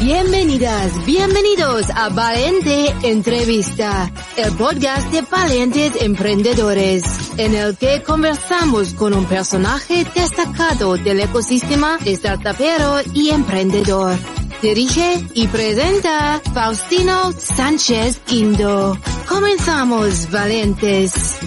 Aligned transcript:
Bienvenidas, 0.00 1.06
bienvenidos 1.06 1.88
a 1.94 2.08
Valiente 2.10 2.94
Entrevista, 3.02 4.12
el 4.36 4.52
podcast 4.56 5.10
de 5.10 5.22
valientes 5.22 5.92
emprendedores, 6.02 7.04
en 7.38 7.54
el 7.54 7.76
que 7.76 8.02
conversamos 8.02 8.94
con 8.94 9.14
un 9.14 9.24
personaje 9.24 10.04
destacado 10.14 10.96
del 10.96 11.20
ecosistema 11.20 11.98
startupero 12.04 13.00
y 13.14 13.30
emprendedor. 13.30 14.16
Dirige 14.60 15.24
y 15.34 15.46
presenta 15.48 16.40
Faustino 16.52 17.32
Sánchez 17.32 18.18
Quindo. 18.26 18.98
Comenzamos, 19.28 20.30
valientes. 20.30 21.38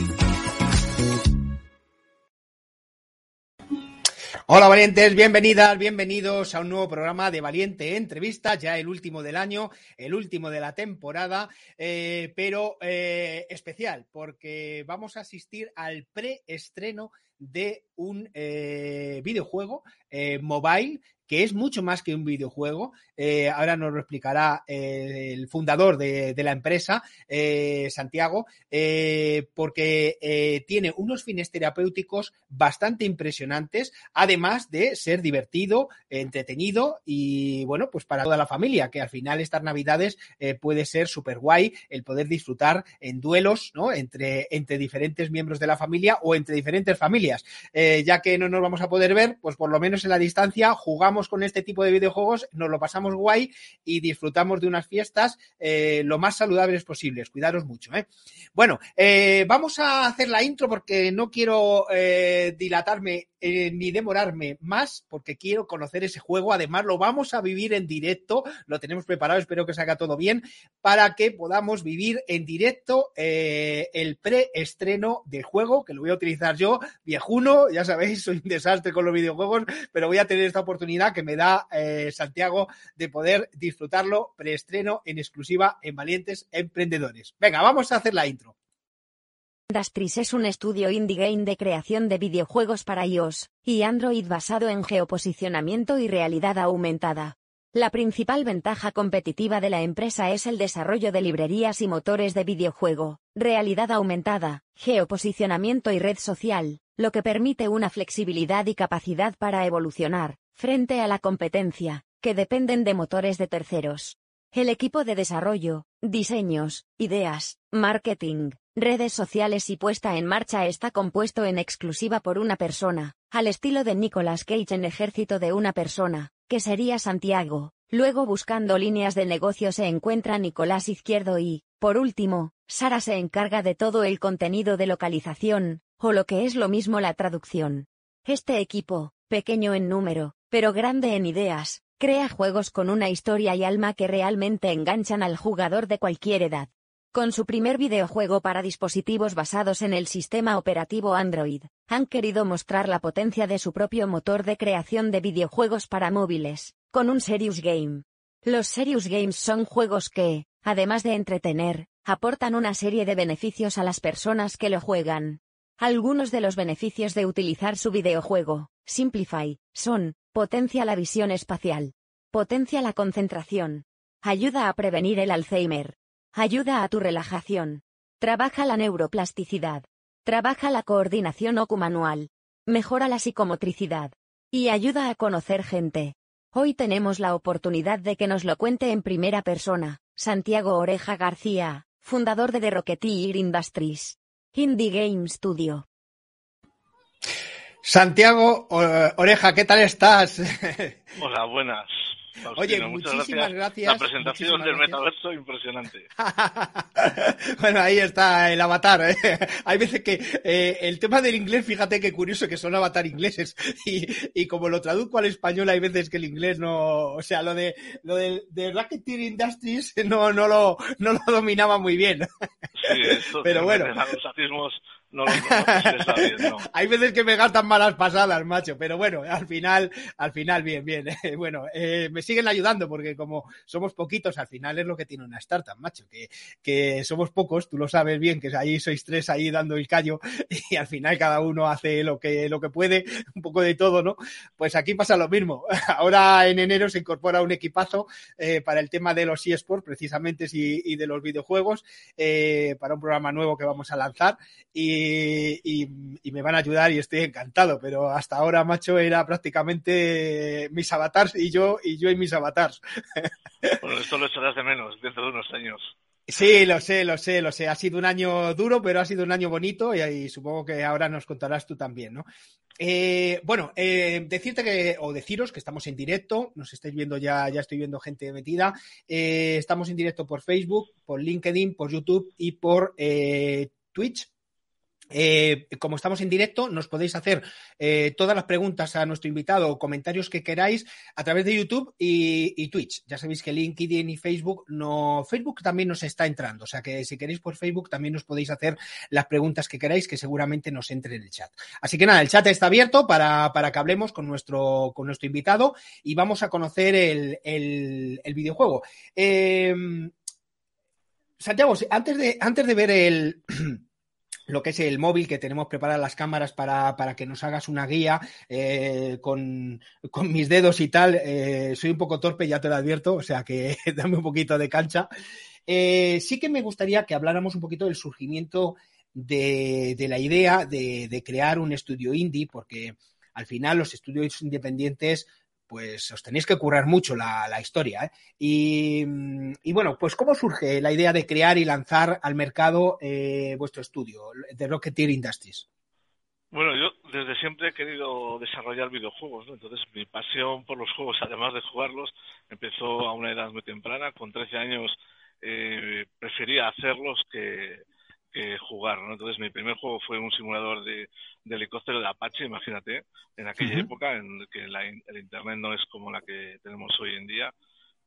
Hola 4.48 4.68
valientes, 4.68 5.16
bienvenidas, 5.16 5.76
bienvenidos 5.76 6.54
a 6.54 6.60
un 6.60 6.70
nuevo 6.70 6.88
programa 6.88 7.32
de 7.32 7.42
Valiente 7.42 7.98
Entrevistas, 7.98 8.60
ya 8.60 8.78
el 8.78 8.88
último 8.88 9.24
del 9.24 9.38
año, 9.38 9.72
el 9.98 10.14
último 10.14 10.52
de 10.52 10.60
la 10.60 10.76
temporada, 10.76 11.50
eh, 11.80 12.32
pero 12.36 12.78
eh, 12.80 13.48
especial 13.50 14.06
porque 14.12 14.84
vamos 14.86 15.18
a 15.18 15.22
asistir 15.22 15.72
al 15.76 16.06
preestreno 16.14 17.12
de 17.40 17.86
un 17.96 18.30
eh, 18.36 19.22
videojuego 19.24 19.84
mobile 20.42 21.02
que 21.26 21.44
es 21.44 21.54
mucho 21.54 21.82
más 21.82 22.04
que 22.04 22.14
un 22.14 22.24
videojuego. 22.24 22.94
Eh, 23.18 23.50
ahora 23.50 23.78
nos 23.78 23.94
lo 23.94 24.00
explicará 24.00 24.64
eh, 24.68 25.34
el 25.34 25.48
fundador 25.48 25.98
de, 25.98 26.36
la 26.38 26.52
empresa, 26.52 27.04
eh, 27.28 27.88
Santiago, 27.90 28.46
porque 29.54 30.64
tiene 30.68 30.94
unos 30.96 31.24
fines 31.24 31.50
terapéuticos 31.50 32.34
bastante 32.50 33.06
impresionantes, 33.06 33.94
además 34.14 34.70
de 34.70 34.96
ser 34.96 35.22
divertido, 35.22 35.90
entretenido 36.10 37.00
y, 37.06 37.66
bueno, 37.66 37.90
pues 37.90 38.06
para 38.06 38.24
toda 38.24 38.38
la 38.38 38.46
familia, 38.46 38.92
que 38.92 39.02
al 39.02 39.10
final 39.10 39.40
estas 39.40 39.64
navidades 39.64 40.18
puede 40.60 40.86
ser 40.86 41.08
súper 41.08 41.40
guay 41.40 41.74
el 41.90 42.04
poder 42.04 42.28
disfrutar 42.28 42.84
en 43.00 43.22
duelos, 43.22 43.72
¿no? 43.74 43.92
Entre, 43.92 44.48
entre 44.52 44.78
diferentes 44.78 45.32
miembros 45.32 45.60
de 45.60 45.68
la 45.68 45.78
familia 45.78 46.20
o 46.22 46.36
entre 46.36 46.56
diferentes 46.56 46.98
familias. 46.98 47.44
ya 47.74 48.22
que 48.22 48.38
no 48.38 48.50
nos 48.50 48.62
vamos 48.62 48.82
a 48.82 48.90
poder 48.90 49.14
ver, 49.14 49.38
pues 49.42 49.56
por 49.56 49.72
lo 49.72 49.80
menos 49.80 50.04
en 50.04 50.12
la 50.12 50.20
distancia 50.20 50.74
jugamos 50.74 51.28
con 51.30 51.44
este 51.44 51.64
tipo 51.64 51.84
de 51.84 51.92
videojuegos, 51.92 52.48
nos 52.52 52.70
lo 52.70 52.80
pasamos 52.80 53.05
guay 53.14 53.52
y 53.84 54.00
disfrutamos 54.00 54.60
de 54.60 54.68
unas 54.68 54.88
fiestas 54.88 55.38
eh, 55.60 56.02
lo 56.06 56.18
más 56.18 56.38
saludables 56.38 56.84
posibles. 56.84 57.30
Cuidaros 57.30 57.66
mucho. 57.66 57.94
¿eh? 57.94 58.08
Bueno, 58.54 58.80
eh, 58.96 59.46
vamos 59.48 59.78
a 59.80 60.08
hacer 60.08 60.30
la 60.30 60.42
intro 60.42 60.68
porque 60.68 61.12
no 61.12 61.30
quiero 61.30 61.86
dilatarme 62.58 63.28
ni 63.42 63.92
demorarme 63.92 64.58
más 64.62 65.06
porque 65.08 65.38
quiero 65.38 65.68
conocer 65.68 66.04
ese 66.04 66.20
juego. 66.20 66.52
Además, 66.52 66.86
lo 66.86 66.98
vamos 66.98 67.34
a 67.34 67.42
vivir 67.42 67.74
en 67.74 67.86
directo. 67.86 68.44
Lo 68.66 68.80
tenemos 68.80 69.06
preparado, 69.06 69.40
espero 69.40 69.66
que 69.66 69.74
salga 69.74 69.98
todo 69.98 70.18
bien 70.18 70.42
para 70.82 71.14
que 71.14 71.32
podamos 71.32 71.84
vivir 71.84 72.24
en 72.28 72.46
directo 72.46 73.12
el 73.16 74.18
preestreno 74.18 75.22
del 75.26 75.44
juego, 75.44 75.84
que 75.86 75.94
lo 75.94 76.02
voy 76.02 76.10
a 76.10 76.16
utilizar 76.16 76.56
yo, 76.56 76.80
viejuno, 77.04 77.70
ya 77.70 77.86
sabéis, 77.86 78.24
soy 78.24 78.42
un 78.44 78.50
desastre 78.50 78.92
con 78.92 79.06
los 79.06 79.14
videojuegos, 79.14 79.64
pero 79.92 80.08
voy 80.08 80.18
a 80.18 80.26
tener 80.26 80.46
esta 80.46 80.62
oportunidad 80.62 81.14
que 81.14 81.24
me 81.24 81.36
da 81.36 81.68
eh, 81.72 82.12
Santiago 82.12 82.68
de 82.96 83.10
poder 83.10 83.50
disfrutarlo 83.54 84.34
preestreno 84.38 85.02
en 85.06 85.18
exclusiva 85.18 85.78
en 85.82 85.96
Valientes 85.96 86.48
Emprendedores. 86.52 87.36
Venga, 87.40 87.62
vamos 87.62 87.92
a 87.92 87.98
hacer 87.98 88.14
la 88.14 88.28
intro. 88.28 88.56
Dastris 89.68 90.18
es 90.20 90.34
un 90.34 90.46
estudio 90.46 90.92
indie 90.92 91.18
game 91.18 91.44
de 91.44 91.58
creación 91.58 92.08
de 92.08 92.20
videojuegos 92.20 92.84
para 92.84 93.06
iOS 93.06 93.50
y 93.64 93.82
Android 93.82 94.28
basado 94.28 94.70
en 94.70 94.84
geoposicionamiento 94.84 95.98
y 95.98 96.08
realidad 96.08 96.60
aumentada. 96.60 97.38
La 97.74 97.90
principal 97.90 98.46
ventaja 98.46 98.94
competitiva 98.94 99.60
de 99.60 99.70
la 99.70 99.82
empresa 99.82 100.32
es 100.32 100.46
el 100.46 100.58
desarrollo 100.58 101.12
de 101.12 101.22
librerías 101.22 101.82
y 101.82 101.90
motores 101.90 102.34
de 102.34 102.46
videojuego, 102.46 103.20
realidad 103.36 103.92
aumentada, 103.92 104.64
geoposicionamiento 104.76 105.92
y 105.92 106.00
red 106.00 106.18
social, 106.18 106.80
lo 106.96 107.12
que 107.12 107.22
permite 107.22 107.68
una 107.68 107.90
flexibilidad 107.90 108.66
y 108.68 108.76
capacidad 108.76 109.36
para 109.38 109.66
evolucionar, 109.66 110.38
frente 110.54 111.02
a 111.02 111.08
la 111.08 111.20
competencia, 111.20 112.05
que 112.26 112.34
dependen 112.34 112.84
de 112.84 112.96
motores 112.96 113.38
de 113.38 113.48
terceros. 113.48 114.18
El 114.52 114.70
equipo 114.70 115.04
de 115.04 115.14
desarrollo, 115.14 115.84
diseños, 116.02 116.88
ideas, 116.98 117.60
marketing, 117.72 118.50
redes 118.76 119.14
sociales 119.14 119.70
y 119.70 119.78
puesta 119.78 120.18
en 120.18 120.26
marcha 120.26 120.66
está 120.66 120.90
compuesto 120.90 121.46
en 121.46 121.60
exclusiva 121.60 122.22
por 122.22 122.40
una 122.40 122.56
persona, 122.56 123.14
al 123.30 123.46
estilo 123.46 123.84
de 123.84 123.94
Nicolas 123.94 124.44
Cage 124.44 124.74
en 124.74 124.86
Ejército 124.86 125.38
de 125.38 125.54
una 125.54 125.72
persona, 125.72 126.32
que 126.50 126.60
sería 126.60 126.98
Santiago. 126.98 127.74
Luego 127.92 128.26
buscando 128.26 128.80
líneas 128.80 129.14
de 129.14 129.28
negocio 129.28 129.72
se 129.72 129.86
encuentra 129.86 130.40
Nicolás 130.40 130.90
Izquierdo 130.90 131.38
y, 131.38 131.62
por 131.78 132.00
último, 132.00 132.54
Sara 132.68 133.02
se 133.02 133.18
encarga 133.18 133.62
de 133.62 133.76
todo 133.76 134.04
el 134.04 134.18
contenido 134.18 134.78
de 134.78 134.88
localización, 134.88 135.82
o 136.00 136.12
lo 136.12 136.26
que 136.26 136.46
es 136.46 136.56
lo 136.56 136.70
mismo 136.70 137.00
la 137.02 137.14
traducción. 137.14 137.86
Este 138.26 138.58
equipo, 138.58 139.12
pequeño 139.28 139.76
en 139.76 139.90
número, 139.90 140.34
pero 140.50 140.74
grande 140.74 141.16
en 141.16 141.28
ideas, 141.28 141.85
crea 141.98 142.28
juegos 142.28 142.72
con 142.72 142.90
una 142.90 143.10
historia 143.10 143.56
y 143.56 143.64
alma 143.64 143.94
que 143.94 144.08
realmente 144.08 144.72
enganchan 144.72 145.24
al 145.24 145.38
jugador 145.38 145.88
de 145.88 145.98
cualquier 145.98 146.44
edad. 146.44 146.70
Con 147.14 147.32
su 147.32 147.46
primer 147.46 147.78
videojuego 147.78 148.42
para 148.42 148.62
dispositivos 148.62 149.36
basados 149.36 149.82
en 149.82 149.94
el 149.94 150.06
sistema 150.06 150.58
operativo 150.58 151.16
Android, 151.16 151.64
han 151.88 152.06
querido 152.08 152.44
mostrar 152.44 152.90
la 152.90 153.00
potencia 153.00 153.48
de 153.48 153.58
su 153.58 153.72
propio 153.72 154.08
motor 154.08 154.44
de 154.44 154.58
creación 154.58 155.12
de 155.12 155.22
videojuegos 155.22 155.88
para 155.88 156.12
móviles, 156.12 156.76
con 156.92 157.10
un 157.10 157.22
Serious 157.22 157.62
Game. 157.62 158.04
Los 158.44 158.68
Serious 158.68 159.08
Games 159.08 159.38
son 159.38 159.64
juegos 159.64 160.10
que, 160.10 160.46
además 160.62 161.04
de 161.04 161.14
entretener, 161.14 161.88
aportan 162.04 162.54
una 162.54 162.74
serie 162.74 163.06
de 163.06 163.16
beneficios 163.16 163.78
a 163.78 163.84
las 163.84 164.02
personas 164.02 164.58
que 164.58 164.70
lo 164.70 164.82
juegan. 164.82 165.40
Algunos 165.78 166.32
de 166.32 166.42
los 166.42 166.58
beneficios 166.58 167.14
de 167.14 167.26
utilizar 167.26 167.78
su 167.78 167.92
videojuego, 167.92 168.70
Simplify, 168.86 169.58
son, 169.74 170.16
potencia 170.36 170.84
la 170.84 170.96
visión 170.96 171.32
espacial, 171.32 171.94
potencia 172.30 172.82
la 172.82 172.92
concentración, 172.92 173.86
ayuda 174.22 174.68
a 174.68 174.74
prevenir 174.74 175.18
el 175.20 175.32
Alzheimer, 175.32 175.96
ayuda 176.34 176.84
a 176.84 176.90
tu 176.90 177.00
relajación, 177.00 177.84
trabaja 178.20 178.66
la 178.66 178.76
neuroplasticidad, 178.76 179.86
trabaja 180.26 180.72
la 180.72 180.84
coordinación 180.84 181.58
ocumanual, 181.58 182.32
mejora 182.66 183.08
la 183.08 183.18
psicomotricidad, 183.18 184.12
y 184.52 184.68
ayuda 184.68 185.10
a 185.10 185.16
conocer 185.16 185.64
gente. 185.64 186.16
Hoy 186.52 186.74
tenemos 186.74 187.22
la 187.22 187.34
oportunidad 187.34 188.00
de 188.00 188.18
que 188.18 188.28
nos 188.28 188.44
lo 188.44 188.58
cuente 188.58 188.92
en 188.92 189.04
primera 189.04 189.42
persona, 189.42 190.00
Santiago 190.18 190.78
Oreja 190.78 191.16
García, 191.16 191.86
fundador 192.02 192.52
de 192.52 192.60
The 192.60 192.72
Rocketeer 192.72 193.38
Industries. 193.38 194.18
Indie 194.52 194.90
Game 194.90 195.30
Studio. 195.30 195.86
Santiago 197.88 198.68
Oreja, 198.72 199.54
¿qué 199.54 199.64
tal 199.64 199.80
estás? 199.82 200.40
Hola, 201.22 201.46
buenas. 201.46 201.88
Oye, 202.58 202.82
muchísimas 202.82 203.54
gracias. 203.54 203.94
La 203.94 204.00
presentación 204.00 204.60
del 204.64 204.76
metaverso 204.76 205.32
impresionante. 205.32 206.08
bueno, 207.62 207.82
ahí 207.82 208.00
está 208.00 208.52
el 208.52 208.60
avatar. 208.60 209.12
¿eh? 209.12 209.16
Hay 209.66 209.78
veces 209.78 210.02
que 210.02 210.20
eh, 210.44 210.80
el 210.82 210.98
tema 210.98 211.22
del 211.22 211.36
inglés, 211.36 211.64
fíjate 211.64 212.00
qué 212.00 212.12
curioso 212.12 212.48
que 212.48 212.58
son 212.58 212.74
avatar 212.74 213.06
ingleses. 213.06 213.56
Y, 213.86 214.08
y, 214.34 214.48
como 214.48 214.68
lo 214.68 214.82
traduzco 214.82 215.20
al 215.20 215.26
español, 215.26 215.70
hay 215.70 215.80
veces 215.80 216.10
que 216.10 216.18
el 216.18 216.26
inglés 216.26 216.58
no, 216.58 217.14
o 217.14 217.22
sea, 217.22 217.44
lo 217.44 217.54
de 217.54 217.76
lo 218.02 218.16
de, 218.16 218.46
de 218.50 218.74
Racketeer 218.74 219.20
Industries 219.20 219.94
no, 220.06 220.34
no 220.34 220.48
lo, 220.48 220.78
no 220.98 221.14
lo 221.14 221.20
dominaba 221.28 221.78
muy 221.78 221.96
bien. 221.96 222.28
Sí, 222.74 223.02
eso 223.10 223.44
Pero 223.44 223.64
bueno. 223.64 223.86
Los 223.88 224.26
no, 225.16 225.26
no, 225.26 226.50
no. 226.50 226.58
Hay 226.74 226.88
veces 226.88 227.14
que 227.14 227.24
me 227.24 227.38
gastan 227.38 227.66
malas 227.66 227.96
pasadas, 227.96 228.46
macho, 228.46 228.78
pero 228.78 228.98
bueno, 228.98 229.24
al 229.24 229.48
final, 229.48 229.90
al 230.18 230.32
final, 230.34 230.62
bien, 230.62 230.84
bien. 230.84 231.08
bueno, 231.38 231.66
eh, 231.74 232.10
me 232.12 232.22
siguen 232.22 232.48
ayudando 232.48 232.90
porque 232.90 233.16
como 233.16 233.46
somos 233.66 233.94
poquitos, 233.94 234.38
al 234.38 234.48
final 234.48 234.78
es 234.78 234.86
lo 234.86 234.98
que 234.98 235.06
tiene 235.06 235.24
una 235.24 235.38
startup, 235.38 235.78
macho, 235.80 236.06
que, 236.10 236.30
que 236.62 237.04
somos 237.06 237.32
pocos, 237.32 237.70
tú 237.70 237.78
lo 237.78 237.88
sabes 237.88 238.20
bien, 238.20 238.42
que 238.42 238.56
ahí 238.56 238.80
sois 238.80 239.04
tres 239.06 239.30
ahí 239.30 239.50
dando 239.52 239.78
el 239.78 239.88
callo 239.88 240.20
y 240.70 240.76
al 240.76 240.88
final 240.88 241.18
cada 241.18 241.40
uno 241.40 241.68
hace 241.68 242.04
lo 242.04 242.20
que, 242.20 242.50
lo 242.50 242.60
que 242.60 242.70
puede, 242.70 243.06
un 243.34 243.42
poco 243.42 243.62
de 243.62 243.76
todo, 243.76 244.04
¿no? 244.04 244.18
Pues 244.58 244.76
aquí 244.76 244.96
pasa 244.96 245.16
lo 245.16 245.30
mismo. 245.30 245.64
Ahora 245.88 246.48
en 246.48 246.60
enero 246.60 246.90
se 246.90 247.00
incorpora 247.00 247.42
un 247.42 247.54
equipazo 247.54 248.08
eh, 248.38 248.60
para 248.60 248.82
el 248.82 248.90
tema 248.90 249.14
de 249.14 249.26
los 249.26 249.48
eSports, 249.48 249.86
precisamente, 249.86 250.46
y, 250.52 250.94
y 250.94 250.98
de 250.98 251.08
los 251.08 251.22
videojuegos, 251.22 251.86
eh, 252.18 252.76
para 252.80 252.96
un 252.96 253.00
programa 253.00 253.32
nuevo 253.32 253.58
que 253.58 253.64
vamos 253.64 253.92
a 253.92 253.96
lanzar 253.96 254.38
y, 254.74 255.05
y, 255.64 255.90
y, 256.24 256.32
me 256.32 256.42
van 256.42 256.56
a 256.56 256.60
ayudar 256.60 256.92
y 256.92 257.00
estoy 257.00 257.20
encantado, 257.20 257.80
pero 257.80 258.10
hasta 258.10 258.38
ahora, 258.38 258.64
macho, 258.64 258.98
era 258.98 259.26
prácticamente 259.26 260.70
mis 260.72 260.92
avatars 260.92 261.36
y 261.36 261.52
yo 261.52 261.78
y 261.84 261.98
yo 261.98 262.10
y 262.10 262.16
mis 262.16 262.34
avatars. 262.34 262.82
Bueno, 263.82 264.00
esto 264.00 264.20
lo 264.20 264.28
echarás 264.28 264.56
de 264.56 264.62
menos 264.62 264.96
dentro 265.02 265.24
de 265.24 265.30
unos 265.30 265.52
años. 265.52 265.82
Sí, 266.28 266.68
lo 266.68 266.80
sé, 266.80 267.04
lo 267.04 267.18
sé, 267.18 267.42
lo 267.42 267.52
sé. 267.52 267.68
Ha 267.68 267.74
sido 267.74 267.98
un 267.98 268.06
año 268.06 268.54
duro, 268.54 268.80
pero 268.80 269.00
ha 269.00 269.06
sido 269.06 269.24
un 269.24 269.32
año 269.32 269.50
bonito 269.50 269.96
y, 269.96 270.02
y 270.02 270.30
supongo 270.30 270.66
que 270.66 270.84
ahora 270.84 271.10
nos 271.10 271.26
contarás 271.26 271.66
tú 271.66 271.76
también, 271.76 272.14
¿no? 272.14 272.26
Eh, 272.78 273.40
bueno, 273.44 273.72
eh, 273.76 274.26
decirte 274.28 274.64
que, 274.64 274.98
o 275.00 275.14
deciros 275.14 275.52
que 275.52 275.60
estamos 275.60 275.88
en 275.88 275.96
directo, 275.96 276.52
nos 276.56 276.74
estáis 276.74 276.94
viendo 276.94 277.18
ya, 277.18 277.48
ya 277.50 277.62
estoy 277.62 277.78
viendo 277.78 278.00
gente 278.00 278.32
metida. 278.34 278.74
Eh, 279.08 279.56
estamos 279.58 279.90
en 279.90 279.96
directo 279.96 280.26
por 280.26 280.42
Facebook, 280.42 280.90
por 281.06 281.22
LinkedIn, 281.22 281.76
por 281.76 281.92
YouTube 281.92 282.34
y 282.38 282.54
por 282.54 282.96
Twitch. 283.94 284.30
Eh, 285.10 285.68
como 285.80 285.96
estamos 285.96 286.22
en 286.22 286.30
directo, 286.30 286.70
nos 286.70 286.88
podéis 286.88 287.16
hacer 287.16 287.44
eh, 287.78 288.14
todas 288.18 288.36
las 288.36 288.46
preguntas 288.46 288.96
a 288.96 289.06
nuestro 289.06 289.28
invitado 289.28 289.70
o 289.70 289.80
comentarios 289.80 290.30
que 290.30 290.44
queráis 290.44 290.86
a 291.16 291.24
través 291.24 291.46
de 291.46 291.56
YouTube 291.56 291.94
y, 291.98 292.68
Twitch. 292.70 293.04
Ya 293.06 293.18
sabéis 293.18 293.44
que 293.44 293.54
LinkedIn 293.54 294.10
y 294.10 294.18
Facebook 294.18 294.66
no. 294.68 295.24
Facebook 295.30 295.62
también 295.62 295.90
nos 295.90 296.04
está 296.04 296.26
entrando. 296.26 296.64
O 296.64 296.68
sea 296.68 296.82
que 296.82 297.06
si 297.06 297.18
queréis 297.18 297.40
por 297.40 297.56
Facebook 297.56 297.90
también 297.90 298.14
nos 298.14 298.24
podéis 298.24 298.50
hacer 298.50 298.78
las 299.10 299.26
preguntas 299.28 299.68
que 299.68 299.80
queráis, 299.80 300.08
que 300.08 300.18
seguramente 300.18 300.72
nos 300.72 300.90
entre 300.92 301.16
en 301.16 301.24
el 301.24 301.30
chat. 301.30 301.52
Así 301.82 301.98
que 301.98 302.06
nada, 302.06 302.22
el 302.22 302.30
chat 302.30 302.48
está 302.48 302.66
abierto 302.66 303.06
para, 303.06 303.52
para 303.54 303.72
que 303.72 303.80
hablemos 303.80 304.12
con 304.12 304.28
nuestro, 304.28 304.92
con 304.96 305.06
nuestro 305.06 305.28
invitado 305.28 305.76
y 306.04 306.16
vamos 306.16 306.44
a 306.44 306.50
conocer 306.50 306.96
el, 306.96 307.40
el, 307.44 308.20
el 308.24 308.34
videojuego. 308.34 308.84
Eh, 309.16 309.76
Santiago, 311.38 311.74
antes 311.90 312.18
de, 312.18 312.38
antes 312.40 312.66
de 312.66 312.74
ver 312.74 312.92
el. 312.92 313.44
lo 314.48 314.62
que 314.62 314.70
es 314.72 314.80
el 314.80 315.00
móvil, 315.00 315.28
que 315.28 315.38
tenemos 315.38 315.68
preparadas 315.68 316.02
las 316.02 316.16
cámaras 316.16 316.54
para, 316.54 316.96
para 316.96 317.16
que 317.16 317.26
nos 317.26 317.44
hagas 317.44 317.68
una 317.68 317.88
guía 317.88 318.20
eh, 318.48 319.18
con, 319.22 319.82
con, 320.12 320.32
mis 320.32 320.50
dedos 320.50 320.80
y 320.80 320.88
tal. 320.88 321.16
Eh, 321.16 321.74
soy 321.76 321.92
un 321.92 321.98
poco 321.98 322.20
torpe, 322.20 322.48
ya 322.48 322.62
te 322.62 322.70
lo 322.70 322.76
advierto, 322.76 323.16
o 323.16 323.24
sea 323.24 323.44
que 323.44 323.78
dame 323.96 324.18
un 324.18 324.24
poquito 324.24 324.58
de 324.58 324.70
cancha. 324.70 325.10
Eh, 325.66 326.20
sí 326.22 326.40
que 326.40 326.50
me 326.50 326.62
gustaría 326.62 327.06
que 327.06 327.16
habláramos 327.16 327.56
un 327.56 327.62
poquito 327.62 327.86
del 327.86 327.96
surgimiento 327.96 328.76
de, 329.14 329.96
de 329.98 330.08
la 330.08 330.20
idea 330.20 330.66
de, 330.66 331.08
de, 331.08 331.24
crear 331.24 331.58
un 331.58 331.72
estudio 331.72 332.14
indie, 332.14 332.48
porque 332.52 332.96
al 333.34 333.46
final 333.46 333.78
los 333.78 333.94
estudios 333.94 334.42
independientes 334.42 335.28
pues 335.68 336.12
os 336.12 336.24
tenéis 336.24 336.46
que 336.46 336.58
currar 336.58 336.86
mucho 336.86 337.16
la, 337.16 337.48
la 337.48 337.62
historia. 337.62 338.06
¿eh? 338.06 338.10
Y, 338.40 339.06
y, 339.64 339.74
bueno, 339.74 339.98
pues 340.00 340.16
¿cómo 340.16 340.36
surge 340.36 340.82
la 340.82 340.92
idea 340.92 341.14
de 341.14 341.26
crear 341.26 341.58
y 341.58 341.66
lanzar 341.66 342.20
al 342.22 342.36
mercado 342.36 342.98
eh, 343.02 343.56
vuestro 343.58 343.82
estudio, 343.82 344.22
de 344.52 344.68
Rocketeer 344.68 345.10
Industries? 345.10 345.70
Bueno, 346.52 346.76
yo 346.76 346.92
desde 347.12 347.36
siempre 347.40 347.70
he 347.70 347.74
querido 347.74 348.40
desarrollar 348.40 348.90
videojuegos, 348.90 349.48
¿no? 349.48 349.56
Entonces 349.56 349.80
mi 349.94 350.06
pasión 350.06 350.64
por 350.66 350.78
los 350.78 350.92
juegos, 350.94 351.18
además 351.22 351.54
de 351.54 351.62
jugarlos, 351.62 352.14
empezó 352.50 353.08
a 353.08 353.14
una 353.14 353.32
edad 353.32 353.52
muy 353.52 353.62
temprana. 353.62 354.12
Con 354.14 354.32
13 354.32 354.58
años 354.58 354.96
eh, 355.42 356.06
prefería 356.18 356.70
hacerlos 356.70 357.22
que, 357.32 357.84
que 358.36 358.58
jugar, 358.58 359.02
¿no? 359.02 359.14
Entonces 359.14 359.40
mi 359.40 359.50
primer 359.50 359.76
juego 359.78 359.98
fue 360.06 360.20
un 360.20 360.30
simulador 360.32 360.84
de, 360.84 361.08
de 361.46 361.56
helicóptero 361.56 362.02
de 362.02 362.08
Apache, 362.08 362.44
imagínate, 362.44 363.06
en 363.38 363.48
aquella 363.48 363.76
uh 363.76 363.78
-huh. 363.78 363.86
época 363.86 364.14
en 364.18 364.46
que 364.52 364.68
la, 364.68 364.86
el 364.86 365.18
internet 365.18 365.58
no 365.58 365.74
es 365.74 365.82
como 365.86 366.12
la 366.12 366.20
que 366.20 366.60
tenemos 366.62 366.92
hoy 367.00 367.16
en 367.16 367.28
día, 367.28 367.54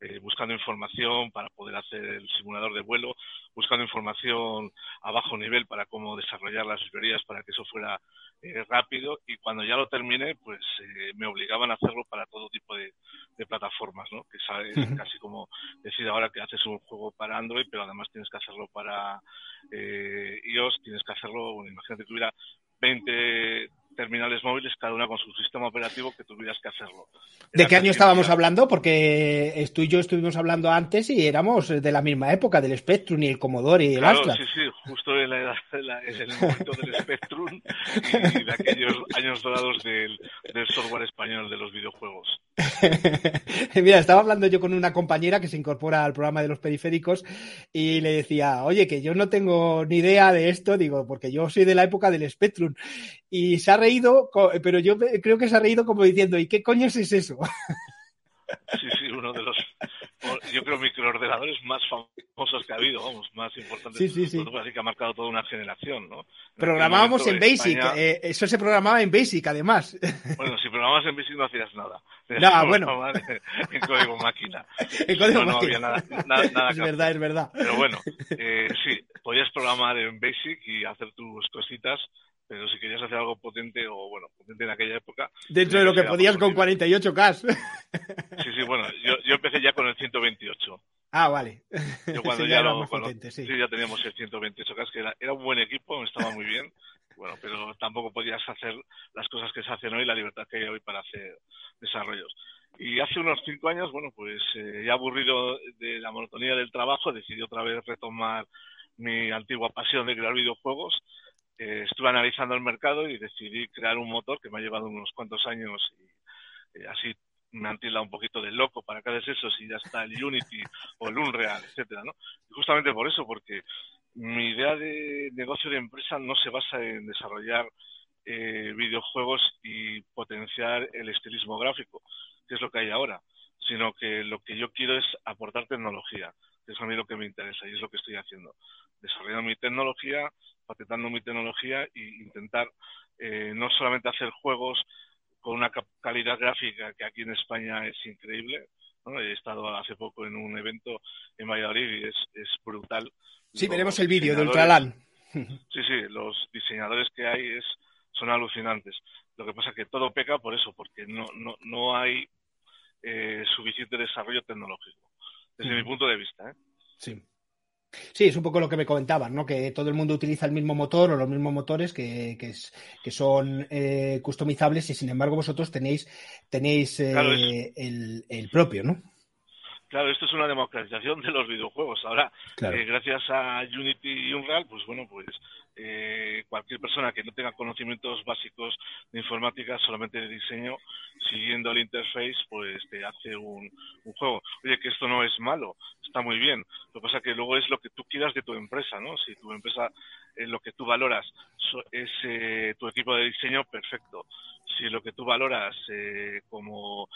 eh, 0.00 0.18
buscando 0.20 0.54
información 0.54 1.30
para 1.32 1.48
poder 1.50 1.76
hacer 1.76 2.04
el 2.04 2.28
simulador 2.36 2.72
de 2.72 2.82
vuelo, 2.82 3.14
buscando 3.54 3.84
información 3.84 4.70
a 5.02 5.10
bajo 5.10 5.36
nivel 5.36 5.66
para 5.66 5.86
cómo 5.86 6.16
desarrollar 6.16 6.66
las 6.66 6.80
librerías 6.82 7.22
para 7.24 7.42
que 7.42 7.50
eso 7.50 7.64
fuera 7.64 8.00
eh, 8.42 8.64
rápido 8.68 9.18
y 9.26 9.36
cuando 9.38 9.64
ya 9.64 9.76
lo 9.76 9.88
terminé, 9.88 10.36
pues 10.36 10.60
eh, 10.80 11.12
me 11.16 11.26
obligaban 11.26 11.70
a 11.70 11.74
hacerlo 11.74 12.04
para 12.08 12.26
todo 12.26 12.48
tipo 12.48 12.76
de, 12.76 12.92
de 13.36 13.46
plataformas, 13.46 14.08
¿no? 14.12 14.22
Que 14.30 14.38
sabes, 14.46 14.76
uh 14.76 14.80
-huh. 14.80 14.96
casi 14.96 15.18
como 15.18 15.48
decir 15.82 16.06
ahora 16.08 16.30
que 16.30 16.40
haces 16.40 16.64
un 16.66 16.78
juego 16.78 17.10
para 17.12 17.36
Android, 17.36 17.66
pero 17.70 17.82
además 17.82 18.08
tienes 18.12 18.30
que 18.30 18.36
hacerlo 18.36 18.68
para 18.72 19.20
eh, 19.72 20.40
iOS, 20.44 20.80
tienes 20.84 21.02
que 21.02 21.12
hacerlo, 21.12 21.54
bueno, 21.54 21.72
imagínate 21.72 22.04
que 22.04 22.12
hubiera 22.12 22.32
20 22.80 23.70
terminales 23.96 24.42
móviles, 24.44 24.72
cada 24.78 24.94
una 24.94 25.06
con 25.06 25.18
su 25.18 25.32
sistema 25.32 25.68
operativo 25.68 26.12
que 26.16 26.24
tuvieras 26.24 26.56
que 26.62 26.68
hacerlo. 26.68 27.08
¿De 27.52 27.66
qué 27.66 27.76
año 27.76 27.90
estábamos 27.90 28.28
hablando? 28.30 28.68
Porque 28.68 29.68
tú 29.74 29.82
y 29.82 29.88
yo 29.88 29.98
estuvimos 29.98 30.36
hablando 30.36 30.70
antes 30.70 31.10
y 31.10 31.26
éramos 31.26 31.68
de 31.68 31.92
la 31.92 32.02
misma 32.02 32.32
época, 32.32 32.60
del 32.60 32.76
Spectrum 32.78 33.22
y 33.22 33.28
el 33.28 33.38
Commodore 33.38 33.84
y 33.84 33.94
el 33.94 34.00
claro, 34.00 34.20
Astra. 34.20 34.36
Sí, 34.36 34.44
sí, 34.54 34.60
justo 34.84 35.18
en, 35.18 35.30
la 35.30 35.40
edad, 35.40 35.54
en 35.72 36.20
el 36.22 36.28
momento 36.40 36.72
del 36.80 36.94
Spectrum 36.94 37.60
y 37.96 38.44
de 38.44 38.52
aquellos 38.52 38.96
años 39.16 39.42
dorados 39.42 39.82
del, 39.82 40.18
del 40.54 40.66
software 40.68 41.02
español 41.02 41.50
de 41.50 41.56
los 41.56 41.72
videojuegos. 41.72 42.40
Mira, 43.74 43.98
estaba 43.98 44.20
hablando 44.20 44.46
yo 44.46 44.60
con 44.60 44.74
una 44.74 44.92
compañera 44.92 45.40
que 45.40 45.48
se 45.48 45.56
incorpora 45.56 46.04
al 46.04 46.12
programa 46.12 46.42
de 46.42 46.48
los 46.48 46.58
periféricos 46.58 47.24
y 47.72 48.00
le 48.00 48.12
decía, 48.12 48.64
oye, 48.64 48.86
que 48.86 49.02
yo 49.02 49.14
no 49.14 49.28
tengo 49.28 49.84
ni 49.86 49.98
idea 49.98 50.32
de 50.32 50.48
esto, 50.48 50.76
digo, 50.76 51.06
porque 51.06 51.32
yo 51.32 51.48
soy 51.50 51.64
de 51.64 51.74
la 51.74 51.84
época 51.84 52.10
del 52.10 52.28
Spectrum. 52.30 52.74
Y 53.30 53.58
se 53.58 53.70
ha 53.70 53.76
reído, 53.76 54.30
pero 54.62 54.78
yo 54.78 54.96
creo 54.98 55.38
que 55.38 55.48
se 55.48 55.56
ha 55.56 55.60
reído 55.60 55.84
como 55.84 56.04
diciendo, 56.04 56.38
¿y 56.38 56.46
qué 56.46 56.62
coño 56.62 56.86
es 56.86 56.96
eso? 56.96 57.38
Sí, 58.80 58.86
sí, 58.98 59.06
uno 59.10 59.32
de 59.32 59.42
los, 59.42 59.56
yo 60.52 60.64
creo, 60.64 60.78
microordenadores 60.78 61.62
más 61.64 61.82
famosos 61.88 62.66
que 62.66 62.72
ha 62.72 62.76
habido, 62.76 63.04
vamos, 63.04 63.28
más 63.34 63.54
importantes. 63.56 63.98
Sí, 63.98 64.08
sí, 64.08 64.26
sí. 64.26 64.44
Así 64.58 64.72
que 64.72 64.80
ha 64.80 64.82
marcado 64.82 65.12
toda 65.12 65.28
una 65.28 65.42
generación, 65.44 66.08
¿no? 66.08 66.24
Programábamos 66.56 67.26
en 67.26 67.38
Basic, 67.38 67.78
España... 67.78 67.92
eh, 67.96 68.20
eso 68.22 68.46
se 68.46 68.58
programaba 68.58 69.02
en 69.02 69.10
Basic, 69.10 69.46
además. 69.46 69.98
Bueno, 70.36 70.56
si 70.58 70.68
programabas 70.70 71.04
en 71.06 71.16
Basic 71.16 71.36
no 71.36 71.44
hacías 71.44 71.74
nada. 71.74 72.00
No, 72.28 72.66
bueno. 72.66 73.08
En, 73.08 73.40
en, 73.72 73.80
código 73.80 74.16
máquina. 74.18 74.66
en 75.08 75.18
código 75.18 75.44
no, 75.46 75.52
máquina. 75.54 75.78
No 75.78 75.86
había 75.86 76.00
nada, 76.02 76.24
nada, 76.26 76.50
nada 76.50 76.70
es 76.70 76.78
verdad, 76.78 77.10
es 77.10 77.18
verdad. 77.18 77.50
Pero 77.54 77.76
bueno, 77.76 77.98
eh, 78.38 78.68
sí, 78.84 79.00
podías 79.22 79.50
programar 79.50 79.96
en 79.96 80.20
Basic 80.20 80.60
y 80.66 80.84
hacer 80.84 81.10
tus 81.12 81.48
cositas 81.48 81.98
pero 82.48 82.66
si 82.68 82.80
querías 82.80 83.02
hacer 83.02 83.18
algo 83.18 83.36
potente 83.36 83.86
o 83.86 84.08
bueno, 84.08 84.28
potente 84.36 84.64
en 84.64 84.70
aquella 84.70 84.96
época. 84.96 85.30
Dentro 85.48 85.78
de 85.78 85.84
lo 85.84 85.94
que 85.94 86.02
podías 86.02 86.36
con 86.38 86.54
48K. 86.54 87.34
Sí, 88.42 88.50
sí, 88.56 88.62
bueno, 88.66 88.88
yo, 89.04 89.16
yo 89.24 89.34
empecé 89.34 89.60
ya 89.60 89.72
con 89.72 89.86
el 89.86 89.94
128. 89.96 90.80
Ah, 91.12 91.28
vale. 91.28 91.62
Yo 92.06 92.22
cuando 92.22 92.44
sí, 92.44 92.50
ya, 92.50 92.62
lo, 92.62 92.86
cuando, 92.88 93.06
potente, 93.06 93.30
sí. 93.30 93.46
sí. 93.46 93.58
ya 93.58 93.68
teníamos 93.68 94.02
el 94.04 94.14
128K, 94.14 94.90
que 94.92 94.98
era, 95.00 95.14
era 95.20 95.32
un 95.34 95.44
buen 95.44 95.58
equipo, 95.58 96.02
estaba 96.04 96.30
muy 96.30 96.46
bien. 96.46 96.72
Bueno, 97.16 97.34
pero 97.42 97.74
tampoco 97.74 98.12
podías 98.12 98.40
hacer 98.48 98.74
las 99.12 99.28
cosas 99.28 99.52
que 99.52 99.62
se 99.62 99.70
hacen 99.70 99.92
hoy, 99.92 100.04
la 100.04 100.14
libertad 100.14 100.46
que 100.48 100.58
hay 100.58 100.64
hoy 100.64 100.80
para 100.80 101.00
hacer 101.00 101.38
desarrollos. 101.80 102.32
Y 102.78 103.00
hace 103.00 103.18
unos 103.18 103.40
cinco 103.44 103.68
años, 103.68 103.90
bueno, 103.90 104.10
pues 104.14 104.40
eh, 104.54 104.84
ya 104.86 104.92
aburrido 104.92 105.58
de 105.78 105.98
la 105.98 106.12
monotonía 106.12 106.54
del 106.54 106.70
trabajo, 106.70 107.12
decidí 107.12 107.42
otra 107.42 107.62
vez 107.62 107.84
retomar 107.84 108.46
mi 108.96 109.30
antigua 109.30 109.70
pasión 109.70 110.06
de 110.06 110.16
crear 110.16 110.32
videojuegos 110.32 110.94
eh, 111.58 111.84
estuve 111.90 112.08
analizando 112.08 112.54
el 112.54 112.60
mercado 112.60 113.08
y 113.08 113.18
decidí 113.18 113.68
crear 113.68 113.98
un 113.98 114.08
motor 114.08 114.40
que 114.40 114.48
me 114.48 114.58
ha 114.58 114.62
llevado 114.62 114.86
unos 114.86 115.10
cuantos 115.14 115.44
años 115.46 115.82
y 115.98 116.80
eh, 116.80 116.86
así 116.88 117.14
me 117.52 117.68
han 117.68 117.78
tildado 117.78 118.04
un 118.04 118.10
poquito 118.10 118.40
de 118.40 118.52
loco 118.52 118.82
para 118.82 119.02
cada 119.02 119.18
eso 119.18 119.50
si 119.50 119.68
ya 119.68 119.76
está 119.76 120.04
el 120.04 120.22
Unity 120.22 120.62
o 120.98 121.08
el 121.08 121.18
Unreal, 121.18 121.62
etcétera, 121.64 122.02
¿no? 122.04 122.12
Justamente 122.50 122.92
por 122.92 123.08
eso, 123.08 123.26
porque 123.26 123.62
mi 124.14 124.50
idea 124.50 124.76
de 124.76 125.30
negocio 125.32 125.70
de 125.70 125.78
empresa 125.78 126.18
no 126.18 126.34
se 126.36 126.50
basa 126.50 126.82
en 126.82 127.06
desarrollar 127.06 127.66
eh, 128.24 128.72
videojuegos 128.76 129.40
y 129.62 130.02
potenciar 130.14 130.88
el 130.92 131.08
estilismo 131.08 131.58
gráfico, 131.58 132.02
que 132.46 132.56
es 132.56 132.60
lo 132.60 132.70
que 132.70 132.80
hay 132.80 132.90
ahora, 132.90 133.20
sino 133.66 133.92
que 133.94 134.24
lo 134.24 134.40
que 134.40 134.56
yo 134.56 134.70
quiero 134.70 134.98
es 134.98 135.04
aportar 135.24 135.66
tecnología, 135.66 136.32
que 136.66 136.72
es 136.72 136.80
a 136.80 136.84
mí 136.84 136.94
lo 136.94 137.06
que 137.06 137.16
me 137.16 137.26
interesa 137.26 137.66
y 137.66 137.74
es 137.74 137.80
lo 137.80 137.88
que 137.88 137.96
estoy 137.96 138.16
haciendo. 138.16 138.54
Desarrollando 139.00 139.42
mi 139.42 139.56
tecnología, 139.56 140.28
patentando 140.68 141.08
mi 141.08 141.20
tecnología 141.22 141.82
e 141.82 142.00
intentar 142.20 142.68
eh, 143.18 143.52
no 143.54 143.68
solamente 143.70 144.08
hacer 144.08 144.30
juegos 144.42 144.80
con 145.40 145.56
una 145.56 145.70
calidad 146.00 146.38
gráfica 146.38 146.92
que 146.92 147.04
aquí 147.04 147.22
en 147.22 147.32
España 147.32 147.86
es 147.86 147.96
increíble. 148.04 148.68
¿no? 149.06 149.18
He 149.18 149.32
estado 149.32 149.74
hace 149.76 149.96
poco 149.96 150.26
en 150.26 150.36
un 150.36 150.58
evento 150.58 151.00
en 151.38 151.48
Valladolid 151.48 151.90
y 151.90 152.04
es, 152.04 152.16
es 152.34 152.48
brutal. 152.64 153.10
Sí, 153.52 153.66
Los 153.66 153.70
veremos 153.70 153.98
el 153.98 154.08
vídeo 154.08 154.36
de 154.36 154.42
Ultralan. 154.42 154.94
Sí, 155.30 155.82
sí, 155.86 156.08
los 156.08 156.34
diseñadores 156.54 157.06
que 157.14 157.26
hay 157.26 157.58
es, 157.58 157.64
son 158.12 158.30
alucinantes. 158.30 158.96
Lo 159.36 159.44
que 159.44 159.52
pasa 159.52 159.70
es 159.70 159.76
que 159.76 159.84
todo 159.84 160.10
peca 160.10 160.38
por 160.38 160.54
eso, 160.54 160.72
porque 160.72 161.06
no, 161.06 161.26
no, 161.36 161.54
no 161.60 161.94
hay 161.94 162.26
eh, 163.02 163.44
suficiente 163.54 163.98
desarrollo 163.98 164.40
tecnológico, 164.42 165.12
desde 165.58 165.74
mi 165.74 165.84
punto 165.84 166.06
de 166.06 166.16
vista. 166.16 166.50
¿eh? 166.50 166.54
Sí. 166.96 167.22
Sí, 168.12 168.24
es 168.24 168.36
un 168.36 168.42
poco 168.42 168.60
lo 168.60 168.68
que 168.68 168.76
me 168.76 168.86
comentaban, 168.86 169.34
¿no? 169.34 169.46
Que 169.46 169.70
todo 169.72 169.88
el 169.88 169.94
mundo 169.94 170.14
utiliza 170.14 170.46
el 170.46 170.52
mismo 170.52 170.74
motor 170.74 171.10
o 171.10 171.16
los 171.16 171.28
mismos 171.28 171.52
motores 171.52 171.92
que, 171.92 172.36
que, 172.38 172.50
es, 172.50 172.72
que 173.02 173.10
son 173.10 173.66
eh, 173.70 174.20
customizables 174.22 174.90
y 174.90 174.94
sin 174.94 175.08
embargo 175.08 175.36
vosotros 175.36 175.70
tenéis, 175.70 176.06
tenéis 176.50 177.00
eh, 177.00 177.72
el, 177.76 178.24
el, 178.28 178.50
propio, 178.50 178.82
¿no? 178.82 179.02
Claro, 179.88 180.10
esto 180.10 180.26
es 180.26 180.32
una 180.34 180.46
democratización 180.46 181.20
de 181.22 181.30
los 181.30 181.48
videojuegos. 181.48 182.00
Ahora, 182.04 182.30
eh, 182.60 182.84
gracias 182.84 183.22
a 183.30 183.62
Unity 183.62 184.28
y 184.28 184.32
Unreal, 184.34 184.66
pues 184.68 184.84
bueno, 184.86 185.06
pues 185.08 185.26
eh, 185.78 186.44
cualquier 186.48 186.80
persona 186.80 187.12
que 187.12 187.22
no 187.22 187.32
tenga 187.32 187.52
conocimientos 187.52 188.24
básicos 188.24 188.76
de 189.12 189.20
informática, 189.20 189.78
solamente 189.78 190.20
de 190.20 190.28
diseño, 190.28 190.76
siguiendo 191.30 191.70
el 191.70 191.78
interface, 191.78 192.36
pues 192.48 192.82
te 192.90 193.04
hace 193.04 193.36
un, 193.36 193.70
juego. 194.16 194.42
Oye, 194.64 194.78
que 194.80 194.88
esto 194.88 195.06
no 195.06 195.22
es 195.22 195.32
malo, 195.38 195.76
está 196.04 196.20
muy 196.20 196.38
bien. 196.38 196.64
Lo 196.92 197.00
que 197.00 197.06
pasa 197.06 197.18
es 197.18 197.22
que 197.22 197.34
luego 197.34 197.56
es 197.56 197.68
lo 197.70 197.78
que 197.78 197.90
tú 197.90 198.02
quieras 198.04 198.34
de 198.34 198.42
tu 198.42 198.54
empresa, 198.54 198.98
¿no? 198.98 199.16
Si 199.18 199.36
tu 199.36 199.52
empresa, 199.52 199.90
eh, 200.34 200.46
lo 200.46 200.58
que 200.58 200.72
tú 200.72 200.84
valoras 200.84 201.24
es 201.92 202.10
eh, 202.24 202.74
tu 202.78 202.88
equipo 202.88 203.14
de 203.14 203.26
diseño, 203.26 203.62
perfecto. 203.64 204.26
Si 204.76 204.84
lo 204.90 205.00
que 205.02 205.12
tú 205.12 205.24
valoras, 205.24 205.74
como 206.48 207.08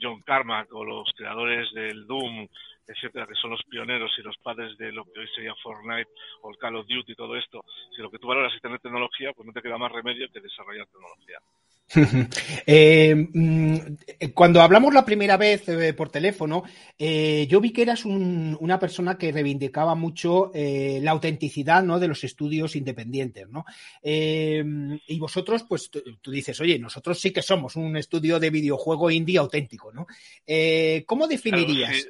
John 0.00 0.22
Carmack 0.22 0.72
o 0.72 0.84
los 0.84 1.10
creadores 1.16 1.72
del 1.72 2.06
Doom, 2.06 2.46
etcétera, 2.86 3.26
que 3.26 3.34
son 3.34 3.50
los 3.50 3.62
pioneros 3.64 4.12
y 4.18 4.22
los 4.22 4.36
padres 4.38 4.76
de 4.78 4.92
lo 4.92 5.04
que 5.04 5.20
hoy 5.20 5.28
sería 5.34 5.54
Fortnite 5.62 6.10
o 6.42 6.50
el 6.50 6.58
Call 6.58 6.76
of 6.76 6.86
Duty 6.86 7.12
y 7.12 7.14
todo 7.14 7.36
esto, 7.36 7.64
si 7.94 8.02
lo 8.02 8.10
que 8.10 8.18
tú 8.18 8.26
valoras 8.26 8.54
es 8.54 8.60
tener 8.60 8.80
tecnología, 8.80 9.32
pues 9.32 9.46
no 9.46 9.52
te 9.52 9.62
queda 9.62 9.78
más 9.78 9.92
remedio 9.92 10.28
que 10.32 10.40
desarrollar 10.40 10.86
tecnología. 10.86 11.38
Eh, 12.66 13.14
mm, 13.14 13.76
cuando 14.34 14.60
hablamos 14.60 14.94
la 14.94 15.04
primera 15.04 15.36
vez 15.36 15.68
eh, 15.68 15.92
por 15.92 16.10
teléfono, 16.10 16.62
eh, 16.98 17.46
yo 17.48 17.60
vi 17.60 17.72
que 17.72 17.82
eras 17.82 18.04
una 18.04 18.78
persona 18.78 19.18
que 19.18 19.32
reivindicaba 19.32 19.94
mucho 19.94 20.52
la 20.54 21.10
autenticidad 21.10 21.82
¿no? 21.82 21.98
de 21.98 22.08
los 22.08 22.22
estudios 22.24 22.76
independientes. 22.76 23.48
¿no? 23.48 23.64
y 24.02 25.18
vosotros, 25.18 25.64
pues 25.68 25.90
tú 25.90 26.30
dices, 26.30 26.60
oye, 26.60 26.78
nosotros 26.78 27.18
sí 27.18 27.32
que 27.32 27.42
somos 27.42 27.76
un 27.76 27.96
estudio 27.96 28.38
de 28.38 28.50
videojuego 28.50 29.10
indie 29.10 29.38
auténtico. 29.38 29.92
¿no? 29.92 30.06
¿Cómo 31.06 31.26
definirías? 31.26 32.08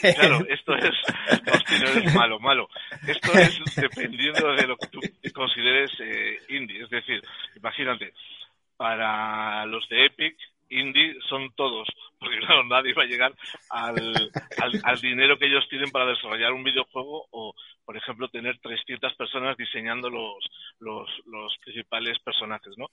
Claro, 0.00 0.44
esto 0.48 0.74
es, 0.76 2.14
malo, 2.14 2.40
malo. 2.40 2.68
Esto 3.06 3.32
es 3.38 3.60
dependiendo 3.76 4.54
de 4.54 4.66
lo 4.66 4.76
que 4.76 4.88
tú 4.88 5.00
consideres 5.34 5.90
indie. 6.48 6.82
Es 6.82 6.90
decir, 6.90 7.22
imagínate 7.56 8.12
para 8.80 9.66
los 9.66 9.86
de 9.90 10.06
Epic, 10.06 10.38
indie 10.70 11.14
son 11.28 11.52
todos, 11.54 11.86
porque 12.18 12.38
claro, 12.38 12.64
nadie 12.64 12.94
va 12.94 13.02
a 13.02 13.06
llegar 13.06 13.34
al, 13.68 14.32
al, 14.84 15.00
dinero 15.02 15.38
que 15.38 15.48
ellos 15.48 15.68
tienen 15.68 15.90
para 15.90 16.06
desarrollar 16.06 16.54
un 16.54 16.64
videojuego 16.64 17.26
o, 17.30 17.52
por 17.84 17.98
ejemplo, 17.98 18.28
tener 18.28 18.58
300 18.58 19.14
personas 19.16 19.58
diseñando 19.58 20.08
los, 20.08 20.42
los, 20.78 21.10
los 21.26 21.54
principales 21.58 22.18
personajes, 22.20 22.72
¿no? 22.78 22.88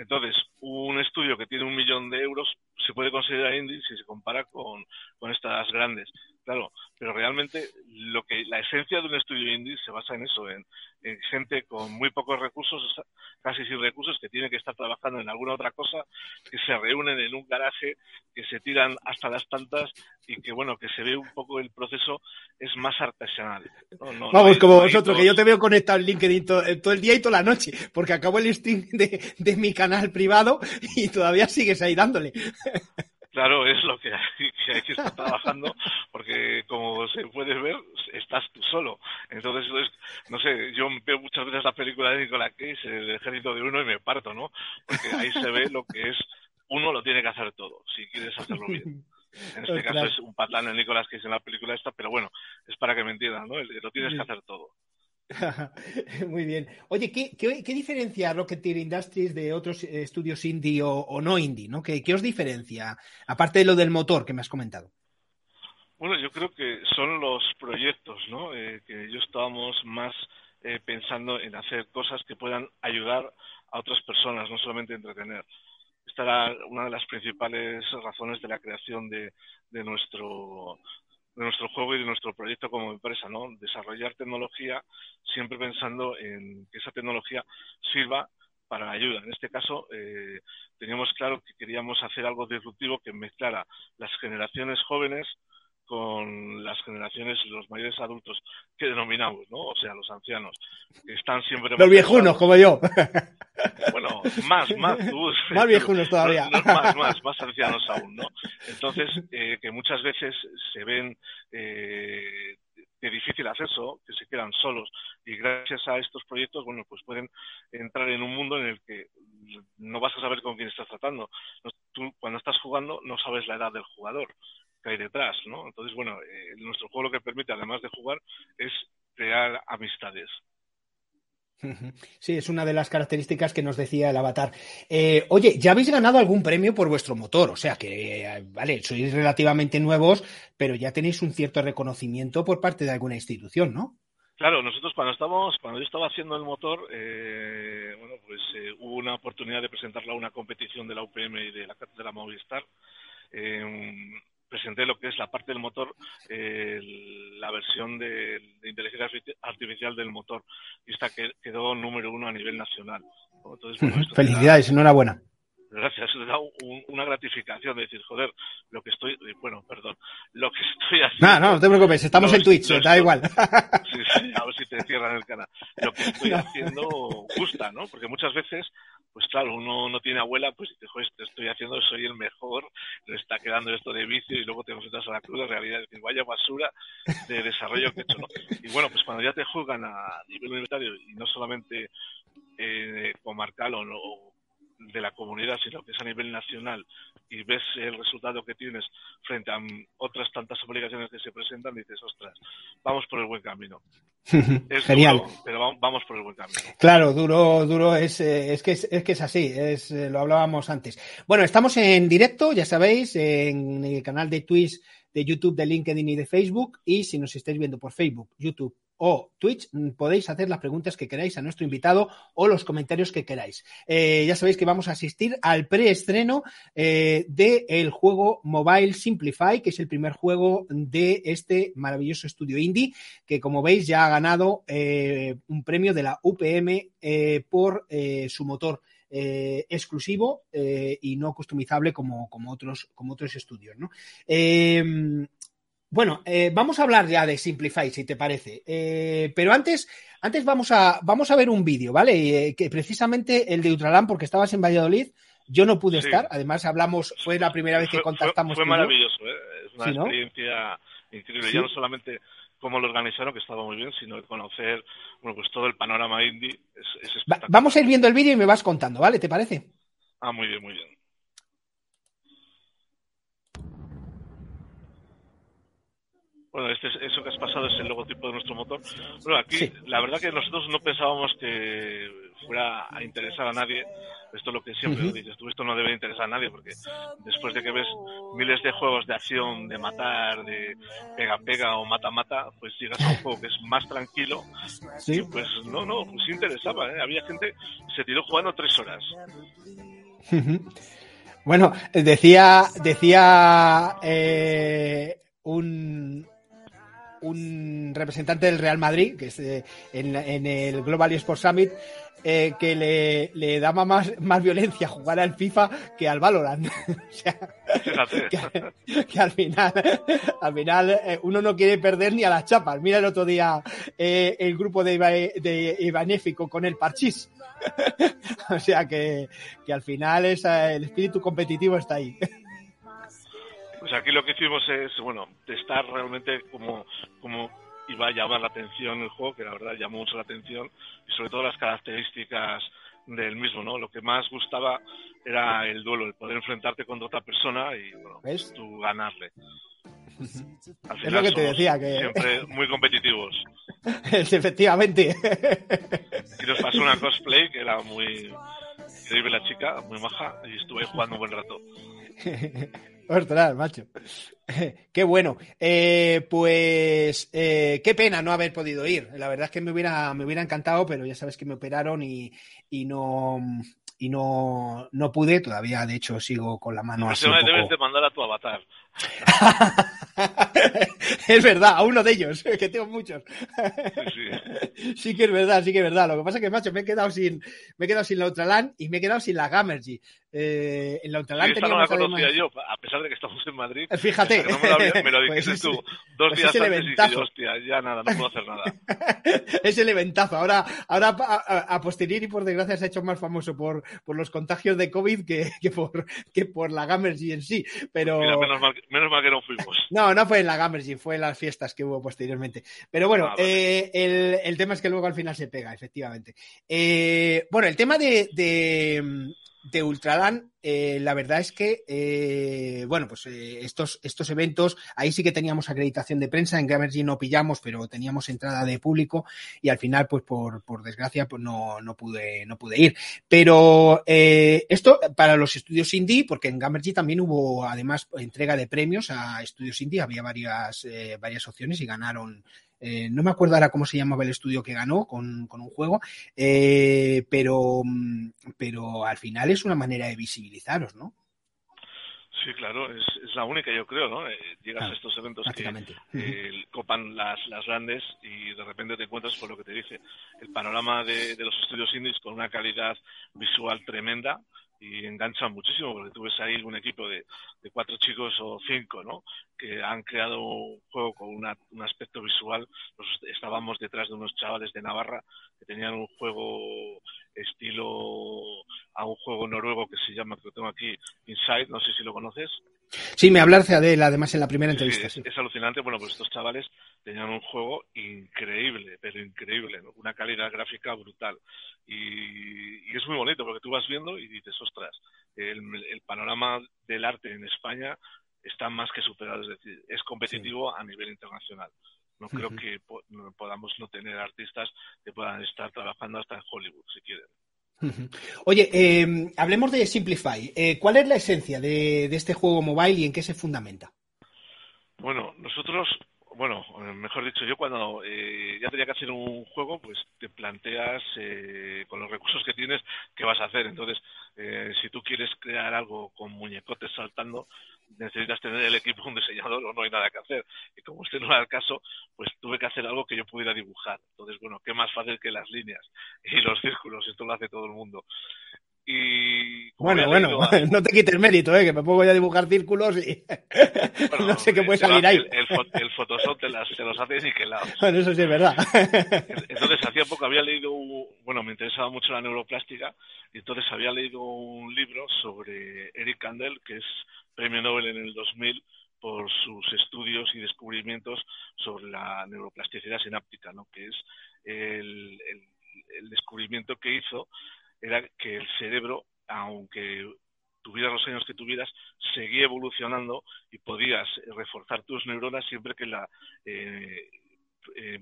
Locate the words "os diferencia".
62.14-62.96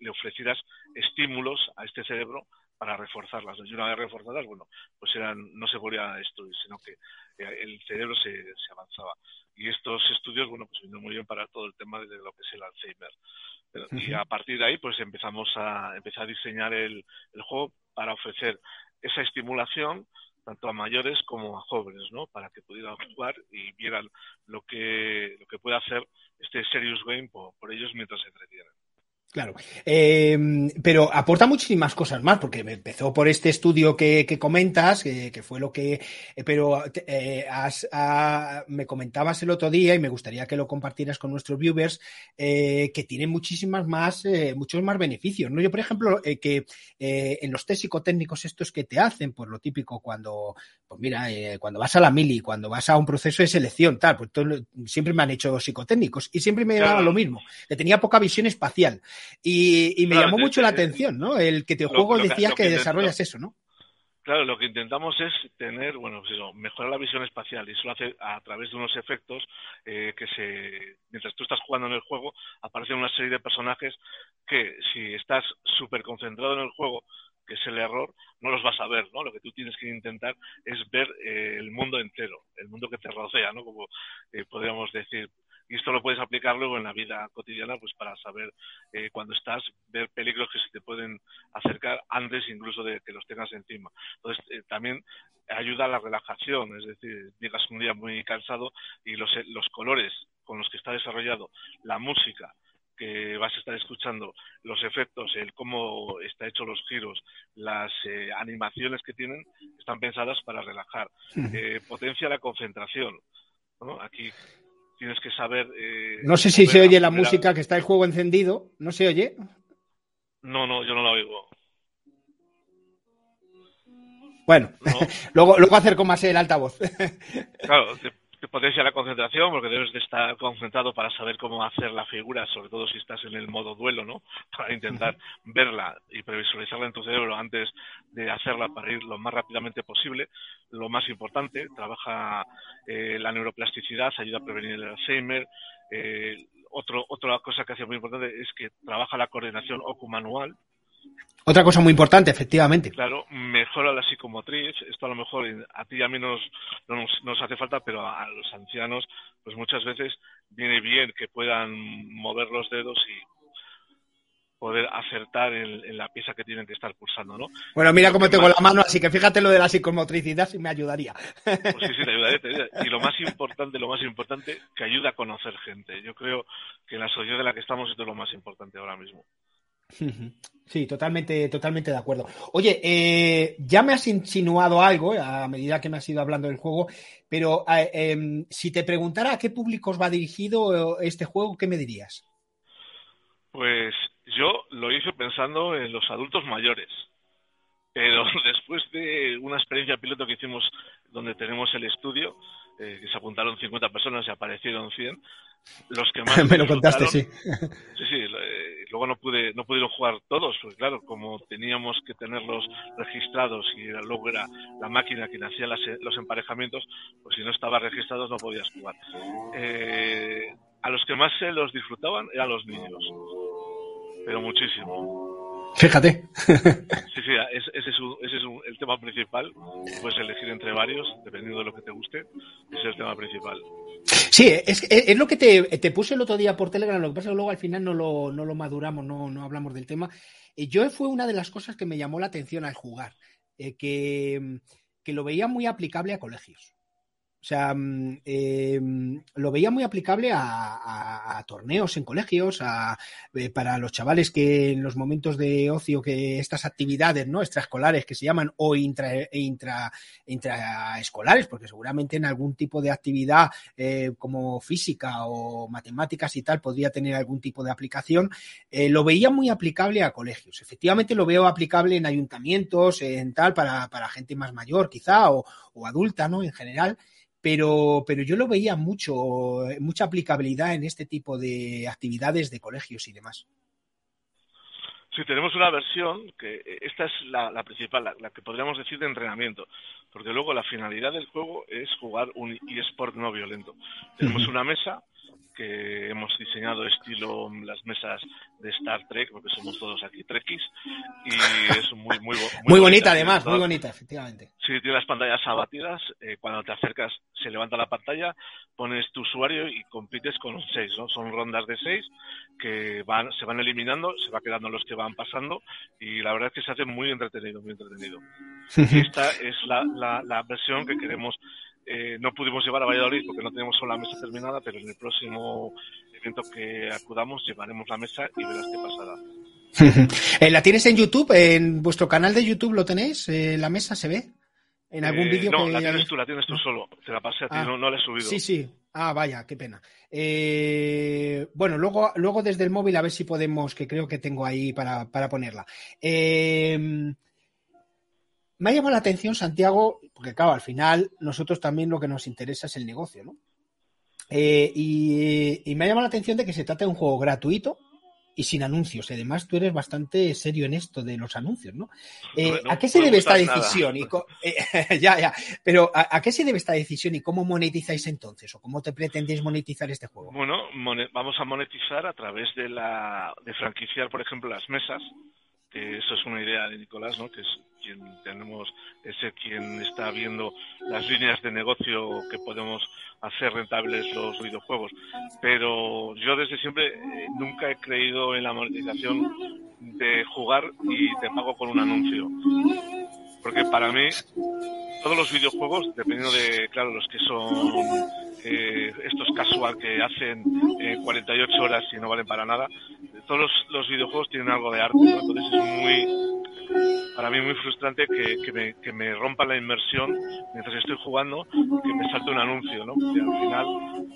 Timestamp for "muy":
11.02-11.14, 97.94-98.22, 147.86-147.96, 151.80-151.92, 245.46-245.66, 249.70-249.84, 269.30-269.48, 301.94-302.16, 302.20-302.36, 302.36-302.48, 302.64-302.80, 303.44-303.58, 316.84-317.10, 317.60-317.72, 405.64-406.47, 407.40-407.54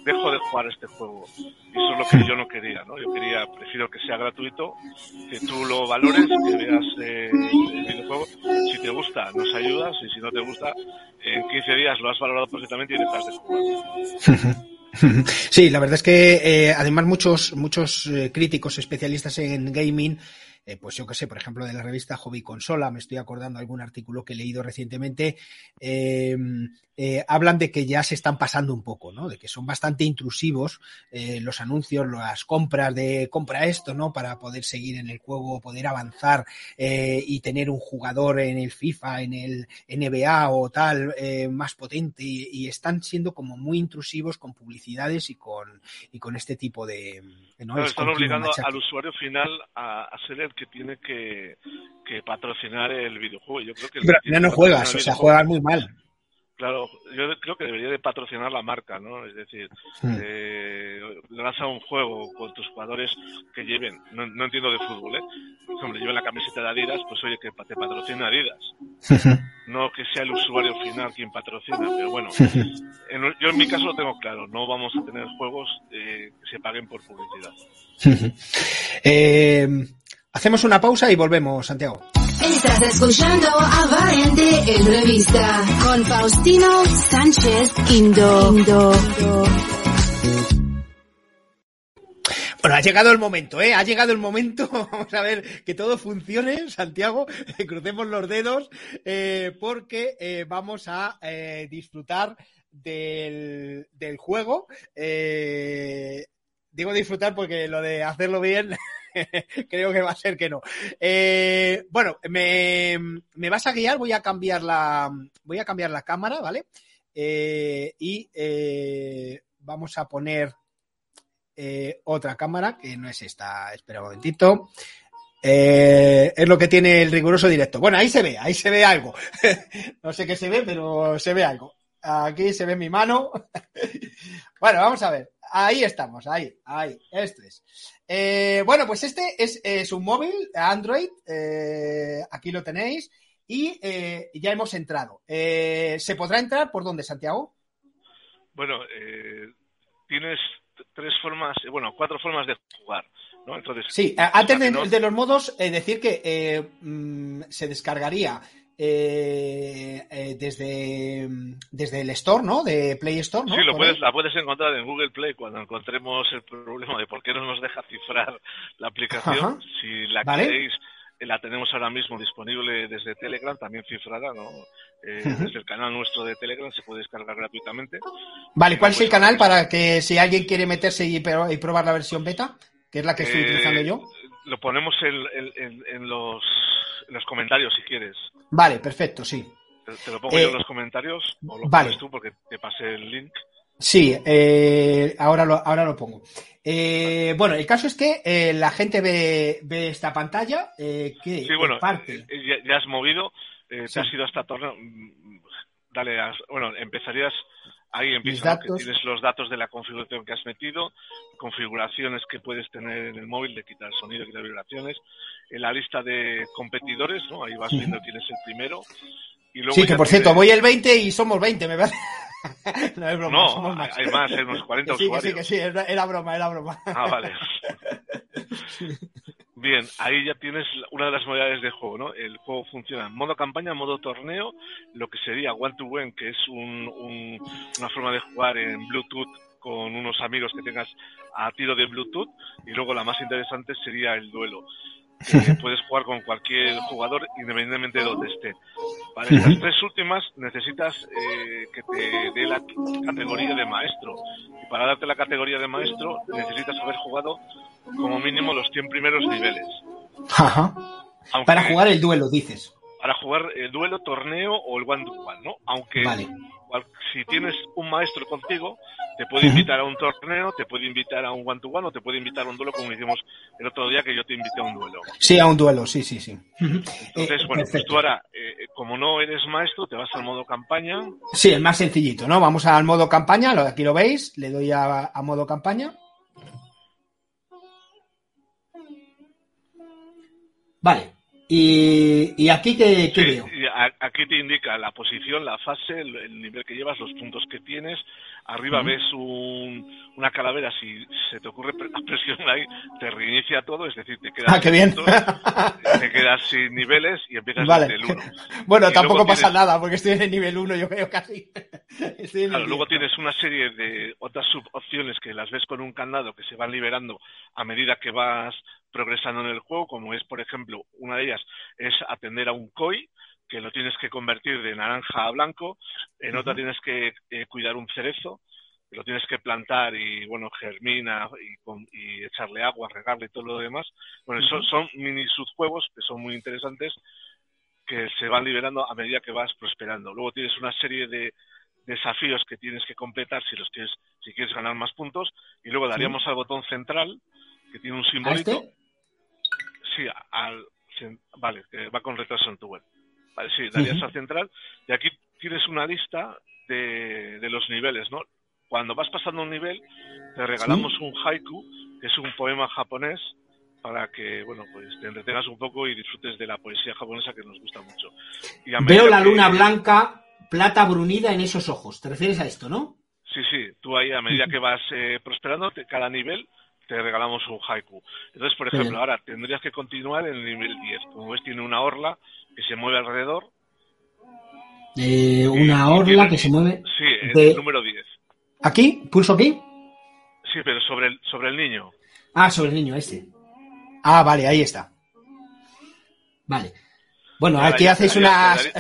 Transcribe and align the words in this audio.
dejo 0.05 0.31
de 0.31 0.39
jugar 0.39 0.67
este 0.69 0.87
juego. 0.87 1.25
Y 1.37 1.43
eso 1.71 1.93
es 1.93 1.99
lo 1.99 2.05
que 2.21 2.29
yo 2.29 2.37
no 2.37 2.49
quería, 2.49 2.85
¿no? 2.85 2.99
Yo 2.99 3.13
quería, 3.13 3.47
prefiero 3.59 3.89
que 3.91 3.99
sea 4.01 4.17
gratuito, 4.17 4.75
que 5.31 5.41
tú 5.41 5.65
lo 5.65 5.87
valores, 5.87 6.27
que 6.27 6.57
veas 6.57 6.85
eh, 7.03 7.31
el 7.33 7.85
videojuego. 7.87 8.27
Si 8.73 8.81
te 8.81 8.91
gusta, 8.91 9.31
nos 9.35 9.55
ayudas 9.55 9.97
y 10.03 10.15
si 10.15 10.21
no 10.21 10.31
te 10.31 10.41
gusta, 10.41 10.73
en 11.25 11.49
15 11.49 11.75
días 11.75 12.01
lo 12.01 12.11
has 12.11 12.19
valorado 12.19 12.47
perfectamente 12.47 12.95
y 12.95 12.99
dejas 12.99 13.27
de 13.27 13.33
jugar. 13.33 14.57
Sí, 15.51 15.71
la 15.71 15.81
verdad 15.81 15.95
es 15.95 16.03
que 16.03 16.35
eh, 16.45 16.75
además 16.77 17.07
muchos, 17.07 17.55
muchos 17.57 18.07
eh, 18.09 18.31
críticos 18.31 18.79
especialistas 18.79 19.39
en 19.39 19.73
gaming 19.73 20.19
eh, 20.65 20.77
pues 20.77 20.95
yo 20.95 21.07
que 21.07 21.15
sé, 21.15 21.27
por 21.27 21.39
ejemplo, 21.39 21.67
de 21.67 21.73
la 21.73 21.83
revista 21.83 22.17
Hobby 22.17 22.43
Consola, 22.43 22.91
me 22.93 23.01
estoy 23.01 23.19
acordando 23.19 23.59
de 23.59 23.63
algún 23.63 23.81
artículo 23.81 24.25
que 24.25 24.35
he 24.35 24.37
leído 24.37 24.63
recientemente, 24.63 25.37
eh, 25.81 26.37
eh, 26.97 27.25
hablan 27.27 27.59
de 27.59 27.73
que 27.73 27.85
ya 27.85 28.03
se 28.05 28.15
están 28.15 28.39
pasando 28.39 28.73
un 28.73 28.83
poco, 28.83 29.11
¿no? 29.11 29.29
De 29.29 29.39
que 29.39 29.49
son 29.49 29.67
bastante 29.67 30.05
intrusivos 30.05 30.81
los 31.41 31.61
anuncios, 31.61 32.07
las 32.07 32.45
compras 32.45 32.95
de 32.95 33.29
compra 33.31 33.67
esto, 33.67 33.95
¿no? 33.95 34.13
Para 34.13 34.39
poder 34.39 34.63
seguir 34.63 34.99
en 34.99 35.09
el 35.09 35.19
juego, 35.19 35.61
poder 35.61 35.87
avanzar 35.87 36.45
y 36.77 37.41
tener 37.41 37.71
un 37.71 37.79
jugador 37.79 38.41
en 38.41 38.59
el 38.59 38.71
FIFA, 38.71 39.23
en 39.23 39.33
el 39.33 39.69
NBA 39.89 40.51
o 40.51 40.71
tal, 40.71 41.15
más 41.51 41.75
potente 41.75 42.23
y, 42.25 42.69
están 42.69 43.03
siendo 43.03 43.33
como 43.33 43.57
muy 43.57 43.79
intrusivos 43.79 44.37
con 44.37 44.53
publicidades 44.53 45.31
y 45.31 45.37
con, 45.37 45.81
y 46.13 46.19
con 46.19 46.37
este 46.37 46.57
tipo 46.57 46.87
de... 46.87 47.23
¿no? 47.65 47.83
están 47.85 48.09
obligando 48.09 48.51
al 48.65 48.77
usuario 48.77 49.13
final 49.13 49.49
a, 49.75 50.05
a 50.05 50.19
ser 50.27 50.41
el 50.41 50.55
que 50.55 50.67
tiene 50.67 50.99
que, 50.99 51.57
patrocinar 52.27 52.91
el 52.93 53.19
videojuego. 53.19 53.61
Yo 53.61 53.75
creo 53.75 53.89
que 53.89 54.01
Pero 54.01 54.19
al 54.19 54.23
final 54.23 54.43
no 54.43 54.51
juegas, 54.51 54.95
o 54.95 54.99
sea, 54.99 55.15
juegas 55.15 55.47
muy 55.47 55.61
mal. 55.61 55.89
Claro, 56.63 56.89
yo 57.17 57.25
creo 57.41 57.57
que 57.57 57.65
debería 57.65 57.89
de 57.89 57.99
patrocinar 57.99 58.53
la 58.53 58.63
marca, 58.63 59.01
¿no? 59.01 59.27
Es 59.27 59.35
decir, 59.35 59.69
eh, 60.05 61.01
lanza 61.31 61.67
un 61.67 61.81
juego 61.81 62.33
con 62.35 62.55
tus 62.55 62.69
jugadores 62.69 63.11
que 63.53 63.65
lleven, 63.65 64.01
no, 64.13 64.45
entiendo 64.45 64.71
de 64.71 64.79
fútbol, 64.79 65.17
¿eh? 65.17 65.23
Hombre, 65.83 65.99
lleven 65.99 66.15
la 66.15 66.23
camiseta 66.23 66.63
de 66.63 66.69
Adidas, 66.69 67.01
pues 67.09 67.21
oye, 67.25 67.37
que 67.43 67.51
te 67.67 67.75
patrocine 67.75 68.25
Adidas. 68.25 68.61
no 69.67 69.91
que 69.91 70.05
sea 70.15 70.23
el 70.23 70.31
usuario 70.31 70.81
final 70.85 71.13
quien 71.13 71.33
patrocina, 71.33 71.79
pero 71.81 72.13
bueno, 72.13 72.29
yo 73.41 73.49
en 73.49 73.57
mi 73.57 73.67
caso 73.67 73.87
lo 73.87 73.97
tengo 73.97 74.17
claro, 74.21 74.47
no 74.47 74.65
vamos 74.65 74.93
a 74.97 75.05
tener 75.05 75.27
juegos 75.37 75.69
eh, 75.91 76.31
que 76.45 76.49
se 76.49 76.61
paguen 76.61 76.87
por 76.87 77.03
publicidad. 77.03 77.53
eh, 79.03 79.67
hacemos 80.33 80.63
una 80.63 80.81
pausa 80.81 81.11
y 81.11 81.17
volvemos, 81.17 81.67
Santiago. 81.67 82.01
Estás 82.55 82.83
escuchando 82.83 83.49
a 83.49 83.87
Valiente 83.87 84.75
Entrevista 84.77 85.65
con 85.83 86.05
Faustino 86.05 86.85
Sánchez 86.85 87.73
Indo. 87.91 88.53
Bueno, 92.61 92.77
ha 92.77 92.81
llegado 92.83 93.11
el 93.11 93.19
momento, 93.19 93.61
¿eh? 93.63 93.73
Ha 93.73 93.83
llegado 93.83 94.13
el 94.13 94.19
momento. 94.19 94.69
Vamos 94.93 95.15
a 95.15 95.23
ver 95.23 95.65
que 95.65 95.75
todo 95.75 95.97
funcione, 95.97 96.69
Santiago. 96.69 97.27
Crucemos 97.67 98.07
los 98.07 98.29
dedos 98.29 98.69
eh, 99.07 99.57
porque 99.59 100.17
eh, 100.21 100.45
vamos 100.47 100.89
a 100.89 101.19
eh, 101.23 101.69
disfrutar 101.71 102.37
del, 102.71 103.89
del 103.93 104.19
juego. 104.19 104.67
digo 104.95 106.93
disfrutar 106.93 107.35
porque 107.35 107.67
lo 107.67 107.81
de 107.81 108.05
hacerlo 108.05 108.41
bien 108.41 108.77
creo 109.69 109.93
que 109.93 110.03
va 110.03 110.11
a 110.11 110.17
ser 110.17 110.37
que 110.37 110.49
no. 110.49 110.61
Eh, 110.99 111.85
bueno, 111.91 112.19
me, 112.29 112.99
vas 113.51 113.67
a 113.67 113.73
guiar, 113.73 113.99
voy 113.99 114.13
a 114.13 114.21
cambiar 114.21 114.63
la, 114.63 115.11
voy 115.45 115.59
a 115.59 115.65
cambiar 115.65 115.91
la 115.91 116.03
cámara, 116.03 116.41
¿vale? 116.41 116.67
Eh, 117.15 117.95
y 117.99 118.31
eh, 118.33 119.43
vamos 119.59 119.97
a 119.99 120.09
poner 120.09 120.55
otra 122.05 122.35
cámara, 122.35 122.77
que 122.77 122.97
no 122.97 123.09
es 123.09 123.23
esta, 123.23 123.73
espera 123.73 124.01
un 124.01 124.07
momentito. 124.07 124.71
es 125.41 126.49
lo 126.49 126.59
que 126.59 126.67
tiene 126.67 127.03
el 127.03 127.13
riguroso 127.13 127.47
directo. 127.49 127.79
Bueno, 127.79 127.99
ahí 127.99 128.09
se 128.09 128.23
ve, 128.23 128.37
ahí 128.37 128.55
se 128.55 128.71
ve 128.71 128.85
algo. 128.85 129.15
no 130.03 130.13
sé 130.13 130.27
qué 130.27 130.35
se 130.35 130.49
ve, 130.49 130.63
pero 130.65 131.19
se 131.21 131.35
ve 131.35 131.45
algo. 131.45 131.75
Aquí 132.03 132.53
se 132.53 132.67
ve 132.67 132.75
mi 132.75 132.91
mano. 132.91 133.31
bueno, 134.61 134.81
vamos 134.81 135.03
a 135.03 135.11
ver. 135.11 135.33
Ahí 135.55 135.85
estamos, 135.85 136.27
ahí, 136.27 136.59
ahí, 136.65 136.99
esto 137.13 137.43
es. 137.43 137.63
Eh, 138.15 138.63
bueno, 138.67 138.87
pues 138.87 139.05
este 139.05 139.37
es, 139.39 139.91
un 139.91 140.05
móvil 140.05 140.35
Android, 140.55 141.09
eh, 141.27 142.21
aquí 142.31 142.51
lo 142.53 142.63
tenéis, 142.63 143.11
y 143.47 143.81
eh, 143.83 144.31
ya 144.35 144.53
hemos 144.53 144.75
entrado. 144.75 145.23
¿Se 145.27 146.15
podrá 146.15 146.39
entrar 146.39 146.71
por 146.71 146.85
dónde, 146.85 147.05
Santiago? 147.05 147.55
Bueno, 148.53 148.81
tienes 150.07 150.39
tres 150.93 151.15
formas, 151.23 151.57
bueno, 151.71 151.95
cuatro 151.97 152.19
formas 152.19 152.47
de 152.47 152.55
jugar. 152.85 153.03
¿no? 153.47 153.57
Entonces, 153.57 153.87
sí, 153.89 154.15
antes 154.19 154.91
de, 154.91 155.01
los 155.01 155.13
modos, 155.13 155.57
decir 155.57 155.99
que 155.99 156.69
mm, 156.83 157.45
se 157.49 157.67
descargaría 157.67 158.43
eh, 158.79 160.07
eh, 160.11 160.37
desde, 160.39 161.29
desde 161.71 162.01
el 162.01 162.11
Store, 162.11 162.43
¿no? 162.43 162.65
De 162.65 162.97
Play 163.01 163.19
Store, 163.21 163.45
¿no? 163.47 163.55
Sí, 163.55 163.63
lo 163.63 163.77
puedes, 163.77 163.99
la 164.01 164.13
puedes 164.13 164.35
encontrar 164.35 164.75
en 164.75 164.85
Google 164.85 165.11
Play 165.11 165.35
cuando 165.35 165.61
encontremos 165.61 166.27
el 166.33 166.43
problema 166.43 166.99
de 166.99 167.07
por 167.07 167.23
qué 167.23 167.33
no 167.33 167.45
nos 167.45 167.61
deja 167.61 167.83
cifrar 167.83 168.41
la 168.79 168.89
aplicación. 168.89 169.61
Si 169.81 170.07
la 170.09 170.25
queréis, 170.25 170.73
eh, 171.19 171.27
la 171.27 171.39
tenemos 171.39 171.69
ahora 171.73 171.91
mismo 171.91 172.19
disponible 172.19 172.89
desde 172.89 173.15
Telegram, 173.15 173.57
también 173.57 173.85
cifrada, 173.89 174.33
¿no? 174.35 174.49
Desde 175.03 175.59
el 175.59 175.65
canal 175.65 175.93
nuestro 175.93 176.25
de 176.25 176.37
Telegram 176.37 176.71
se 176.73 176.83
puede 176.83 177.01
descargar 177.01 177.35
gratuitamente. 177.37 177.99
Vale, 178.55 178.79
¿cuál 178.79 178.93
es 178.93 179.01
el 179.01 179.09
canal 179.09 179.37
para 179.37 179.69
que 179.69 180.01
si 180.01 180.17
alguien 180.17 180.45
quiere 180.45 180.65
meterse 180.65 181.05
y, 181.05 181.17
y 181.17 181.57
probar 181.57 181.85
la 181.85 181.93
versión 181.93 182.23
beta, 182.23 182.57
que 182.91 183.01
es 183.01 183.05
la 183.05 183.17
que 183.17 183.25
estoy 183.25 183.43
utilizando 183.43 183.81
yo? 183.83 184.01
Lo 184.45 184.59
ponemos 184.59 184.95
en, 185.03 185.85
en 185.87 186.09
los 186.09 186.43
los 187.13 187.25
comentarios 187.25 187.73
si 187.75 187.83
quieres. 187.83 188.17
Vale, 188.51 188.79
perfecto, 188.79 189.25
sí. 189.25 189.47
Te, 189.85 190.11
lo 190.11 190.21
pongo 190.21 190.39
yo 190.39 190.45
en 190.45 190.51
eh, 190.51 190.59
los 190.59 190.67
comentarios 190.67 191.39
o 191.47 191.59
lo 191.59 191.69
vale. 191.69 191.87
pones 191.87 191.99
tú 191.99 192.11
porque 192.11 192.33
te 192.49 192.59
pasé 192.59 192.95
el 192.95 193.11
link. 193.11 193.33
Sí, 193.79 194.17
eh, 194.25 195.15
ahora, 195.19 195.45
lo, 195.45 195.55
ahora 195.55 195.85
lo 195.85 195.97
pongo. 195.97 196.23
Eh, 196.63 197.35
bueno, 197.37 197.55
el 197.55 197.67
caso 197.67 197.89
es 197.89 197.97
que 197.97 198.53
la 198.55 198.71
gente 198.71 199.01
ve, 199.01 199.59
ve 199.65 199.89
esta 199.89 200.13
pantalla 200.13 200.71
que 200.77 201.15
sí, 201.23 201.49
bueno, 201.59 201.81
parte... 201.81 202.25
Ya, 202.65 202.77
has 202.77 202.87
movido, 202.87 203.33
te 203.69 203.85
has 203.85 204.13
ido 204.13 204.25
hasta 204.25 204.45
torno. 204.45 204.75
Mm, 204.77 205.41
dale, 205.93 206.17
bueno, 206.49 206.77
empezarías 206.77 207.33
Ahí 207.93 208.15
empieza, 208.15 208.59
que 208.59 208.73
tienes 208.75 209.05
los 209.05 209.21
datos 209.21 209.51
de 209.51 209.59
la 209.59 209.69
configuración 209.69 210.25
que 210.25 210.33
has 210.33 210.45
metido, 210.47 210.93
configuraciones 211.37 212.23
que 212.31 212.41
puedes 212.41 212.71
tener 212.71 213.09
en 213.09 213.17
el 213.17 213.27
móvil 213.27 213.55
de 213.55 213.65
quitar 213.65 213.91
sonido, 214.01 214.25
quitar 214.25 214.43
vibraciones, 214.43 214.97
en 215.51 215.61
la 215.61 215.73
lista 215.73 216.03
de 216.03 216.47
competidores, 216.57 217.23
¿no? 217.31 217.45
Ahí 217.45 217.55
vas 217.55 217.71
viendo 217.71 218.01
quién 218.01 218.17
es 218.17 218.25
el 218.31 218.37
primero. 218.47 218.81
Y 219.53 219.61
luego 219.61 219.75
sí, 219.75 219.87
que 219.87 219.97
por 219.97 220.09
cierto, 220.09 220.33
voy 220.33 220.49
el 220.49 220.63
20 220.63 220.97
y 220.97 221.13
somos 221.13 221.39
20, 221.39 221.69
me 221.69 221.77
parece. 221.77 221.97
no 222.97 223.09
es 223.09 223.19
broma, 223.19 223.49
somos 223.49 223.77
más. 223.77 223.99
hay 223.99 224.07
más, 224.07 224.33
hay 224.33 224.43
unos 224.43 224.65
40 224.65 224.97
sí, 224.97 225.05
usuarios. 225.05 225.47
Sí, 225.47 225.55
que 225.55 225.55
sí, 225.63 225.83
era 225.87 226.07
broma, 226.07 226.35
era 226.35 226.49
broma. 226.49 226.79
Ah, 226.87 227.11
vale. 227.11 227.33
Bien, 229.63 229.87
ahí 230.01 230.25
ya 230.25 230.35
tienes 230.35 230.67
una 230.91 231.05
de 231.05 231.13
las 231.13 231.25
modalidades 231.25 231.63
de 231.63 231.71
juego, 231.71 231.97
¿no? 231.97 232.15
El 232.15 232.37
juego 232.39 232.65
funciona 232.65 233.07
en 233.07 233.15
modo 233.15 233.37
campaña, 233.37 233.73
modo 233.75 233.99
torneo, 233.99 234.53
lo 234.93 235.07
que 235.07 235.19
sería 235.19 235.53
one 235.53 235.73
to 235.79 235.85
one, 235.85 236.13
que 236.17 236.31
es 236.31 236.49
una 236.49 237.89
forma 237.91 238.11
de 238.11 238.19
jugar 238.19 238.59
en 238.59 238.89
Bluetooth 238.89 239.29
con 239.61 239.95
unos 239.95 240.21
amigos 240.21 240.51
que 240.53 240.63
tengas 240.63 240.89
a 241.37 241.53
tiro 241.53 241.77
de 241.77 241.87
Bluetooth, 241.87 242.29
y 242.67 242.73
luego 242.73 242.93
la 242.93 243.05
más 243.05 243.21
interesante 243.21 243.73
sería 243.85 244.15
el 244.15 244.33
duelo. 244.33 244.67
Puedes 245.61 245.81
jugar 245.89 246.05
con 246.05 246.21
cualquier 246.23 246.77
jugador 246.89 247.27
independientemente 247.41 247.99
de 247.99 248.05
donde 248.05 248.29
esté. 248.29 248.53
Para 249.15 249.29
estas 249.29 249.59
tres 249.59 249.83
últimas 249.83 250.25
necesitas 250.37 250.97
eh, 251.11 251.67
que 251.73 251.83
te 251.83 252.41
dé 252.41 252.47
la 252.47 252.61
categoría 253.05 253.55
de 253.55 253.67
maestro. 253.67 254.15
Y 254.63 254.71
para 254.71 254.87
darte 254.87 255.07
la 255.07 255.17
categoría 255.17 255.59
de 255.59 255.69
maestro 255.69 256.19
necesitas 256.29 256.77
haber 256.81 256.97
jugado 256.97 257.39
como 257.97 258.19
mínimo 258.19 258.53
los 258.55 258.69
100 258.73 258.89
primeros 258.89 259.27
niveles. 259.27 259.67
Ajá. 260.37 260.75
para 261.47 261.65
jugar 261.65 261.89
el 261.89 262.01
duelo, 262.01 262.29
dices. 262.29 262.73
Para 263.03 263.15
jugar 263.15 263.43
el 263.57 263.73
duelo, 263.73 263.99
torneo 263.99 264.55
o 264.55 264.79
el 264.79 264.89
one 264.89 265.05
to 265.05 265.11
one, 265.11 265.41
¿no? 265.43 265.57
Aunque 265.67 266.05
si 267.13 267.25
tienes 267.25 267.55
un 267.75 267.91
maestro 267.91 268.25
contigo, 268.27 268.79
te 269.19 269.27
puede 269.27 269.49
invitar 269.49 269.81
a 269.81 269.85
un 269.85 269.97
torneo, 269.97 270.53
te 270.57 270.65
puede 270.65 270.87
invitar 270.87 271.25
a 271.25 271.33
un 271.33 271.43
one 271.45 271.61
to 271.61 271.69
one 271.69 271.89
o 271.89 271.91
te 271.91 272.01
puede 272.01 272.19
invitar 272.19 272.47
a 272.47 272.51
un 272.51 272.57
duelo, 272.57 272.73
como 272.73 272.93
hicimos 272.93 273.19
el 273.59 273.67
otro 273.67 273.91
día 273.91 274.03
que 274.03 274.15
yo 274.15 274.25
te 274.25 274.35
invité 274.35 274.61
a 274.61 274.63
un 274.63 274.75
duelo. 274.75 275.01
Sí, 275.19 275.39
a 275.39 275.47
un 275.47 275.57
duelo, 275.57 275.85
sí, 275.85 276.03
sí, 276.05 276.21
sí. 276.21 276.39
Entonces, 276.61 277.47
bueno, 277.49 277.65
pues 277.71 277.85
tú 277.85 277.97
ahora, 277.97 278.23
eh, 278.33 278.67
como 278.73 278.97
no 278.97 279.21
eres 279.21 279.45
maestro, 279.49 279.87
te 279.89 279.97
vas 279.97 280.09
al 280.15 280.23
modo 280.23 280.45
campaña. 280.45 281.01
Sí, 281.33 281.51
el 281.51 281.61
más 281.61 281.77
sencillito, 281.77 282.29
¿no? 282.29 282.41
Vamos 282.41 282.65
al 282.67 282.85
modo 282.85 283.09
campaña, 283.09 283.51
aquí 283.67 283.83
lo 283.83 283.93
veis, 283.93 284.33
le 284.39 284.51
doy 284.51 284.71
a 284.73 285.11
modo 285.23 285.45
campaña. 285.45 285.93
Vale. 290.81 291.12
¿Y, 291.55 292.49
aquí 292.49 292.79
qué, 292.79 293.13
veo? 293.15 293.45
Aquí 294.01 294.27
te 294.27 294.39
indica 294.39 294.79
la 294.79 294.91
posición, 294.93 295.45
la 295.45 295.59
fase, 295.59 296.01
el, 296.01 296.41
nivel 296.41 296.65
que 296.65 296.75
llevas, 296.75 296.99
los 296.99 297.13
puntos 297.13 297.45
que 297.51 297.61
tienes. 297.61 297.99
Arriba 298.47 298.83
ves 298.83 299.03
una 299.13 300.31
calavera, 300.31 300.73
si 300.81 301.05
se 301.31 301.41
te 301.41 301.49
ocurre 301.49 301.75
presionar 302.07 302.49
ahí, 302.49 302.65
te 302.99 303.11
reinicia 303.11 303.61
todo, 303.61 303.87
es 303.87 303.95
decir, 303.95 304.19
te 304.23 304.33
quedas, 304.33 304.51
ah, 304.51 304.61
qué 304.61 304.71
bien. 304.71 304.95
te 306.01 306.11
quedas 306.11 306.43
sin 306.49 306.75
niveles 306.75 307.21
y 307.29 307.37
empiezas 307.37 307.69
desde 307.69 307.95
el 307.97 308.05
1. 308.07 308.23
Bueno, 308.67 308.91
tampoco 308.91 309.27
pasa 309.27 309.51
nada, 309.51 309.79
porque 309.79 309.97
estoy 309.97 310.13
en 310.13 310.23
el 310.23 310.31
nivel 310.31 310.57
1, 310.57 310.77
yo 310.77 310.89
creo 310.89 311.11
casi. 311.11 311.51
claro, 312.33 312.67
luego 312.67 312.87
tienes 312.87 313.17
una 313.19 313.33
serie 313.35 313.69
de 313.71 314.15
otras 314.21 314.47
subopciones 314.47 315.19
que 315.21 315.35
las 315.35 315.51
ves 315.51 315.67
con 315.67 315.83
un 315.83 315.93
candado 315.93 316.33
que 316.33 316.45
se 316.45 316.57
van 316.57 316.71
liberando 316.71 317.21
a 317.55 317.65
medida 317.65 317.99
que 318.01 318.11
vas 318.11 318.55
progresando 318.93 319.41
en 319.41 319.49
el 319.49 319.61
juego, 319.61 319.87
como 319.87 320.15
es, 320.15 320.23
por 320.25 320.41
ejemplo, 320.41 320.83
una 320.99 321.17
de 321.17 321.25
ellas 321.25 321.41
es 321.79 321.95
atender 322.09 322.49
a 322.49 322.53
un 322.53 322.71
koi, 322.71 323.09
que 323.49 323.61
lo 323.61 323.71
tienes 323.71 323.95
que 323.99 324.09
convertir 324.09 324.63
de 324.63 324.75
naranja 324.75 325.27
a 325.27 325.31
blanco, 325.31 325.77
en 326.19 326.37
otra 326.37 326.55
tienes 326.55 326.79
que 326.81 327.13
eh, 327.31 327.47
cuidar 327.47 327.77
un 327.77 327.87
cerezo, 327.89 328.41
que 328.89 328.97
lo 328.97 329.05
tienes 329.05 329.27
que 329.27 329.39
plantar 329.39 329.95
y, 329.95 330.27
bueno, 330.27 330.49
germina 330.59 331.29
y, 331.93 332.25
echarle 332.25 332.63
agua, 332.63 332.89
regarle 332.93 333.27
y 333.27 333.29
todo 333.29 333.45
lo 333.45 333.59
demás. 333.59 333.87
Bueno, 334.25 334.47
son, 334.49 334.63
son 334.65 334.89
mini 334.95 335.27
subjuegos 335.27 335.87
que 335.95 336.01
son 336.01 336.23
muy 336.23 336.35
interesantes, 336.35 336.95
que 337.87 338.09
se 338.19 338.29
van 338.29 338.45
liberando 338.45 338.89
a 338.89 338.95
medida 338.95 339.21
que 339.21 339.33
vas 339.33 339.53
prosperando. 339.59 340.15
Luego 340.15 340.33
tienes 340.33 340.57
una 340.59 340.73
serie 340.73 341.07
de 341.09 341.35
desafíos 341.87 342.43
que 342.49 342.57
tienes 342.57 342.85
que 342.87 342.95
completar 342.95 343.43
si 343.51 343.57
los 343.57 343.69
quieres, 343.71 343.93
si 344.21 344.33
quieres 344.33 344.55
ganar 344.55 344.75
más 344.75 344.93
puntos, 344.93 345.31
y 345.63 345.71
luego 345.71 345.89
daríamos 345.89 346.27
al 346.27 346.37
botón 346.37 346.63
central, 346.65 347.21
que 347.73 347.79
tiene 347.81 347.99
un 347.99 348.05
simbolito. 348.05 348.63
Sí, 349.97 350.07
al, 350.31 350.65
vale, 351.39 351.65
va 351.95 352.01
con 352.01 352.17
retraso 352.17 352.51
en 352.51 352.59
tu 352.59 352.67
web. 352.67 352.83
Vale, 353.35 353.51
sí, 353.57 353.69
darías 353.71 354.03
a 354.03 354.11
central 354.11 354.51
y 354.87 354.93
aquí 354.93 355.09
tienes 355.41 355.67
una 355.69 355.87
lista 355.87 356.37
de, 356.69 357.39
de 357.41 357.51
los 357.51 357.69
niveles, 357.71 358.11
¿no? 358.11 358.21
Cuando 358.69 358.95
vas 358.95 359.09
pasando 359.11 359.43
un 359.43 359.51
nivel, 359.51 359.81
te 360.35 360.47
regalamos 360.47 360.99
un 361.01 361.13
haiku, 361.25 361.65
que 362.01 362.07
es 362.07 362.19
un 362.19 362.33
poema 362.37 362.69
japonés, 362.69 363.21
para 363.83 364.09
que, 364.11 364.43
bueno, 364.45 364.65
pues 364.73 364.89
te 365.01 365.09
entretengas 365.09 365.47
un 365.49 365.59
poco 365.59 365.87
y 365.87 365.95
disfrutes 365.95 366.39
de 366.39 366.47
la 366.47 366.57
poesía 366.57 366.95
japonesa 366.95 367.35
que 367.35 367.43
nos 367.43 367.59
gusta 367.61 367.83
mucho. 367.83 368.09
Veo 368.87 369.09
la 369.09 369.21
luna 369.21 369.49
blanca, 369.49 370.25
plata 370.51 370.87
brunida 370.87 371.33
en 371.33 371.41
esos 371.41 371.69
ojos. 371.69 372.01
¿Te 372.01 372.09
refieres 372.09 372.41
a 372.41 372.47
esto, 372.47 372.69
no? 372.69 372.97
Sí, 373.35 373.41
sí. 373.51 373.73
Tú 373.81 373.97
ahí, 373.97 374.13
a 374.13 374.23
medida 374.23 374.47
que 374.47 374.59
vas 374.59 374.81
eh, 374.93 375.19
prosperando, 375.23 375.73
cada 375.89 376.09
nivel 376.09 376.49
te 376.87 377.01
regalamos 377.01 377.43
un 377.49 377.59
haiku. 377.67 378.03
Entonces, 378.35 378.57
por 378.57 378.69
ejemplo, 378.69 378.99
ahora 378.99 379.21
tendrías 379.25 379.61
que 379.61 379.71
continuar 379.71 380.27
en 380.27 380.35
el 380.35 380.45
nivel 380.45 380.81
10. 380.81 381.03
Como 381.13 381.31
ves, 381.31 381.43
tiene 381.45 381.63
una 381.63 381.81
orla 381.81 382.19
que 382.55 382.63
se 382.63 382.77
mueve 382.77 382.99
alrededor. 382.99 383.51
Eh, 384.97 385.49
una 385.49 385.91
orla 385.91 386.29
que 386.29 386.39
se 386.39 386.51
mueve. 386.51 386.83
Sí, 386.99 387.39
el 387.41 387.57
número 387.57 387.83
10. 387.83 388.05
¿Aquí? 388.63 389.09
¿Pulso 389.11 389.35
aquí? 389.35 389.59
Sí, 390.53 390.61
pero 390.65 390.81
sobre 390.83 391.09
el, 391.09 391.21
sobre 391.31 391.49
el 391.49 391.57
niño. 391.57 391.91
Ah, 392.35 392.51
sobre 392.51 392.71
el 392.71 392.77
niño, 392.77 392.95
este. 392.95 393.27
Ah, 394.05 394.23
vale, 394.23 394.47
ahí 394.47 394.61
está. 394.61 394.91
Vale. 396.47 396.73
Bueno, 397.43 397.61
aquí 397.61 397.89
hacéis 397.89 398.15
unas, 398.15 398.71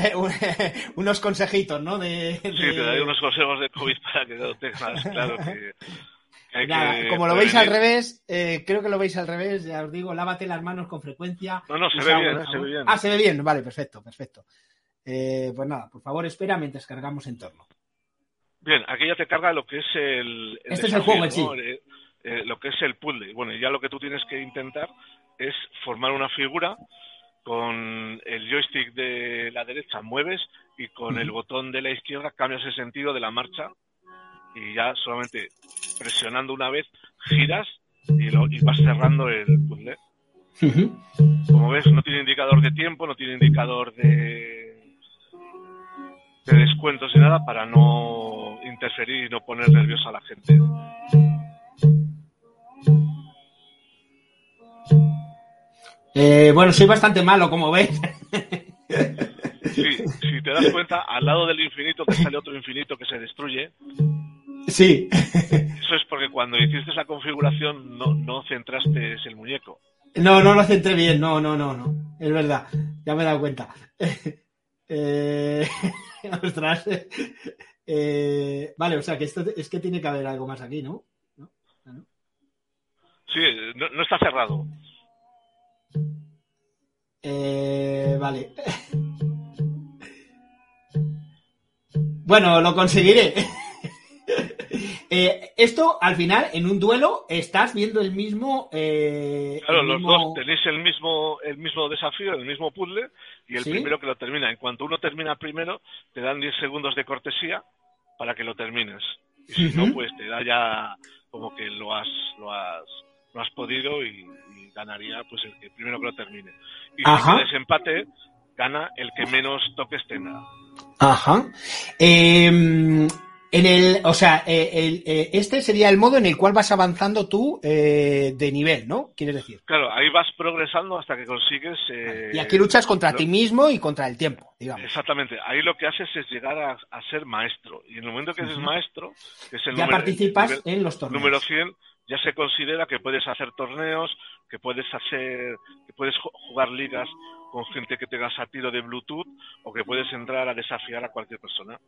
unos 0.95 1.19
consejitos, 1.19 1.83
¿no? 1.83 1.99
De, 1.99 2.39
Sí, 2.43 2.51
te 2.53 2.77
daré 2.77 3.03
unos 3.03 3.19
consejos 3.19 3.59
de 3.59 3.69
COVID 3.71 3.97
para 4.05 4.25
que 4.25 4.35
lo 4.37 4.55
tengas 4.55 5.03
claro 5.03 5.37
que... 5.39 5.73
como 7.11 7.27
lo 7.27 7.35
veis 7.35 7.55
al 7.55 7.67
revés, 7.67 8.25
eh, 8.29 8.65
creo 8.67 8.83
que 8.83 8.89
lo 8.89 8.99
veis 8.99 9.17
al 9.17 9.27
revés, 9.27 9.65
ya 9.65 9.85
os 9.85 9.93
digo, 9.93 10.15
lávate 10.15 10.47
las 10.47 10.63
manos 10.63 10.87
con 10.87 11.01
frecuencia. 11.01 11.63
No, 11.69 11.79
no, 11.79 11.91
se 11.91 12.05
ve 12.05 12.15
bien, 12.15 12.47
se 12.51 12.59
ve 12.59 12.67
bien. 12.67 12.85
Ah, 12.87 12.99
se 12.99 13.09
ve 13.09 13.17
bien, 13.17 13.43
vale, 13.43 13.63
perfecto, 13.63 14.03
perfecto. 14.03 14.45
Eh, 15.05 15.53
pues 15.55 15.69
nada, 15.69 15.89
por 15.91 16.03
favor, 16.03 16.27
espera 16.27 16.57
mientras 16.59 16.87
cargamos 16.87 17.27
entorno. 17.27 17.67
Bien, 18.61 18.83
aquí 18.87 19.09
ya 19.09 19.17
te 19.17 19.27
carga 19.27 19.53
lo 19.53 19.67
que 19.67 19.79
es 19.79 19.87
el... 19.95 20.61
este 20.65 20.87
es 20.87 20.93
el 20.93 21.03
juego 21.03 21.29
sí. 21.31 21.45
Eh, 22.25 22.45
lo 22.45 22.59
que 22.61 22.69
es 22.69 22.81
el 22.83 22.97
puzzle. 22.97 23.33
Bueno, 23.33 23.53
ya 23.55 23.69
lo 23.69 23.81
que 23.81 23.89
tú 23.89 23.99
tienes 23.99 24.23
que 24.31 24.41
intentar 24.41 24.89
es 25.39 25.55
formar 25.85 26.13
una 26.13 26.29
figura 26.29 26.77
con 27.43 28.21
el 28.25 28.49
joystick 28.49 28.95
de 28.95 29.51
la 29.53 29.65
derecha 29.65 30.03
mueves 30.03 30.41
y 30.79 30.87
con 30.89 31.19
el 31.19 31.33
botón 31.33 31.73
de 31.73 31.83
la 31.83 31.91
izquierda 31.91 32.31
cambias 32.31 32.65
el 32.65 32.75
sentido 32.77 33.13
de 33.13 33.19
la 33.19 33.33
marcha 33.33 33.71
y 34.55 34.75
ya 34.75 34.95
solamente 34.97 35.49
presionando 35.99 36.53
una 36.53 36.71
vez 36.71 36.87
giras 37.29 37.67
y, 38.09 38.31
lo, 38.31 38.47
y 38.51 38.61
vas 38.61 38.77
cerrando 38.77 39.29
el 39.29 39.47
puzzle. 39.69 39.97
Como 41.47 41.71
ves, 41.71 41.87
no 41.87 42.03
tiene 42.03 42.21
indicador 42.21 42.61
de 42.61 42.71
tiempo, 42.71 43.07
no 43.07 43.15
tiene 43.15 43.35
indicador 43.35 43.95
de, 43.95 44.77
de 46.47 46.57
descuentos 46.57 47.11
ni 47.15 47.21
nada 47.21 47.45
para 47.45 47.67
no 47.67 48.59
interferir 48.65 49.27
y 49.27 49.29
no 49.29 49.41
poner 49.41 49.71
nerviosa 49.71 50.11
a 50.11 50.13
la 50.13 50.21
gente. 50.21 50.59
Eh, 56.15 56.53
bueno, 56.55 56.73
soy 56.73 56.87
bastante 56.87 57.23
malo, 57.23 57.49
como 57.49 57.71
ves. 57.71 58.01
Sí, 59.75 59.85
si 60.21 60.43
te 60.43 60.51
das 60.51 60.71
cuenta, 60.71 61.01
al 61.09 61.25
lado 61.25 61.47
del 61.47 61.61
infinito 61.61 62.05
te 62.05 62.13
sale 62.15 62.37
otro 62.37 62.55
infinito 62.55 62.97
que 62.97 63.07
se 63.07 63.19
destruye. 63.19 63.71
Sí. 64.69 65.09
Eso 65.13 65.95
es 65.95 66.05
porque 66.09 66.31
cuando 66.31 66.59
hiciste 66.59 66.91
esa 66.91 67.05
configuración 67.05 67.99
no, 67.99 68.15
no 68.15 68.43
centraste 68.45 69.15
el 69.25 69.37
muñeco. 69.37 69.81
No, 70.17 70.43
no 70.43 70.55
lo 70.55 70.65
centré 70.65 70.95
bien, 70.95 71.21
no, 71.21 71.41
no, 71.41 71.57
no, 71.57 71.75
no. 71.75 72.17
Es 72.21 72.33
verdad, 72.33 72.67
ya 73.05 73.15
me 73.15 73.23
he 73.23 73.27
dado 73.27 73.41
cuenta. 73.41 73.69
Eh... 74.95 75.67
Ostras. 76.43 76.85
Eh... 77.87 78.75
Vale, 78.77 78.97
o 78.99 79.03
sea 79.03 79.17
que 79.17 79.25
esto 79.25 79.43
es 79.57 79.71
que 79.71 79.81
tiene 79.81 80.03
que 80.03 80.09
haber 80.09 80.27
algo 80.27 80.47
más 80.47 80.61
aquí, 80.61 80.83
¿no? 80.83 81.05
¿No? 81.37 81.51
Sí, 83.33 83.41
no 83.75 84.03
está 84.03 84.19
cerrado. 84.19 84.67
Eh, 87.23 88.17
vale. 88.21 88.53
Bueno, 92.25 92.63
lo 92.63 92.75
conseguiré. 92.75 93.35
Eh, 95.11 95.53
esto, 95.57 95.99
al 96.01 96.17
final, 96.17 96.47
en 96.55 96.67
un 96.67 96.81
duelo, 96.81 97.27
estás 97.29 97.75
viendo 97.75 98.01
el 98.01 98.13
mismo. 98.13 98.71
Eh, 98.73 99.61
claro, 99.65 99.83
los 99.83 100.01
dos 100.03 100.35
tenéis 100.35 100.61
el 100.67 100.79
mismo, 100.79 101.39
el 101.43 101.59
mismo 101.59 101.89
desafío, 101.89 102.33
el 102.33 102.47
mismo 102.47 102.71
puzzle, 102.71 103.11
y 103.47 103.57
el 103.57 103.65
primero 103.65 104.01
que 104.01 104.07
lo 104.07 104.17
termina. 104.17 104.51
En 104.51 104.57
cuanto 104.57 104.85
uno 104.85 104.99
termina 104.99 105.37
primero, 105.37 105.83
te 106.15 106.21
dan 106.21 106.41
10 106.41 106.55
segundos 106.61 106.95
de 106.95 107.05
cortesía 107.05 107.63
para 108.19 108.35
que 108.35 108.45
lo 108.45 108.55
termines. 108.55 109.03
Y 109.49 109.53
si 109.53 109.77
no, 109.77 109.93
pues 109.93 110.11
te 110.17 110.27
da 110.27 110.43
ya 110.43 110.97
como 111.31 111.55
que 111.55 111.69
lo 111.69 111.95
has, 111.95 112.09
lo 112.39 112.53
has, 112.53 112.85
lo 113.35 113.41
has 113.41 113.51
podido 113.51 114.05
y, 114.05 114.27
ganaría 114.75 115.23
pues 115.29 115.45
el, 115.45 115.59
que 115.61 115.69
primero 115.71 115.99
que 116.01 116.07
lo 116.07 116.15
termine. 116.15 116.51
Y 116.97 117.03
si 117.05 117.37
desempate, 117.45 118.07
gana 118.57 118.91
el 118.97 119.11
que 119.15 119.27
menos 119.27 119.61
toques 119.77 120.01
tenga. 120.09 120.43
Ajá. 120.99 121.45
Em, 121.99 123.07
en 123.53 123.67
el, 123.67 124.01
o 124.05 124.15
sea, 124.15 124.43
eh, 124.47 124.71
el, 124.73 125.03
eh, 125.05 125.29
este 125.35 125.61
sería 125.61 125.91
el 125.91 125.99
modo 125.99 126.17
en 126.17 126.25
el 126.25 126.39
cual 126.39 126.55
vas 126.55 126.73
avanzando 126.73 127.29
tú 127.29 127.61
eh, 127.63 128.33
de 128.35 128.51
nivel, 128.51 128.89
¿no? 128.89 129.11
Quieres 129.15 129.37
decir. 129.37 129.61
Claro, 129.67 129.93
ahí 129.93 130.09
vas 130.09 130.27
progresando 130.39 130.99
hasta 130.99 131.17
que 131.19 131.27
consigues. 131.27 131.79
y 132.33 132.39
aquí 132.39 132.57
luchas 132.57 132.87
contra 132.87 133.13
ti 133.13 133.27
mismo 133.27 133.69
y 133.69 133.79
contra 133.79 134.09
el 134.09 134.17
tiempo, 134.17 134.55
digamos. 134.59 134.83
Exactamente. 134.83 135.37
Ahí 135.45 135.61
lo 135.61 135.77
que 135.77 135.87
haces 135.87 136.09
es 136.17 136.27
llegar 136.31 136.59
a, 136.59 136.79
ser 137.11 137.27
maestro. 137.27 137.83
Y 137.87 137.99
en 137.99 138.05
el 138.05 138.11
momento 138.11 138.33
que 138.33 138.41
eres 138.41 138.57
maestro, 138.57 139.13
que 139.51 139.57
es 139.57 139.67
el 139.67 139.77
ya 139.77 139.87
participas 139.87 140.63
en 140.65 140.83
los 140.83 140.99
torneos. 140.99 141.21
Número 141.21 141.39
100, 141.39 141.73
ya 142.09 142.17
se 142.25 142.33
considera 142.33 142.87
que 142.87 143.01
puedes 143.01 143.27
hacer 143.29 143.51
torneos, 143.55 144.11
que 144.49 144.59
puedes 144.59 144.87
hacer, 144.95 145.57
que 145.87 145.93
puedes 145.95 146.15
jugar 146.49 146.71
ligas 146.71 147.09
con 147.53 147.67
gente 147.67 147.99
que 147.99 148.07
tengas 148.07 148.33
a 148.39 148.47
tiro 148.47 148.71
de 148.71 148.81
Bluetooth 148.81 149.27
o 149.65 149.75
que 149.75 149.85
puedes 149.85 150.11
entrar 150.15 150.49
a 150.49 150.55
desafiar 150.55 151.05
a 151.05 151.11
cualquier 151.11 151.39
persona. 151.39 151.79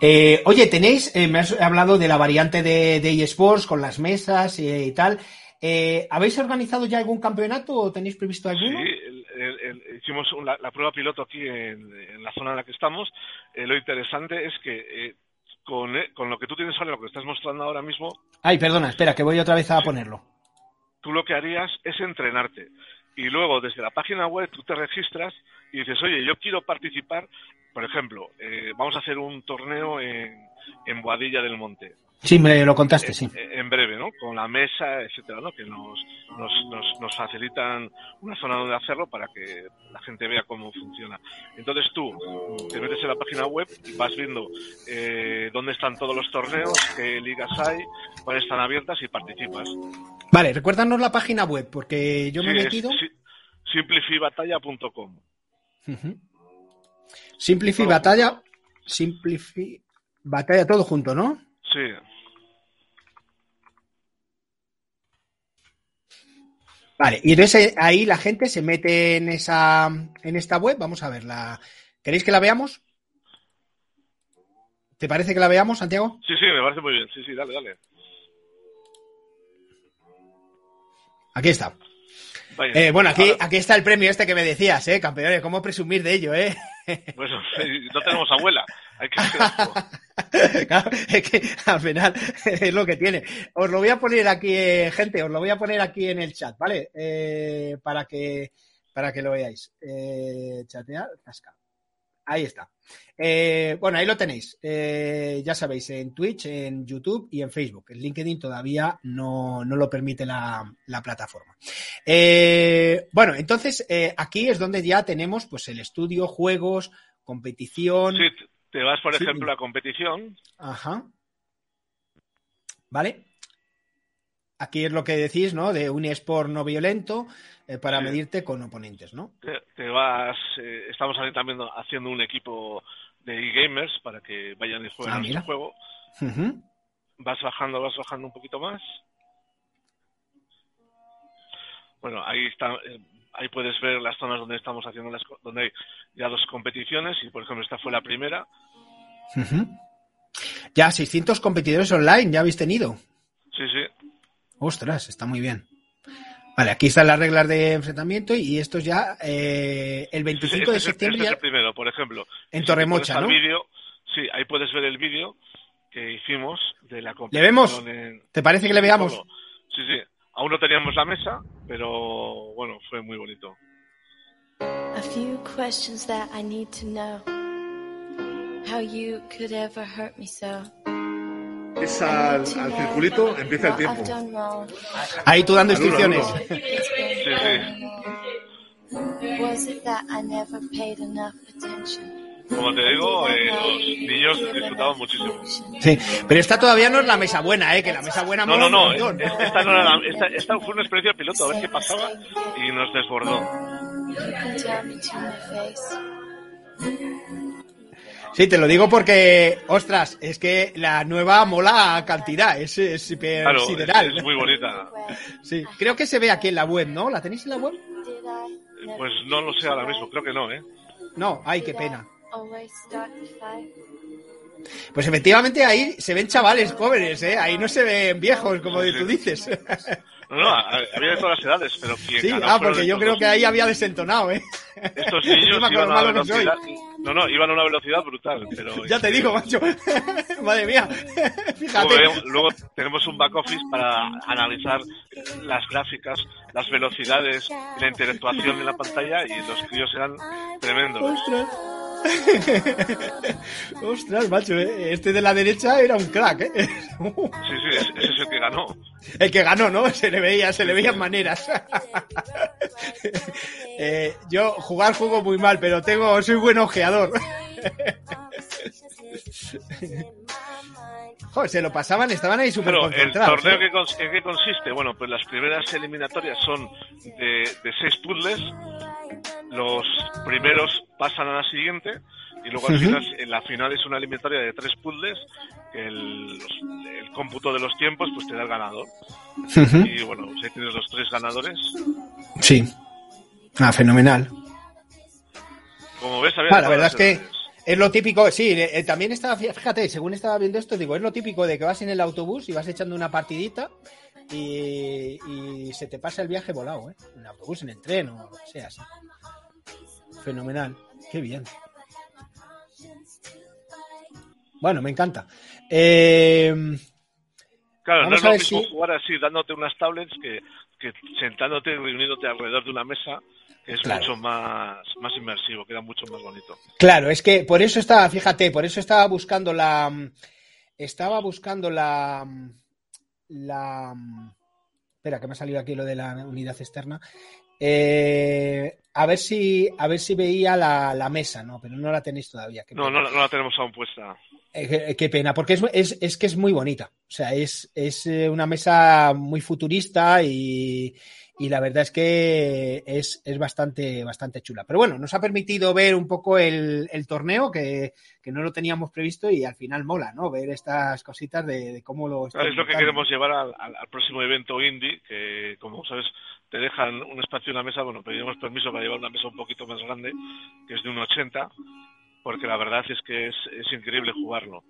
Eh, 0.00 0.42
oye, 0.46 0.66
tenéis, 0.66 1.14
eh, 1.14 1.28
me 1.28 1.38
has 1.38 1.60
hablado 1.60 1.96
de 1.96 2.08
la 2.08 2.16
variante 2.16 2.62
de, 2.62 2.98
de 3.00 3.22
eSports 3.22 3.66
con 3.66 3.80
las 3.80 4.00
mesas 4.00 4.58
y 4.58 4.92
tal. 4.92 5.20
Eh, 5.60 6.08
¿Habéis 6.10 6.38
organizado 6.40 6.86
ya 6.86 6.98
algún 6.98 7.20
campeonato 7.20 7.74
o 7.74 7.92
tenéis 7.92 8.16
previsto 8.16 8.48
alguno? 8.48 8.80
Sí, 8.80 9.24
hicimos 9.96 10.26
la, 10.44 10.70
prueba 10.72 10.90
piloto 10.90 11.22
aquí 11.22 11.46
en, 11.46 12.22
la 12.22 12.32
zona 12.32 12.50
en 12.50 12.56
la 12.56 12.64
que 12.64 12.72
estamos. 12.72 13.08
lo 13.54 13.76
interesante 13.76 14.44
es 14.44 14.54
que 14.64 15.14
con, 15.62 15.94
con, 16.14 16.28
lo 16.28 16.38
que 16.38 16.48
tú 16.48 16.56
tienes 16.56 16.74
ahora, 16.78 16.90
lo 16.90 17.00
que 17.00 17.06
estás 17.06 17.24
mostrando 17.24 17.62
ahora 17.62 17.82
mismo. 17.82 18.08
Ay, 18.42 18.58
perdona, 18.58 18.88
espera, 18.88 19.14
que 19.14 19.22
voy 19.22 19.38
otra 19.38 19.54
vez 19.54 19.70
a 19.70 19.80
ponerlo. 19.82 20.20
Tú 21.00 21.12
lo 21.12 21.24
que 21.24 21.34
harías 21.34 21.70
es 21.84 21.98
entrenarte. 22.00 22.68
Y 23.14 23.24
luego, 23.24 23.60
desde 23.60 23.82
la 23.82 23.90
página 23.90 24.26
web, 24.26 24.50
tú 24.50 24.62
te 24.62 24.74
registras 24.74 25.34
y 25.72 25.78
dices, 25.78 26.02
oye, 26.02 26.24
yo 26.24 26.36
quiero 26.36 26.62
participar 26.62 27.28
por 27.72 27.84
ejemplo, 27.84 28.30
eh, 28.38 28.72
vamos 28.76 28.94
a 28.96 28.98
hacer 28.98 29.18
un 29.18 29.42
torneo 29.42 30.00
en, 30.00 30.46
en 30.86 31.02
Boadilla 31.02 31.42
del 31.42 31.56
Monte. 31.56 31.94
Sí, 32.22 32.38
me 32.38 32.64
lo 32.64 32.74
contaste, 32.74 33.08
en, 33.08 33.14
sí. 33.14 33.28
En 33.34 33.68
breve, 33.68 33.96
¿no? 33.96 34.10
Con 34.20 34.36
la 34.36 34.46
mesa, 34.46 35.02
etcétera, 35.02 35.40
¿no? 35.40 35.50
Que 35.50 35.64
nos, 35.64 35.98
nos, 36.38 37.00
nos, 37.00 37.16
facilitan 37.16 37.90
una 38.20 38.36
zona 38.36 38.54
donde 38.54 38.76
hacerlo 38.76 39.08
para 39.08 39.26
que 39.34 39.66
la 39.90 40.00
gente 40.02 40.28
vea 40.28 40.44
cómo 40.46 40.70
funciona. 40.70 41.18
Entonces 41.56 41.86
tú 41.92 42.16
te 42.70 42.80
metes 42.80 43.02
en 43.02 43.08
la 43.08 43.16
página 43.16 43.46
web 43.46 43.66
y 43.84 43.96
vas 43.96 44.14
viendo 44.14 44.48
eh, 44.86 45.50
dónde 45.52 45.72
están 45.72 45.96
todos 45.98 46.14
los 46.14 46.30
torneos, 46.30 46.78
qué 46.94 47.20
ligas 47.20 47.50
hay, 47.58 47.80
cuáles 48.22 48.44
están 48.44 48.60
abiertas 48.60 49.02
y 49.02 49.08
participas. 49.08 49.68
Vale, 50.30 50.52
recuérdanos 50.52 51.00
la 51.00 51.10
página 51.10 51.42
web, 51.42 51.68
porque 51.72 52.30
yo 52.30 52.44
me 52.44 52.52
he 52.52 52.64
metido. 52.64 52.88
simplifibatalla.com. 53.72 55.16
Simplify 57.38 57.86
Batalla. 57.86 58.42
Simplify 58.86 59.82
Batalla 60.24 60.66
todo 60.66 60.84
junto, 60.84 61.14
¿no? 61.14 61.38
Sí. 61.72 61.80
Vale, 66.98 67.20
y 67.24 67.32
entonces 67.32 67.74
ahí 67.78 68.06
la 68.06 68.16
gente 68.16 68.46
se 68.46 68.62
mete 68.62 69.16
en 69.16 69.28
esa 69.28 69.88
en 70.22 70.36
esta 70.36 70.58
web. 70.58 70.76
Vamos 70.78 71.02
a 71.02 71.10
verla. 71.10 71.60
¿Queréis 72.02 72.22
que 72.22 72.30
la 72.30 72.38
veamos? 72.38 72.80
¿Te 74.98 75.08
parece 75.08 75.34
que 75.34 75.40
la 75.40 75.48
veamos, 75.48 75.78
Santiago? 75.78 76.20
Sí, 76.24 76.34
sí, 76.38 76.46
me 76.46 76.62
parece 76.62 76.80
muy 76.80 76.92
bien. 76.92 77.08
Sí, 77.12 77.24
sí, 77.24 77.34
dale, 77.34 77.52
dale. 77.54 77.76
Aquí 81.34 81.48
está. 81.48 81.76
Eh, 82.74 82.90
bueno, 82.90 83.10
aquí, 83.10 83.32
aquí 83.38 83.56
está 83.56 83.74
el 83.74 83.82
premio 83.82 84.10
este 84.10 84.26
que 84.26 84.34
me 84.34 84.44
decías, 84.44 84.86
¿eh? 84.88 85.00
Campeones, 85.00 85.40
¿cómo 85.40 85.62
presumir 85.62 86.02
de 86.02 86.14
ello, 86.14 86.34
eh? 86.34 86.56
Bueno, 87.16 87.40
no 87.94 88.00
tenemos 88.00 88.28
abuela. 88.32 88.64
Hay 88.98 89.08
que 89.08 89.20
es 91.16 91.30
que 91.30 91.42
al 91.66 91.80
final 91.80 92.14
es 92.44 92.74
lo 92.74 92.84
que 92.84 92.96
tiene. 92.96 93.22
Os 93.54 93.70
lo 93.70 93.78
voy 93.78 93.88
a 93.88 94.00
poner 94.00 94.26
aquí, 94.28 94.52
eh, 94.52 94.90
gente, 94.92 95.22
os 95.22 95.30
lo 95.30 95.38
voy 95.38 95.50
a 95.50 95.58
poner 95.58 95.80
aquí 95.80 96.08
en 96.08 96.20
el 96.20 96.32
chat, 96.32 96.56
¿vale? 96.58 96.90
Eh, 96.94 97.76
para 97.82 98.04
que 98.04 98.52
para 98.92 99.12
que 99.12 99.22
lo 99.22 99.30
veáis. 99.30 99.72
Eh, 99.80 100.64
chatear, 100.66 101.08
casca. 101.24 101.54
Ahí 102.24 102.44
está. 102.44 102.70
Eh, 103.16 103.76
bueno, 103.80 103.98
ahí 103.98 104.06
lo 104.06 104.16
tenéis. 104.16 104.58
Eh, 104.62 105.42
ya 105.44 105.54
sabéis, 105.54 105.90
en 105.90 106.14
Twitch, 106.14 106.46
en 106.46 106.86
YouTube 106.86 107.28
y 107.30 107.42
en 107.42 107.50
Facebook. 107.50 107.86
En 107.90 107.98
LinkedIn 107.98 108.38
todavía 108.38 108.98
no, 109.02 109.64
lo 109.64 109.90
permite 109.90 110.24
la, 110.26 110.64
plataforma. 111.02 111.56
Eh, 112.06 113.08
bueno, 113.12 113.34
entonces 113.34 113.86
aquí 114.16 114.48
es 114.48 114.58
donde 114.58 114.82
ya 114.82 115.04
tenemos 115.04 115.46
pues 115.46 115.68
el 115.68 115.80
estudio, 115.80 116.26
juegos, 116.26 116.90
competición. 117.22 118.16
Sí, 118.16 118.46
te 118.70 118.82
vas, 118.82 119.00
por 119.00 119.14
ejemplo, 119.14 119.52
a 119.52 119.56
competición. 119.56 120.36
Ajá. 120.58 121.04
¿Vale? 122.90 123.31
Aquí 124.62 124.84
es 124.84 124.92
lo 124.92 125.02
que 125.02 125.16
decís, 125.16 125.54
¿no? 125.54 125.72
De 125.72 125.90
un 125.90 126.04
esport 126.04 126.48
no 126.48 126.62
violento 126.62 127.26
para 127.80 128.00
medirte 128.00 128.44
con 128.44 128.62
oponentes, 128.62 129.12
¿no? 129.12 129.32
Te, 129.74 129.88
vas, 129.88 130.36
estamos 130.88 131.16
también 131.34 131.58
haciendo 131.76 132.10
un 132.10 132.20
equipo 132.20 132.82
de 133.24 133.38
e-gamers 133.38 133.92
para 134.04 134.20
que 134.20 134.54
vayan 134.54 134.84
y 134.86 134.90
jueguen 134.90 135.36
ah, 135.36 135.42
juego. 135.42 135.74
Vas 137.18 137.40
bajando, 137.42 137.80
vas 137.80 137.96
bajando 137.96 138.28
un 138.28 138.32
poquito 138.32 138.60
más. 138.60 138.80
Bueno, 142.00 142.22
ahí 142.24 142.46
está, 142.46 142.74
eh, 142.84 143.00
ahí 143.32 143.48
puedes 143.48 143.80
ver 143.80 144.00
las 144.00 144.16
zonas 144.18 144.38
donde 144.38 144.56
estamos 144.56 144.84
haciendo 144.84 145.10
las, 145.10 145.22
donde 145.42 145.62
hay 145.62 145.72
ya 146.14 146.28
dos 146.28 146.44
competiciones 146.50 147.16
y 147.22 147.30
por 147.30 147.42
ejemplo 147.42 147.64
esta 147.64 147.78
fue 147.78 147.90
la 147.92 148.00
primera. 148.00 148.46
Ya 150.74 150.90
600 150.90 151.40
competidores 151.40 151.90
online 151.92 152.30
ya 152.30 152.40
habéis 152.40 152.56
tenido. 152.56 152.96
Sí, 153.56 153.64
sí. 153.68 154.01
Ostras, 154.64 155.08
está 155.08 155.26
muy 155.26 155.40
bien. 155.40 155.66
Vale, 156.56 156.70
aquí 156.70 156.86
están 156.86 157.08
las 157.08 157.18
reglas 157.18 157.48
de 157.48 157.72
enfrentamiento 157.72 158.32
y 158.32 158.58
esto 158.58 158.78
es 158.78 158.84
ya 158.84 159.16
eh, 159.20 160.08
el 160.12 160.22
25 160.22 160.70
de 160.70 160.78
septiembre. 160.78 161.18
Este 161.18 161.26
es 161.26 161.32
el 161.32 161.38
primero, 161.40 161.74
por 161.74 161.88
ejemplo. 161.88 162.28
En 162.52 162.64
Torremocha, 162.64 163.20
¿no? 163.20 163.26
sí, 163.26 164.20
ahí 164.32 164.44
puedes 164.44 164.72
ver 164.72 164.84
el 164.84 164.98
vídeo 164.98 165.34
que 165.90 166.12
hicimos 166.12 166.60
de 166.82 167.02
la 167.02 167.12
competición. 167.12 167.42
¿Le 167.42 167.48
vemos? 167.48 167.84
¿Te 168.30 168.40
parece 168.40 168.68
que 168.68 168.74
le 168.74 168.80
veamos? 168.80 169.20
Sí, 169.74 169.82
sí. 169.84 170.00
Aún 170.34 170.52
no 170.52 170.60
teníamos 170.60 170.94
la 170.94 171.06
mesa, 171.06 171.40
pero 171.66 172.54
bueno, 172.54 172.78
fue 172.88 173.02
muy 173.02 173.16
bonito. 173.16 173.56
A 174.60 175.02
few 175.02 175.42
questions 175.56 176.06
that 176.06 176.28
I 176.32 176.44
need 176.44 176.68
to 176.68 176.86
know. 176.86 177.20
How 178.70 178.78
you 178.78 179.20
could 179.36 179.50
ever 179.50 179.84
hurt 179.84 180.16
me 180.16 180.26
so 180.28 180.62
es 181.82 182.02
al, 182.02 182.46
circulito, 182.46 183.36
empieza 183.36 183.68
el 183.68 183.76
tiempo. 183.76 184.04
Ahí 185.24 185.44
tú 185.44 185.54
dando 185.54 185.72
instrucciones. 185.72 186.24
Como 192.48 192.74
te 192.74 192.82
digo, 192.82 193.28
eh, 193.28 193.46
los 193.46 193.78
niños 193.78 194.52
disfrutaban 194.52 194.98
muchísimo. 194.98 195.40
Sí, 195.80 195.98
pero 196.28 196.40
esta 196.40 196.58
todavía 196.58 196.90
no 196.90 197.00
es 197.00 197.06
la 197.06 197.16
mesa 197.16 197.40
buena, 197.40 197.76
¿eh? 197.76 197.82
Que 197.82 197.92
la 197.92 198.02
mesa 198.02 198.22
buena 198.24 198.44
No, 198.44 198.56
no, 198.58 198.68
no. 198.68 198.92
Esta, 198.92 199.64
no 199.64 199.72
era 199.72 199.98
esta, 200.06 200.26
esta 200.26 200.58
fue 200.58 200.74
una 200.74 200.82
experiencia 200.82 201.16
piloto, 201.16 201.44
a 201.44 201.48
ver 201.48 201.62
qué 201.62 201.68
pasaba 201.68 202.10
y 202.56 202.72
nos 202.72 202.92
desbordó. 202.92 203.40
Sí, 208.34 208.46
te 208.46 208.58
lo 208.58 208.66
digo 208.66 208.88
porque, 208.88 209.58
ostras, 209.68 210.18
es 210.20 210.38
que 210.38 210.72
la 210.76 211.04
nueva 211.04 211.44
mola 211.44 212.02
cantidad, 212.06 212.58
es, 212.60 212.78
es 212.78 213.02
sideral. 213.02 213.56
Es, 214.16 214.22
muy 214.22 214.34
bonita. 214.34 214.90
Sí, 215.42 215.64
creo 215.78 215.94
que 215.94 216.06
se 216.06 216.18
ve 216.18 216.30
aquí 216.30 216.48
en 216.48 216.54
la 216.54 216.64
web, 216.64 216.88
¿no? 216.88 217.10
¿La 217.10 217.20
tenéis 217.20 217.44
en 217.44 217.50
la 217.50 217.56
web? 217.58 217.74
Pues 218.96 219.12
no 219.26 219.40
lo 219.42 219.52
sé 219.54 219.68
ahora 219.68 219.86
mismo, 219.86 220.08
creo 220.08 220.22
que 220.22 220.32
no, 220.32 220.50
¿eh? 220.50 220.62
No, 221.16 221.42
ay, 221.44 221.62
qué 221.62 221.74
pena. 221.74 222.06
Pues 224.94 225.06
efectivamente 225.06 225.64
ahí 225.64 225.94
se 225.98 226.14
ven 226.14 226.28
chavales 226.28 226.72
jóvenes, 226.72 227.22
¿eh? 227.22 227.36
Ahí 227.36 227.58
no 227.58 227.68
se 227.68 227.82
ven 227.82 228.20
viejos, 228.20 228.60
como 228.60 228.80
tú 228.80 229.06
dices. 229.06 229.48
No, 230.32 230.38
no, 230.38 230.48
había 230.48 231.10
de 231.10 231.16
todas 231.18 231.38
las 231.38 231.44
edades, 231.44 231.78
pero 231.78 231.94
Sí, 231.98 232.30
ah, 232.42 232.58
porque 232.58 232.86
yo 232.86 232.98
creo 232.98 233.18
que 233.18 233.26
ahí 233.26 233.44
había 233.44 233.66
desentonado, 233.66 234.30
¿eh? 234.30 234.42
Estos 234.76 235.26
niños 235.26 235.58
iban 235.58 235.76
a 235.76 235.84
una 235.84 236.02
velocidad... 236.04 236.54
No, 237.00 237.12
no, 237.12 237.28
iban 237.28 237.50
a 237.50 237.52
una 237.52 237.64
velocidad 237.64 238.02
brutal, 238.02 238.48
pero... 238.56 238.86
Ya 238.88 238.98
te 238.98 239.10
digo, 239.10 239.34
macho. 239.34 239.60
Madre 240.42 240.64
mía. 240.64 240.88
Fíjate. 241.58 241.94
Luego, 242.24 242.48
tenemos 242.74 243.06
un 243.08 243.18
back 243.18 243.34
office 243.34 243.60
para 243.70 244.06
analizar 244.26 244.80
las 245.42 245.68
gráficas, 245.68 246.18
las 246.54 246.70
velocidades, 246.70 247.50
la 247.78 247.88
interactuación 247.88 248.58
en 248.58 248.64
la 248.64 248.72
pantalla 248.72 249.26
y 249.26 249.36
los 249.46 249.62
críos 249.68 249.90
eran 249.94 250.16
tremendos. 250.60 251.02
Ostras. 251.02 251.81
Ostras, 253.82 254.28
macho, 254.28 254.58
¿eh? 254.58 254.92
este 254.92 255.12
de 255.12 255.20
la 255.20 255.34
derecha 255.34 255.80
era 255.80 255.96
un 255.96 256.06
crack, 256.06 256.40
¿eh? 256.42 256.50
Sí, 256.56 256.68
sí, 256.98 257.76
ese 257.76 258.12
es 258.12 258.20
el 258.20 258.28
que 258.28 258.38
ganó. 258.38 258.76
El 259.18 259.30
que 259.30 259.42
ganó, 259.42 259.70
¿no? 259.70 259.90
Se 259.90 260.10
le 260.10 260.20
veía, 260.20 260.52
se 260.52 260.64
le 260.64 260.74
veían 260.74 260.98
maneras. 260.98 261.50
Eh, 263.78 264.14
yo 264.30 264.52
jugar 264.52 264.94
juego 264.94 265.22
muy 265.22 265.38
mal, 265.38 265.58
pero 265.58 265.82
tengo, 265.82 266.20
soy 266.22 266.36
buen 266.36 266.58
ojeador. 266.58 267.10
Joder, 271.32 271.48
se 271.48 271.62
lo 271.62 271.72
pasaban, 271.72 272.10
estaban 272.10 272.40
ahí 272.40 272.50
súper 272.50 272.74
concentrados. 272.74 273.38
¿El 273.38 273.42
torneo 273.42 273.60
¿eh? 273.60 273.70
¿en 274.00 274.10
qué 274.12 274.22
consiste? 274.22 274.72
Bueno, 274.72 274.94
pues 274.94 275.08
las 275.08 275.24
primeras 275.26 275.72
eliminatorias 275.72 276.38
son 276.44 276.68
de, 277.04 277.48
de 277.62 277.72
seis 277.80 277.96
puzzles. 278.02 278.40
Los 279.50 279.82
primeros 280.26 280.82
pasan 280.98 281.28
a 281.28 281.36
la 281.36 281.44
siguiente 281.44 282.00
y 282.44 282.50
luego 282.50 282.68
al 282.68 282.78
final, 282.78 283.16
en 283.18 283.30
la 283.30 283.40
final 283.42 283.72
es 283.72 283.86
una 283.86 283.98
eliminatoria 283.98 284.40
de 284.40 284.52
tres 284.52 284.72
puzzles 284.82 285.18
el, 285.74 286.38
cómputo 287.14 287.52
de 287.52 287.60
los 287.60 287.76
tiempos 287.76 288.08
pues 288.14 288.26
te 288.26 288.34
da 288.34 288.42
el 288.42 288.48
ganador. 288.48 288.86
Y 289.36 290.02
bueno 290.02 290.28
si 290.28 290.40
pues 290.40 290.52
tienes 290.52 290.74
los 290.74 290.86
tres 290.90 291.08
ganadores. 291.10 291.58
Sí. 292.40 292.64
Ah 293.58 293.72
fenomenal. 293.72 294.28
Como 296.00 296.20
ves 296.20 296.34
ah, 296.36 296.60
la 296.60 296.68
verdad 296.68 296.86
es 296.88 296.96
que 296.96 297.20
es 297.66 297.78
lo 297.78 297.90
típico, 297.90 298.30
sí, 298.30 298.50
eh, 298.52 298.78
eh, 298.78 298.84
también 298.84 299.12
estaba, 299.12 299.36
fíjate, 299.36 299.88
según 299.88 300.14
estaba 300.14 300.38
viendo 300.38 300.58
esto, 300.58 300.76
digo, 300.76 300.96
es 300.96 301.02
lo 301.02 301.12
típico 301.12 301.46
de 301.46 301.58
que 301.58 301.64
vas 301.64 301.82
en 301.82 301.90
el 301.90 302.00
autobús 302.00 302.48
y 302.48 302.52
vas 302.52 302.68
echando 302.68 302.94
una 302.94 303.10
partidita 303.10 303.70
y, 304.30 305.18
y 305.28 305.72
se 305.72 305.86
te 305.86 305.98
pasa 305.98 306.22
el 306.22 306.28
viaje 306.28 306.52
volado, 306.52 306.90
¿eh? 306.90 306.94
En 307.14 307.20
el 307.20 307.26
autobús, 307.26 307.62
en 307.62 307.70
el 307.70 307.80
tren 307.80 308.08
o 308.08 308.30
lo 308.30 308.30
que 308.30 308.46
sea, 308.52 308.66
así. 308.66 308.80
Fenomenal. 310.24 310.76
Qué 311.10 311.20
bien. 311.20 311.44
Bueno, 314.62 314.80
me 314.80 314.90
encanta. 314.90 315.26
Eh, 315.68 316.54
claro, 317.82 318.08
no 318.08 318.14
es 318.14 318.22
lo 318.22 318.30
mismo 318.30 318.62
jugar 318.70 318.92
así, 318.92 319.18
dándote 319.18 319.52
unas 319.52 319.76
tablets, 319.76 320.12
que, 320.22 320.40
sentándote 321.18 321.72
y 321.72 321.76
reuniéndote 321.76 322.28
alrededor 322.28 322.64
de 322.64 322.70
una 322.70 322.84
mesa, 322.84 323.18
que 323.64 323.72
es 323.72 323.86
mucho 323.86 324.16
más, 324.16 324.78
más 325.00 325.12
inmersivo, 325.16 325.64
queda 325.64 325.80
mucho 325.80 326.06
más 326.10 326.22
bonito. 326.22 326.58
Claro, 326.78 327.10
es 327.10 327.22
que 327.22 327.44
por 327.44 327.62
eso 327.62 327.78
estaba, 327.78 328.08
fíjate, 328.08 328.50
por 328.50 328.64
eso 328.64 328.80
estaba 328.80 329.06
buscando 329.06 329.52
la. 329.52 329.90
Estaba 330.76 331.20
buscando 331.20 331.70
la. 331.70 332.26
La. 333.28 333.94
Espera, 334.96 335.20
que 335.20 335.26
me 335.26 335.32
ha 335.32 335.36
salido 335.36 335.58
aquí 335.58 335.74
lo 335.74 335.84
de 335.84 335.96
la 335.96 336.14
unidad 336.26 336.56
externa. 336.60 337.00
Eh, 337.64 338.78
a 338.94 339.06
ver 339.06 339.18
si 339.18 339.68
a 339.78 339.86
ver 339.86 340.00
si 340.00 340.16
veía 340.16 340.56
la, 340.56 341.08
mesa, 341.08 341.44
¿no? 341.44 341.60
Pero 341.60 341.76
no 341.76 341.92
la 341.92 342.02
tenéis 342.02 342.28
todavía. 342.28 342.64
No, 342.72 342.90
no, 342.90 343.00
la 343.02 343.28
tenemos 343.28 343.54
aún 343.56 343.70
puesta. 343.70 344.16
Eh, 344.52 344.96
qué, 344.96 345.08
pena, 345.08 345.32
porque 345.32 345.54
es, 345.72 345.96
es, 346.00 346.16
que 346.18 346.26
es 346.26 346.36
muy 346.36 346.52
bonita. 346.52 346.90
O 346.92 347.10
sea, 347.10 347.32
es, 347.32 347.70
es 347.72 348.06
eh, 348.06 348.28
una 348.28 348.46
mesa 348.46 349.12
muy 349.14 349.40
futurista 349.40 350.22
y, 350.24 350.92
y 351.38 351.48
la 351.48 351.60
verdad 351.60 351.82
es 351.82 351.90
que 351.90 352.82
es, 352.86 353.22
es, 353.24 353.38
bastante, 353.38 354.04
bastante 354.04 354.42
chula. 354.42 354.64
Pero 354.64 354.78
bueno, 354.78 354.98
nos 354.98 355.14
ha 355.14 355.20
permitido 355.20 355.72
ver 355.72 355.94
un 355.94 356.06
poco 356.06 356.38
el, 356.38 356.88
el 356.92 357.06
torneo 357.06 357.50
que, 357.50 357.92
que, 358.22 358.32
no 358.32 358.42
lo 358.42 358.52
teníamos 358.52 358.90
previsto 358.90 359.30
y 359.30 359.44
al 359.44 359.54
final 359.54 359.84
mola, 359.84 360.12
¿no? 360.14 360.30
Ver 360.30 360.50
estas 360.50 361.02
cositas 361.02 361.46
de, 361.46 361.82
cómo 361.82 362.06
lo... 362.06 362.26
Es 362.26 362.54
lo 362.54 362.66
que 362.66 362.76
queremos 362.76 363.08
llevar 363.08 363.32
al, 363.32 363.54
al, 363.58 363.88
próximo 363.90 364.22
evento 364.22 364.60
indie, 364.60 365.00
que 365.08 365.56
como 365.58 365.84
sabes 365.84 366.06
te 366.50 366.58
dejan 366.58 367.02
un 367.02 367.18
espacio 367.18 367.50
en 367.50 367.56
la 367.56 367.62
mesa, 367.62 367.82
bueno, 367.82 368.02
pedimos 368.02 368.36
permiso 368.36 368.70
para 368.70 368.84
llevar 368.84 368.98
una 368.98 369.08
mesa 369.08 369.28
un 369.28 369.36
poquito 369.36 369.66
más 369.66 369.80
grande, 369.82 370.12
que 370.68 370.74
es 370.74 370.82
de 370.82 370.90
un 370.90 370.98
80, 370.98 371.48
porque 372.22 372.46
la 372.46 372.58
verdad 372.58 372.84
es 372.90 373.00
que 373.06 373.28
es, 373.28 373.34
es 373.52 373.72
increíble 373.72 374.12
jugarlo. 374.12 374.62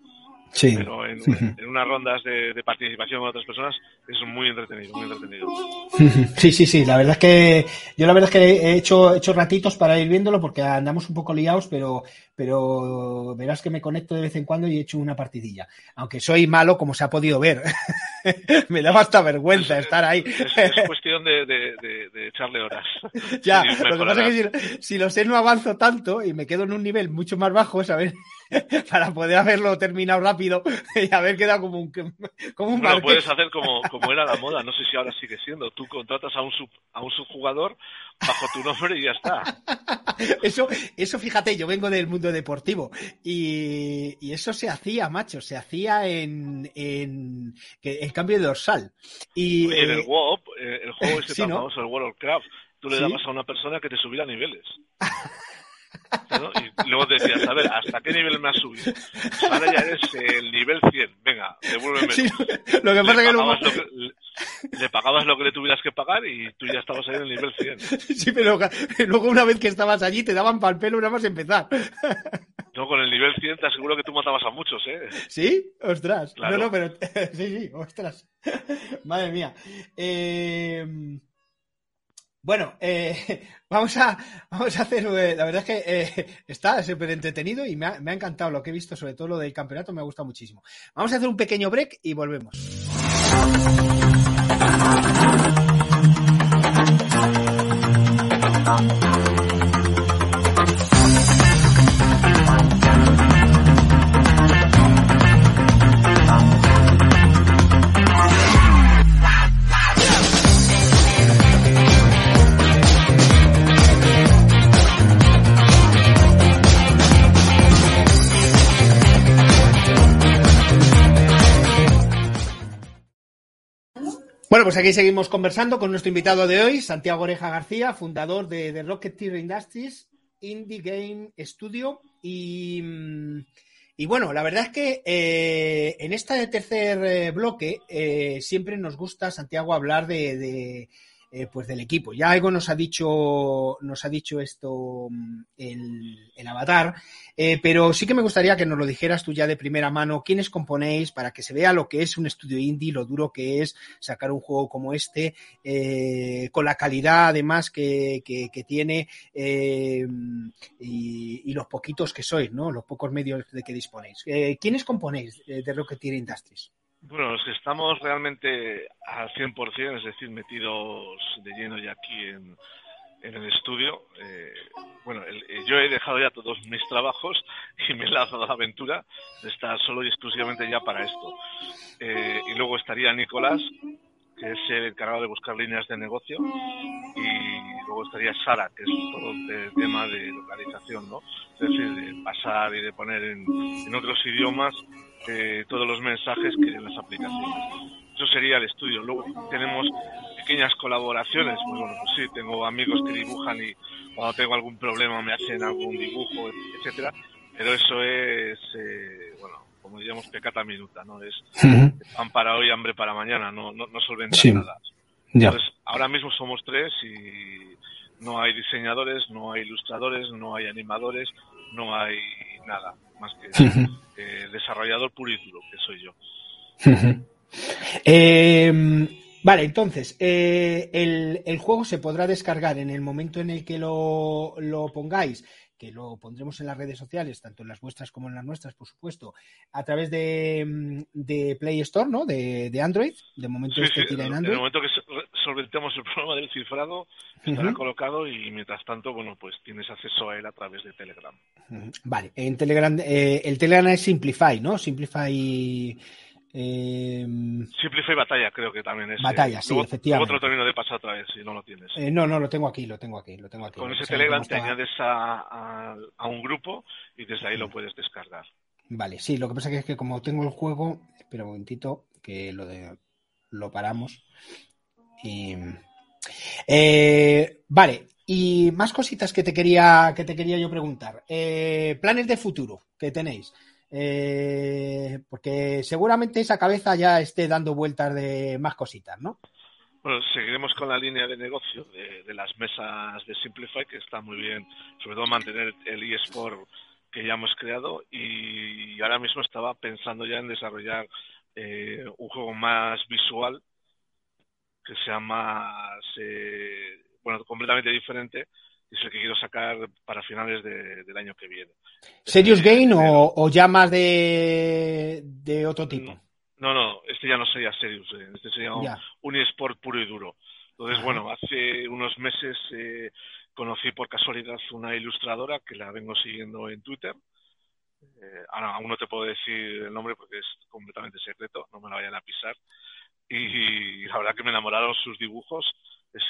Pero 0.61 1.07
en, 1.07 1.21
unas 1.69 1.89
rondas 1.89 2.23
de, 2.25 2.63
participación 2.65 3.21
con 3.21 3.31
otras 3.31 3.45
personas 3.45 3.75
es 4.07 4.17
muy 4.27 4.49
entretenido, 4.49 4.95
muy 4.95 5.05
entretenido. 5.05 5.49
Sí, 6.37 6.53
sí, 6.53 6.67
sí, 6.67 6.85
la 6.85 6.97
verdad 6.97 7.13
es 7.13 7.19
que 7.19 7.67
yo 7.97 8.07
la 8.07 8.13
verdad 8.13 8.29
es 8.29 8.33
que 8.33 8.69
he 8.69 8.75
hecho, 8.75 9.15
hecho 9.15 9.33
ratitos 9.33 9.77
para 9.77 9.99
ir 9.99 10.09
viéndolo 10.09 10.41
porque 10.41 10.63
andamos 10.63 11.09
un 11.09 11.15
poco 11.15 11.35
liados, 11.35 11.69
pero, 11.69 12.03
pero 12.35 13.35
verás 13.37 13.61
que 13.61 13.71
me 13.71 13.81
conecto 13.81 14.15
de 14.15 14.23
vez 14.23 14.37
en 14.37 14.45
cuando 14.45 14.67
y 14.67 14.79
he 14.79 14.81
hecho 14.81 14.99
una 14.99 15.17
partidilla. 15.17 15.69
Aunque 15.97 16.21
soy 16.21 16.47
malo, 16.47 16.79
como 16.79 16.95
se 16.95 17.05
ha 17.05 17.11
podido 17.11 17.39
ver. 17.39 17.63
me 18.69 18.83
da 18.83 18.99
hasta 18.99 19.23
vergüenza 19.23 19.79
estar 19.79 20.05
ahí. 20.05 20.25
Es, 20.27 20.73
cuestión 20.87 21.25
de, 21.25 22.29
echarle 22.29 22.61
horas. 22.61 22.85
Ya, 23.43 23.63
lo 23.65 23.99
que 23.99 24.05
pasa 24.05 24.27
es 24.27 24.51
que 24.51 24.59
si, 24.59 24.83
si 24.83 24.99
lo 24.99 25.11
sé 25.11 25.25
no 25.25 25.37
avanzo 25.37 25.77
tanto 25.77 26.23
y 26.23 26.33
me 26.33 26.47
quedo 26.47 26.65
en 26.65 26.73
un 26.73 26.83
nivel 26.83 27.11
mucho 27.11 27.37
más 27.37 27.53
bajo, 27.53 27.83
¿sabes? 27.83 28.15
para 28.91 29.13
poder 29.13 29.39
haberlo 29.39 29.77
terminado 29.79 30.21
rápido 30.21 30.63
y 30.95 31.13
haber 31.15 31.37
quedado 31.37 31.63
como 31.63 31.81
un 31.81 31.93
como 32.55 32.71
un 32.75 32.81
bueno, 32.81 33.01
puedes 33.01 33.27
hacer 33.27 33.51
como, 33.51 33.81
como 33.91 34.13
era 34.13 34.25
la 34.25 34.37
moda, 34.37 34.63
no 34.63 34.73
sé 34.73 34.85
si 34.91 34.97
ahora 34.97 35.13
sigue 35.21 35.39
siendo. 35.45 35.71
Tú 35.71 35.87
contratas 35.87 36.35
a 36.37 36.43
un 36.43 36.53
sub, 36.53 36.69
a 36.93 37.03
un 37.03 37.11
subjugador 37.11 37.77
bajo 38.21 38.47
tu 38.53 38.63
nombre 38.63 38.99
y 38.99 39.05
ya 39.05 39.13
está. 39.13 39.43
Eso, 40.43 40.69
eso 40.97 41.19
fíjate, 41.19 41.57
yo 41.57 41.67
vengo 41.67 41.91
del 41.91 42.07
mundo 42.07 42.31
deportivo 42.31 42.91
y, 43.25 44.17
y 44.21 44.33
eso 44.33 44.53
se 44.53 44.69
hacía, 44.69 45.09
macho, 45.09 45.41
se 45.41 45.57
hacía 45.57 46.07
en, 46.07 46.71
en, 46.77 47.55
el 47.83 48.13
cambio 48.13 48.39
de 48.39 48.45
dorsal. 48.45 48.93
Y, 49.35 49.65
en 49.73 49.91
el 49.91 50.01
eh, 50.01 50.05
WoW, 50.07 50.39
eh, 50.61 50.81
el 50.85 50.93
juego 50.93 51.21
ese 51.25 51.35
sí, 51.35 51.43
famoso, 51.43 51.81
el 51.81 51.87
World 51.87 52.11
of 52.11 52.19
Craft, 52.19 52.47
tú 52.79 52.89
le 52.89 53.01
dabas 53.01 53.23
a 53.27 53.31
una 53.31 53.43
persona 53.43 53.81
que 53.81 53.89
te 53.89 53.97
subiera 53.97 54.25
niveles. 54.25 54.65
Y 56.85 56.91
luego 56.91 57.07
decías, 57.07 57.47
a 57.47 57.55
ver, 57.55 57.67
¿hasta 57.67 58.01
qué 58.01 58.13
nivel 58.13 58.39
me 58.41 58.49
has 58.49 58.57
subido? 58.57 58.93
Ahora 59.51 59.73
ya 59.73 59.81
eres 59.81 60.01
el 60.15 60.51
nivel 60.51 60.81
100. 60.91 61.17
Venga, 61.23 61.57
devuélveme. 61.63 62.15
lo 62.83 62.93
que 62.93 63.01
pasa 63.03 63.23
le, 63.23 63.29
que 63.29 63.39
pagabas 63.39 63.63
lo 63.63 63.71
que, 63.71 64.79
le, 64.79 64.89
pagabas 64.89 65.27
lo 65.27 65.37
que 65.37 65.45
le 65.45 65.53
tuvieras 65.53 65.81
que 65.83 65.93
pagar 65.93 66.25
y 66.27 66.53
tú 66.55 66.67
ya 66.67 66.81
estabas 66.81 67.07
ahí 67.09 67.17
en 67.17 67.23
el 67.23 67.29
nivel 67.29 67.55
100. 67.59 67.81
Sí, 67.81 68.33
pero 68.33 68.59
luego 69.07 69.29
una 69.29 69.45
vez 69.45 69.59
que 69.59 69.69
estabas 69.69 70.03
allí 70.03 70.23
te 70.23 70.35
daban 70.35 70.61
pal 70.61 70.79
pelo 70.79 70.99
nada 70.99 71.11
más 71.11 71.25
empezar. 71.25 71.69
No, 72.75 72.87
con 72.89 73.01
el 73.01 73.11
nivel 73.11 73.35
100 73.39 73.59
te 73.59 73.67
aseguro 73.67 73.97
que 73.97 74.03
tú 74.03 74.13
matabas 74.13 74.43
a 74.45 74.51
muchos, 74.51 74.83
¿eh? 74.87 75.09
¿Sí? 75.29 75.75
Ostras. 75.83 76.35
No, 76.39 76.57
no, 76.57 76.71
pero... 76.71 76.89
sí, 77.33 77.59
sí, 77.59 77.71
ostras. 77.75 78.27
Madre 79.05 79.31
mía. 79.31 79.55
Eh... 79.97 80.87
Bueno, 82.45 82.75
eh, 82.81 83.47
vamos, 83.71 83.97
a, 83.97 84.19
vamos 84.51 84.77
a 84.77 84.83
hacer, 84.83 85.07
eh, 85.07 85.37
la 85.37 85.45
verdad 85.45 85.65
es 85.65 85.65
que 85.65 85.85
eh, 85.87 86.27
está 86.47 86.83
súper 86.83 87.11
entretenido 87.11 87.65
y 87.65 87.77
me 87.77 87.87
ha, 87.87 88.01
me 88.01 88.11
ha, 88.11 88.15
encantado 88.15 88.51
lo 88.51 88.63
que 88.63 88.71
he 88.71 88.73
visto, 88.73 88.97
sobre 88.97 89.15
todo 89.15 89.29
lo 89.29 89.39
del 89.39 89.53
campeonato, 89.53 89.93
me 89.93 90.01
ha 90.01 90.05
gustado 90.05 90.27
muchísimo. 90.27 90.63
Vamos 90.95 91.13
a 91.13 91.17
hacer 91.17 91.29
un 91.29 91.37
pequeño 91.37 91.71
break 91.71 92.01
y 92.03 92.15
volvemos. 92.15 92.53
Bueno, 124.53 124.67
pues 124.67 124.77
aquí 124.77 124.93
seguimos 124.93 125.31
conversando 125.31 125.79
con 125.79 125.91
nuestro 125.91 126.11
invitado 126.11 126.47
de 126.47 126.61
hoy, 126.61 126.83
Santiago 126.83 127.23
Oreja 127.23 127.49
García, 127.49 127.95
fundador 127.95 128.49
de, 128.49 128.71
de 128.71 128.83
Rocketeer 128.83 129.37
Industries, 129.37 130.11
Indie 130.41 130.83
Game 130.83 131.31
Studio. 131.39 132.03
Y, 132.21 132.83
mm, 132.83 133.47
y 133.97 134.05
bueno, 134.05 134.35
la 134.35 134.43
verdad 134.43 134.65
es 134.65 134.69
que 134.69 135.03
eh, 135.07 135.97
en 135.99 136.13
este 136.13 136.47
tercer 136.49 137.03
eh, 137.03 137.31
bloque 137.31 137.79
eh, 137.89 138.43
siempre 138.43 138.77
nos 138.77 138.99
gusta, 138.99 139.31
Santiago, 139.31 139.73
hablar 139.73 140.07
de 140.07 140.91
eh, 141.35 141.47
pues 141.47 141.67
del 141.67 141.81
equipo. 141.81 142.13
Ya 142.13 142.31
algo 142.31 142.51
nos 142.51 142.69
ha 142.69 142.75
dicho, 142.75 143.79
nos 143.81 144.05
ha 144.05 144.11
dicho 144.11 144.39
esto 144.39 145.09
mm, 145.09 145.45
el, 145.57 146.47
avatar, 146.47 146.95
eh, 147.35 147.59
pero 147.63 147.95
sí 147.95 148.07
que 148.07 148.13
me 148.13 148.21
gustaría 148.21 148.55
que 148.55 148.67
nos 148.67 148.77
lo 148.77 148.85
dijeras 148.85 149.23
tú 149.23 149.33
ya 149.33 149.47
de 149.47 149.57
primera 149.57 149.91
mano, 149.91 150.23
quiénes 150.23 150.51
componéis 150.51 151.11
para 151.11 151.31
que 151.31 151.43
se 151.43 151.55
vea 151.55 151.73
lo 151.73 151.89
que 151.89 152.03
es 152.03 152.19
un 152.19 152.27
estudio 152.27 152.59
indie, 152.59 152.93
lo 152.93 153.07
duro 153.07 153.33
que 153.33 153.63
es 153.63 153.75
sacar 153.99 154.31
un 154.31 154.41
juego 154.41 154.69
como 154.69 154.93
este, 154.93 155.35
eh, 155.65 156.51
con 156.53 156.67
la 156.67 156.75
calidad 156.75 157.29
además 157.29 157.71
que, 157.71 158.23
que, 158.23 158.65
tiene 158.69 159.09
y, 159.33 160.05
los 161.55 161.67
poquitos 161.67 162.13
que 162.13 162.23
sois, 162.23 162.53
¿no? 162.53 162.71
Los 162.71 162.85
pocos 162.85 163.11
medios 163.11 163.47
de 163.51 163.63
que 163.63 163.73
disponéis. 163.73 164.23
¿Quiénes 164.61 164.85
componéis 164.85 165.41
de 165.47 165.73
Rocketeer 165.73 166.13
Industries? 166.13 166.71
Bueno, 167.03 167.33
los 167.33 167.45
que 167.45 167.51
estamos 167.51 167.99
realmente 167.99 168.87
al 169.05 169.29
100%, 169.31 169.99
es 169.99 170.05
decir, 170.05 170.31
metidos 170.31 171.19
de 171.43 171.51
lleno 171.51 171.77
ya 171.77 171.93
aquí 171.93 172.27
en, 172.29 172.57
el 173.23 173.53
estudio, 173.53 174.03
eh, 174.21 174.53
bueno, 175.05 175.23
eh, 175.25 175.65
yo 175.67 175.79
he 175.79 175.89
dejado 175.89 176.19
ya 176.19 176.31
todos 176.31 176.59
mis 176.67 176.81
trabajos 176.89 177.45
y 177.89 177.95
me 177.95 178.05
he 178.05 178.09
lanzado 178.09 178.45
a 178.45 178.47
la 178.49 178.53
aventura 178.55 179.05
de 179.43 179.49
estar 179.49 179.79
solo 179.81 180.05
y 180.05 180.09
exclusivamente 180.09 180.69
ya 180.69 180.81
para 180.81 181.05
esto. 181.05 181.35
Eh, 182.01 182.41
y 182.49 182.55
luego 182.55 182.77
estaría 182.77 183.13
Nicolás, 183.13 183.61
que 184.37 184.53
es 184.53 184.59
el 184.71 184.87
encargado 184.87 185.23
de 185.23 185.29
buscar 185.29 185.57
líneas 185.57 185.87
de 185.89 185.97
negocio, 185.97 186.39
y 187.17 187.87
luego 187.87 188.05
estaría 188.05 188.33
Sara, 188.45 188.71
que 188.77 188.85
es 188.85 188.91
todo 189.13 189.31
el 189.31 189.73
tema 189.75 190.07
de 190.07 190.29
localización, 190.29 191.09
¿no? 191.09 191.21
Es 191.55 191.61
decir, 191.61 191.95
de 191.95 192.23
pasar 192.25 192.75
y 192.75 192.83
de 192.83 192.93
poner 192.93 193.23
en, 193.23 193.45
en 193.87 193.95
otros 193.95 194.19
idiomas 194.25 194.75
eh, 195.29 195.65
todos 195.69 195.87
los 195.87 196.01
mensajes 196.01 196.55
que 196.57 196.71
en 196.71 196.85
las 196.85 196.97
aplicaciones. 196.99 197.57
Eso 198.15 198.27
sería 198.27 198.59
el 198.59 198.65
estudio. 198.65 199.03
Luego 199.03 199.25
tenemos 199.51 199.87
pequeñas 200.37 200.75
colaboraciones. 200.77 201.59
Pues 201.67 201.81
bueno, 201.81 201.95
pues 202.03 202.13
sí, 202.17 202.35
tengo 202.35 202.67
amigos 202.67 203.01
que 203.07 203.13
dibujan 203.13 203.59
y 203.59 203.75
cuando 204.15 204.35
tengo 204.35 204.55
algún 204.55 204.77
problema 204.77 205.23
me 205.23 205.33
hacen 205.33 205.63
algún 205.63 205.97
dibujo, 205.97 206.51
etcétera. 206.79 207.13
Pero 207.57 207.73
eso 207.73 208.03
es, 208.03 208.59
eh, 208.79 209.35
bueno, 209.41 209.59
como 209.81 209.99
diríamos, 209.99 210.27
pecata 210.29 210.65
minuta, 210.65 211.05
¿no? 211.05 211.23
Es 211.23 211.35
pan 212.17 212.31
para 212.31 212.57
hoy, 212.57 212.71
hambre 212.71 212.95
para 212.95 213.15
mañana, 213.15 213.53
no, 213.53 213.73
no, 213.73 213.87
no 213.87 214.01
solventa 214.01 214.37
nada. 214.53 214.79
Entonces, 215.33 215.73
ahora 215.85 216.09
mismo 216.09 216.31
somos 216.33 216.63
tres 216.65 216.93
y 217.03 218.25
no 218.25 218.41
hay 218.41 218.53
diseñadores, 218.55 219.31
no 219.31 219.53
hay 219.53 219.63
ilustradores, 219.63 220.29
no 220.31 220.55
hay 220.55 220.67
animadores, 220.67 221.29
no 221.75 221.95
hay 221.95 222.19
nada 222.67 222.95
más 223.23 223.33
que 223.37 223.47
eh, 224.17 224.49
desarrollador 224.53 225.13
puro 225.13 225.31
y 225.33 225.39
duro, 225.47 225.61
que 225.71 225.79
soy 225.79 226.03
yo. 226.03 226.15
Em, 228.05 229.07
vale, 229.45 229.63
entonces, 229.65 230.17
eh, 230.19 230.89
el, 231.45 231.59
juego 231.59 231.85
se 231.85 231.99
podrá 231.99 232.27
descargar 232.27 232.79
en 232.79 232.89
el 232.89 233.03
momento 233.03 233.41
en 233.41 233.51
el 233.51 233.63
que 233.65 233.79
lo, 233.79 234.55
lo 234.59 234.89
pongáis 234.89 235.45
que 235.83 235.91
lo 235.91 236.17
pondremos 236.17 236.61
en 236.61 236.69
las 236.69 236.79
redes 236.79 236.97
sociales, 236.97 237.41
tanto 237.41 237.65
en 237.65 237.69
las 237.69 237.81
vuestras 237.81 238.13
como 238.13 238.29
en 238.29 238.37
las 238.37 238.45
nuestras, 238.45 238.73
por 238.73 238.87
supuesto, 238.87 239.35
a 239.73 239.83
través 239.83 240.13
de, 240.13 240.65
mm, 240.65 241.59
Play 241.59 241.81
Store, 241.81 242.09
¿no? 242.09 242.25
De, 242.25 242.71
Android. 242.81 243.13
De 243.35 243.49
momento 243.49 243.83
este 243.83 244.05
tira 244.05 244.27
en 244.27 244.35
Android. 244.35 244.53
En 244.53 244.53
el 244.53 244.59
momento 244.59 244.81
que 244.81 244.87
solventemos 245.43 245.95
el 245.97 246.03
problema 246.15 246.37
del 246.37 246.51
cifrado, 246.51 247.07
estará 247.45 247.73
colocado 247.73 248.27
y 248.27 248.51
mientras 248.51 248.85
tanto, 248.85 249.13
bueno, 249.13 249.37
pues 249.37 249.55
tienes 249.65 249.89
acceso 249.91 250.31
a 250.31 250.39
él 250.39 250.47
a 250.47 250.53
través 250.53 250.83
de 250.85 250.93
Telegram. 250.93 251.35
Vale, 252.05 252.33
en 252.37 252.57
Telegram, 252.57 252.99
eh, 253.01 253.43
el 253.45 253.59
Telegram 253.59 253.89
es 253.89 254.03
Simplify, 254.03 254.61
¿no? 254.61 254.79
Simplify 254.79 255.99
eh, 256.55 257.25
Simplify 257.81 258.15
Batalla, 258.15 258.51
creo 258.51 258.71
que 258.71 258.83
también 258.83 259.11
es. 259.13 259.23
Batalla, 259.23 259.61
eh, 259.61 259.63
sí, 259.63 259.79
efectivamente. 259.79 260.35
Otro 260.35 260.41
término 260.41 260.67
de 260.67 260.75
pasar 260.75 260.97
otra 260.97 261.15
vez, 261.15 261.27
si 261.33 261.43
no 261.43 261.55
lo 261.55 261.63
tienes. 261.63 261.91
Eh, 261.97 262.11
no, 262.11 262.27
no, 262.27 262.39
lo 262.39 262.49
tengo 262.49 262.69
aquí, 262.69 262.85
lo 262.85 262.99
tengo 262.99 263.19
aquí, 263.19 263.39
lo 263.39 263.49
tengo 263.49 263.67
aquí. 263.67 263.81
Con 263.81 263.93
ese 263.93 264.05
Telegram 264.05 264.43
te 264.43 264.57
añades 264.57 264.91
a, 264.99 265.97
a, 266.19 266.29
un 266.29 266.43
grupo 266.43 266.85
y 267.17 267.25
desde 267.25 267.49
ahí 267.49 267.57
lo 267.57 267.71
puedes 267.71 267.95
descargar. 267.95 268.45
Vale, 268.91 269.19
sí, 269.19 269.39
lo 269.39 269.49
que 269.49 269.55
pasa 269.55 269.71
es 269.71 269.85
que 269.85 269.97
como 269.97 270.21
tengo 270.21 270.43
el 270.43 270.51
juego, 270.51 271.01
espera 271.19 271.45
un 271.45 271.51
momentito, 271.51 272.05
que 272.23 272.53
lo 272.53 272.67
de 272.67 272.99
lo 273.49 273.71
paramos. 273.71 274.23
Y, 275.23 275.57
eh, 276.67 277.63
vale, 277.69 278.09
y 278.27 278.71
más 278.73 278.93
cositas 278.93 279.33
que 279.33 279.43
te 279.43 279.55
quería, 279.55 280.13
que 280.17 280.25
te 280.25 280.37
quería 280.37 280.59
yo 280.59 280.71
preguntar. 280.71 281.25
planes 281.27 282.27
de 282.27 282.37
futuro 282.37 282.81
que 282.99 283.11
tenéis. 283.11 283.53
Eh, 283.95 285.19
porque 285.29 285.83
seguramente 285.83 286.41
esa 286.41 286.59
cabeza 286.59 286.97
ya 286.97 287.21
esté 287.21 287.47
dando 287.47 287.75
vueltas 287.75 288.15
de 288.15 288.59
más 288.59 288.75
cositas, 288.75 289.21
¿no? 289.21 289.39
Bueno, 290.03 290.21
seguiremos 290.33 290.73
con 290.75 290.89
la 290.89 290.97
línea 290.97 291.27
de 291.27 291.37
negocio 291.37 291.85
de, 291.85 292.35
las 292.35 292.51
mesas 292.59 293.25
de 293.27 293.35
Simplify, 293.35 293.85
que 293.85 293.99
está 293.99 294.23
muy 294.23 294.39
bien, 294.39 294.67
sobre 295.03 295.17
todo 295.17 295.27
mantener 295.27 295.75
el 295.85 296.03
eSport 296.15 296.67
que 297.13 297.25
ya 297.25 297.35
hemos 297.35 297.55
creado 297.57 298.03
y 298.11 299.01
ahora 299.03 299.19
mismo 299.19 299.43
estaba 299.43 299.75
pensando 299.75 300.25
ya 300.25 300.39
en 300.39 300.49
desarrollar 300.49 301.07
eh, 301.55 302.07
un 302.17 302.29
juego 302.31 302.55
más 302.55 302.99
visual 303.09 303.63
que 304.85 304.95
sea 305.05 305.21
más 305.21 306.03
eh, 306.19 307.03
bueno 307.23 307.45
completamente 307.45 307.91
diferente 307.91 308.49
y 308.91 308.97
es 308.97 309.05
el 309.05 309.11
que 309.11 309.21
quiero 309.21 309.37
sacar 309.37 309.79
para 310.05 310.23
finales 310.23 310.63
del 310.63 311.17
año 311.17 311.35
que 311.35 311.49
viene. 311.49 311.73
¿Serious 312.25 312.59
este, 312.59 312.75
Game 312.75 312.95
o, 312.95 313.49
ya 313.49 313.67
más 313.67 313.91
de, 313.91 315.23
de 315.25 315.67
otro 315.67 315.89
tipo? 315.89 316.19
No, 316.59 316.75
no, 316.75 317.01
este 317.09 317.27
ya 317.27 317.37
no 317.37 317.47
sería 317.47 317.73
Serious 317.73 318.07
este 318.35 318.51
sería 318.51 318.73
un, 318.75 319.37
eSport 319.37 319.81
puro 319.81 320.01
y 320.01 320.07
duro. 320.07 320.37
Entonces, 320.71 321.03
bueno, 321.05 321.31
hace 321.31 321.89
unos 321.89 322.17
meses 322.19 322.57
eh, 322.73 323.11
conocí 323.55 323.93
por 323.93 324.09
casualidad 324.09 324.57
una 324.73 324.95
ilustradora 324.95 325.61
que 325.61 325.75
la 325.75 325.91
vengo 325.91 326.15
siguiendo 326.15 326.69
en 326.69 326.83
Twitter. 326.83 327.15
Eh, 328.03 328.45
ahora 328.51 328.75
aún 328.75 328.89
no 328.89 328.97
te 328.97 329.07
puedo 329.07 329.25
decir 329.25 329.55
el 329.55 329.93
nombre 329.93 330.17
porque 330.17 330.39
es 330.39 330.47
completamente 330.69 331.19
secreto, 331.19 331.67
no 331.73 331.81
me 331.81 331.89
la 331.89 331.97
vayan 331.97 332.15
a 332.15 332.21
pisar. 332.21 332.57
Y, 333.35 334.05
la 334.07 334.19
verdad 334.19 334.35
que 334.37 334.43
me 334.43 334.51
enamoraron 334.51 334.95
sus 334.95 335.19
dibujos, 335.19 335.65
es, 336.13 336.23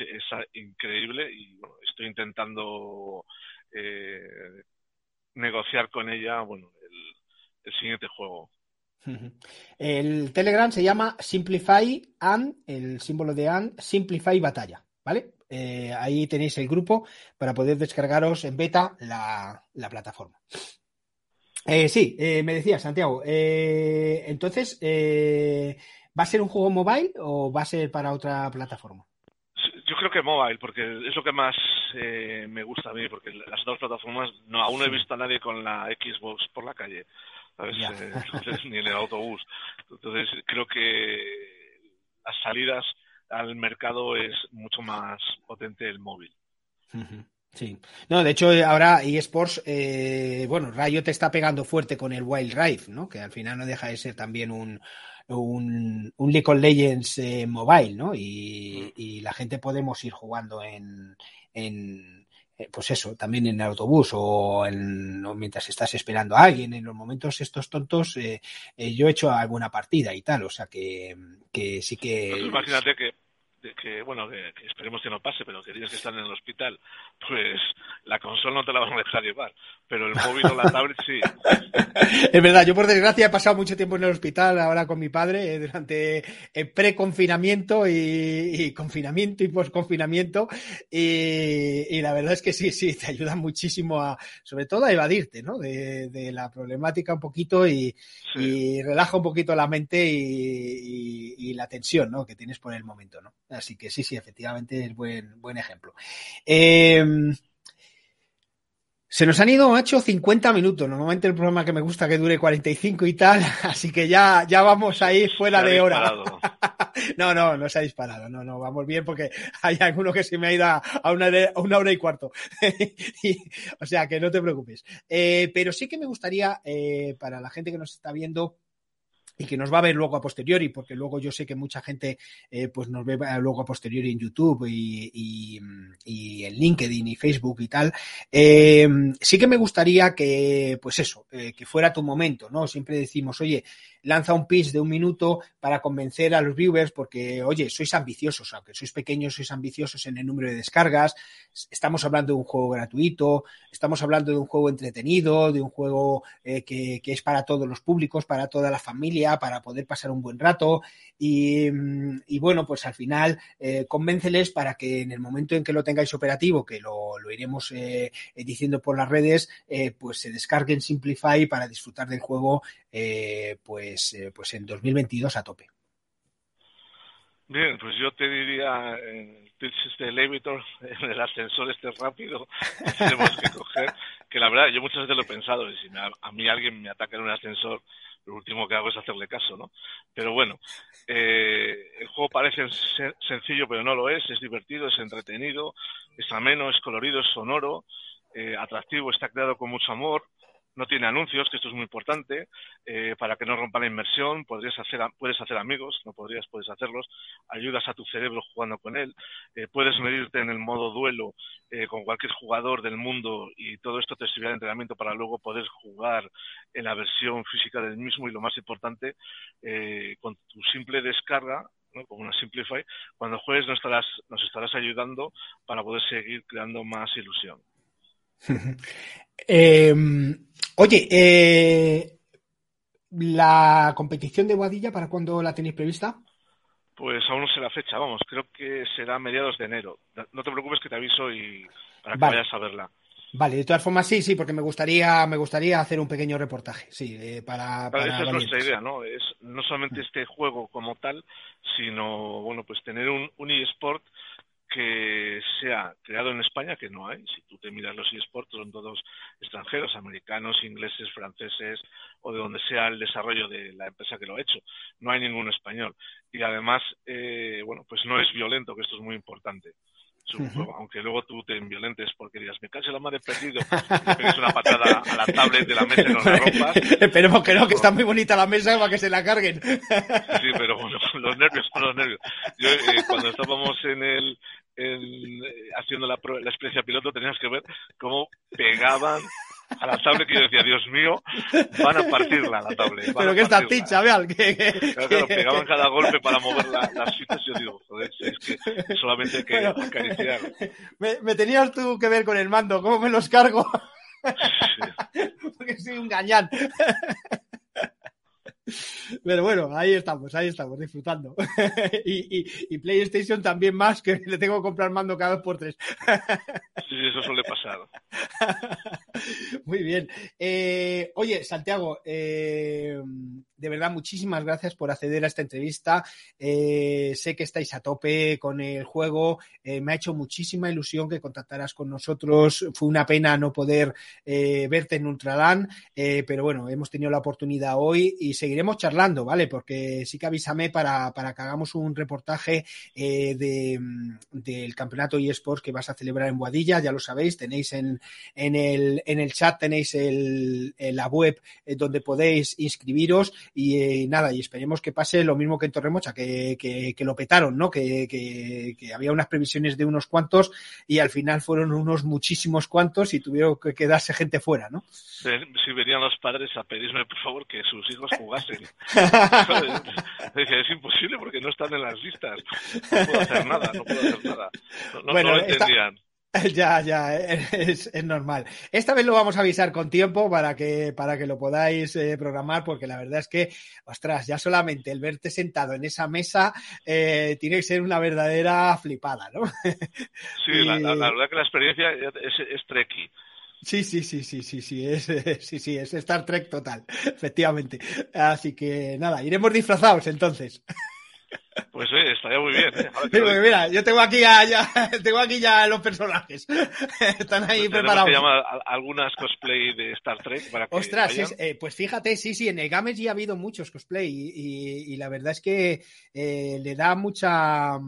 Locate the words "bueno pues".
162.39-162.87, 252.43-252.83, 267.65-268.01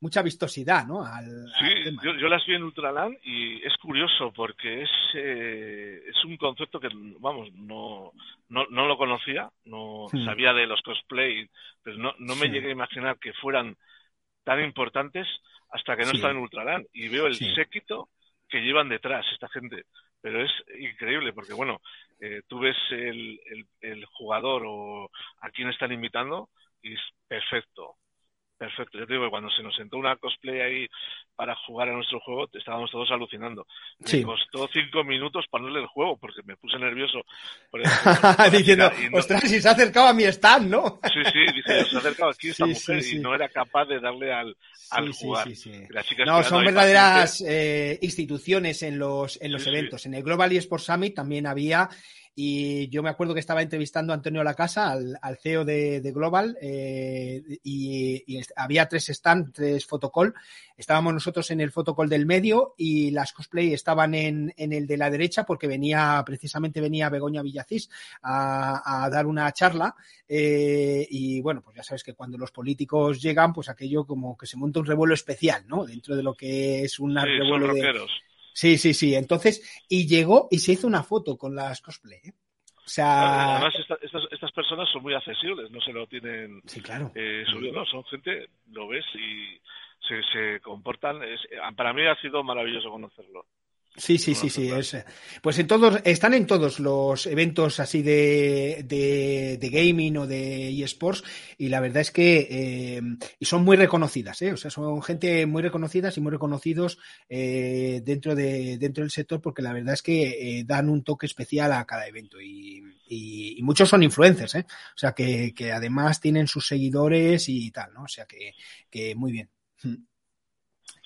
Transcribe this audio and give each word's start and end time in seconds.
mucha 0.00 0.22
vistosidad, 0.22 0.86
¿no? 0.86 1.04
Al, 1.04 1.48
sí, 1.58 1.96
Yo, 2.02 2.28
las 2.28 2.44
vi 2.46 2.54
en 2.54 2.64
Ultraland 2.64 3.16
y 3.22 3.62
es 3.64 3.76
curioso 3.78 4.32
porque 4.32 4.82
es, 4.82 4.90
eh, 5.14 6.02
es 6.08 6.24
un 6.24 6.36
concepto 6.36 6.78
que, 6.78 6.88
vamos, 7.18 7.52
no, 7.54 8.12
no, 8.48 8.66
no 8.70 8.86
lo 8.86 8.96
conocía, 8.96 9.50
no 9.64 10.06
sabía 10.24 10.52
de 10.52 10.66
los 10.66 10.82
cosplay, 10.82 11.48
pero 11.82 11.96
no, 11.98 12.14
no 12.18 12.36
me 12.36 12.48
llegué 12.48 12.68
a 12.68 12.72
imaginar 12.72 13.18
que 13.18 13.32
fueran 13.34 13.76
tan 14.44 14.62
importantes 14.62 15.26
hasta 15.70 15.96
que 15.96 16.04
no 16.04 16.12
estaba 16.12 16.32
en 16.32 16.38
Ultraland. 16.38 16.86
Y 16.92 17.08
veo 17.08 17.26
el 17.26 17.34
séquito 17.34 18.10
que 18.48 18.60
llevan 18.60 18.88
detrás 18.88 19.26
esta 19.32 19.48
gente. 19.48 19.84
Pero 20.20 20.42
es 20.42 20.50
increíble 20.78 21.32
porque, 21.32 21.52
bueno, 21.52 21.80
eh, 22.20 22.42
tú 22.48 22.60
ves 22.60 22.76
el, 22.90 23.40
el, 23.46 23.66
el 23.80 24.04
jugador 24.06 24.62
o 24.66 25.10
a 25.40 25.50
quién 25.50 25.68
están 25.68 25.92
invitando 25.92 26.48
y 26.82 26.94
es 26.94 27.00
perfecto 27.28 27.96
Perfecto, 28.58 28.98
yo 28.98 29.06
te 29.06 29.12
digo 29.12 29.24
que 29.24 29.30
cuando 29.30 29.50
se 29.50 29.62
nos 29.62 29.76
sentó 29.76 29.98
una 29.98 30.16
cosplay 30.16 30.60
ahí 30.60 30.86
para 31.34 31.54
jugar 31.66 31.90
a 31.90 31.92
nuestro 31.92 32.18
juego, 32.20 32.48
estábamos 32.54 32.90
todos 32.90 33.10
alucinando. 33.10 33.66
Me 33.98 34.22
costó 34.22 34.66
cinco 34.72 35.04
minutos 35.04 35.44
ponerle 35.50 35.80
el 35.80 35.86
juego 35.86 36.16
porque 36.16 36.40
me 36.44 36.56
puse 36.56 36.78
nervioso. 36.78 37.20
Diciendo, 38.52 38.90
ostras, 39.12 39.42
si 39.42 39.60
se 39.60 39.68
ha 39.68 39.72
acercado 39.72 40.08
a 40.08 40.14
mi 40.14 40.24
stand, 40.24 40.70
¿no? 40.70 41.00
sí, 41.12 41.20
sí, 41.30 41.52
dice, 41.54 41.84
se 41.84 41.96
ha 41.96 41.98
acercado 41.98 42.30
aquí 42.30 42.48
esta 42.48 42.64
mujer 42.64 43.04
y 43.04 43.18
no 43.18 43.34
era 43.34 43.48
capaz 43.50 43.84
de 43.84 44.00
darle 44.00 44.32
al, 44.32 44.56
al 44.90 45.12
jugar. 45.12 45.46
no, 46.24 46.42
son 46.42 46.64
verdaderas 46.64 47.42
eh, 47.46 47.98
instituciones 48.00 48.82
en 48.82 48.98
los, 48.98 49.38
en 49.42 49.52
los 49.52 49.66
eventos. 49.66 50.06
En 50.06 50.14
el 50.14 50.22
Global 50.22 50.52
eSports 50.52 50.86
Summit 50.86 51.14
también 51.14 51.46
había 51.46 51.90
y 52.38 52.88
yo 52.90 53.02
me 53.02 53.08
acuerdo 53.08 53.32
que 53.32 53.40
estaba 53.40 53.62
entrevistando 53.62 54.12
a 54.12 54.16
Antonio 54.16 54.44
Lacasa, 54.44 54.92
al, 54.92 55.18
al 55.22 55.38
CEO 55.38 55.64
de, 55.64 56.12
Global, 56.14 56.58
eh, 56.60 57.42
y, 57.64 58.42
había 58.54 58.86
tres 58.86 59.06
stands, 59.06 59.54
tres 59.54 59.86
fotocall. 59.86 60.34
Estábamos 60.76 61.14
nosotros 61.14 61.50
en 61.50 61.62
el 61.62 61.72
fotocall 61.72 62.10
del 62.10 62.26
medio 62.26 62.74
y 62.76 63.10
las 63.10 63.32
cosplay 63.32 63.72
estaban 63.72 64.14
en, 64.14 64.52
en 64.58 64.74
el 64.74 64.86
de 64.86 64.98
la 64.98 65.08
derecha 65.08 65.46
porque 65.46 65.66
venía, 65.66 66.22
precisamente 66.26 66.82
venía 66.82 67.08
Begoña 67.08 67.40
Villacís 67.40 67.88
a, 68.20 69.04
a 69.04 69.08
dar 69.08 69.24
una 69.24 69.50
charla. 69.52 69.96
Eh, 70.28 71.06
y 71.08 71.40
bueno, 71.40 71.62
pues 71.62 71.74
ya 71.76 71.82
sabes 71.82 72.04
que 72.04 72.12
cuando 72.12 72.36
los 72.36 72.50
políticos 72.50 73.22
llegan, 73.22 73.54
pues 73.54 73.70
aquello 73.70 74.04
como 74.04 74.36
que 74.36 74.46
se 74.46 74.58
monta 74.58 74.80
un 74.80 74.86
revuelo 74.86 75.14
especial, 75.14 75.64
¿no? 75.66 75.86
Dentro 75.86 76.14
de 76.14 76.22
lo 76.22 76.34
que 76.34 76.84
es 76.84 77.00
un 77.00 77.16
revuelo 77.16 77.72
de 77.72 77.80
Sí, 78.56 78.78
sí, 78.78 78.94
sí. 78.94 79.14
Entonces, 79.14 79.84
y 79.86 80.08
llegó 80.08 80.48
y 80.50 80.60
se 80.60 80.72
hizo 80.72 80.86
una 80.86 81.02
foto 81.02 81.36
con 81.36 81.54
las 81.54 81.82
cosplay. 81.82 82.20
¿eh? 82.24 82.32
O 82.74 82.88
sea. 82.88 83.56
Además, 83.56 83.74
estas, 83.78 83.98
estas 84.30 84.50
personas 84.52 84.88
son 84.90 85.02
muy 85.02 85.12
accesibles, 85.12 85.70
no 85.70 85.78
se 85.82 85.92
lo 85.92 86.06
tienen 86.06 86.62
sí, 86.64 86.80
claro. 86.80 87.12
Eh, 87.14 87.44
subido, 87.52 87.74
no, 87.74 87.84
son 87.84 88.02
gente, 88.04 88.48
lo 88.70 88.88
ves 88.88 89.04
y 89.14 89.60
se, 90.08 90.22
se 90.32 90.60
comportan. 90.60 91.20
para 91.76 91.92
mí 91.92 92.06
ha 92.06 92.18
sido 92.22 92.42
maravilloso 92.42 92.90
conocerlo. 92.90 93.44
Sí, 93.98 94.18
sí, 94.18 94.34
sí, 94.34 94.50
sí. 94.50 94.70
Es, 94.70 94.94
pues 95.40 95.58
en 95.58 95.66
todos, 95.66 96.00
están 96.04 96.34
en 96.34 96.46
todos 96.46 96.80
los 96.80 97.26
eventos 97.26 97.80
así 97.80 98.02
de, 98.02 98.84
de, 98.86 99.56
de 99.58 99.68
gaming 99.70 100.18
o 100.18 100.26
de 100.26 100.68
eSports 100.84 101.24
y 101.56 101.68
la 101.70 101.80
verdad 101.80 102.02
es 102.02 102.10
que 102.10 102.46
eh, 102.50 103.00
y 103.38 103.44
son 103.46 103.64
muy 103.64 103.76
reconocidas, 103.78 104.42
¿eh? 104.42 104.52
O 104.52 104.58
sea, 104.58 104.70
son 104.70 105.02
gente 105.02 105.46
muy 105.46 105.62
reconocidas 105.62 106.14
y 106.18 106.20
muy 106.20 106.30
reconocidos 106.30 106.98
eh, 107.30 108.02
dentro, 108.04 108.34
de, 108.34 108.76
dentro 108.76 109.02
del 109.02 109.10
sector 109.10 109.40
porque 109.40 109.62
la 109.62 109.72
verdad 109.72 109.94
es 109.94 110.02
que 110.02 110.58
eh, 110.58 110.64
dan 110.66 110.90
un 110.90 111.02
toque 111.02 111.24
especial 111.24 111.72
a 111.72 111.86
cada 111.86 112.06
evento 112.06 112.38
y, 112.38 112.82
y, 113.08 113.58
y 113.58 113.62
muchos 113.62 113.88
son 113.88 114.02
influencers, 114.02 114.56
¿eh? 114.56 114.66
O 114.94 114.98
sea, 114.98 115.12
que, 115.12 115.54
que 115.54 115.72
además 115.72 116.20
tienen 116.20 116.48
sus 116.48 116.66
seguidores 116.66 117.48
y 117.48 117.70
tal, 117.70 117.94
¿no? 117.94 118.02
O 118.02 118.08
sea, 118.08 118.26
que, 118.26 118.52
que 118.90 119.14
muy 119.14 119.32
bien. 119.32 119.50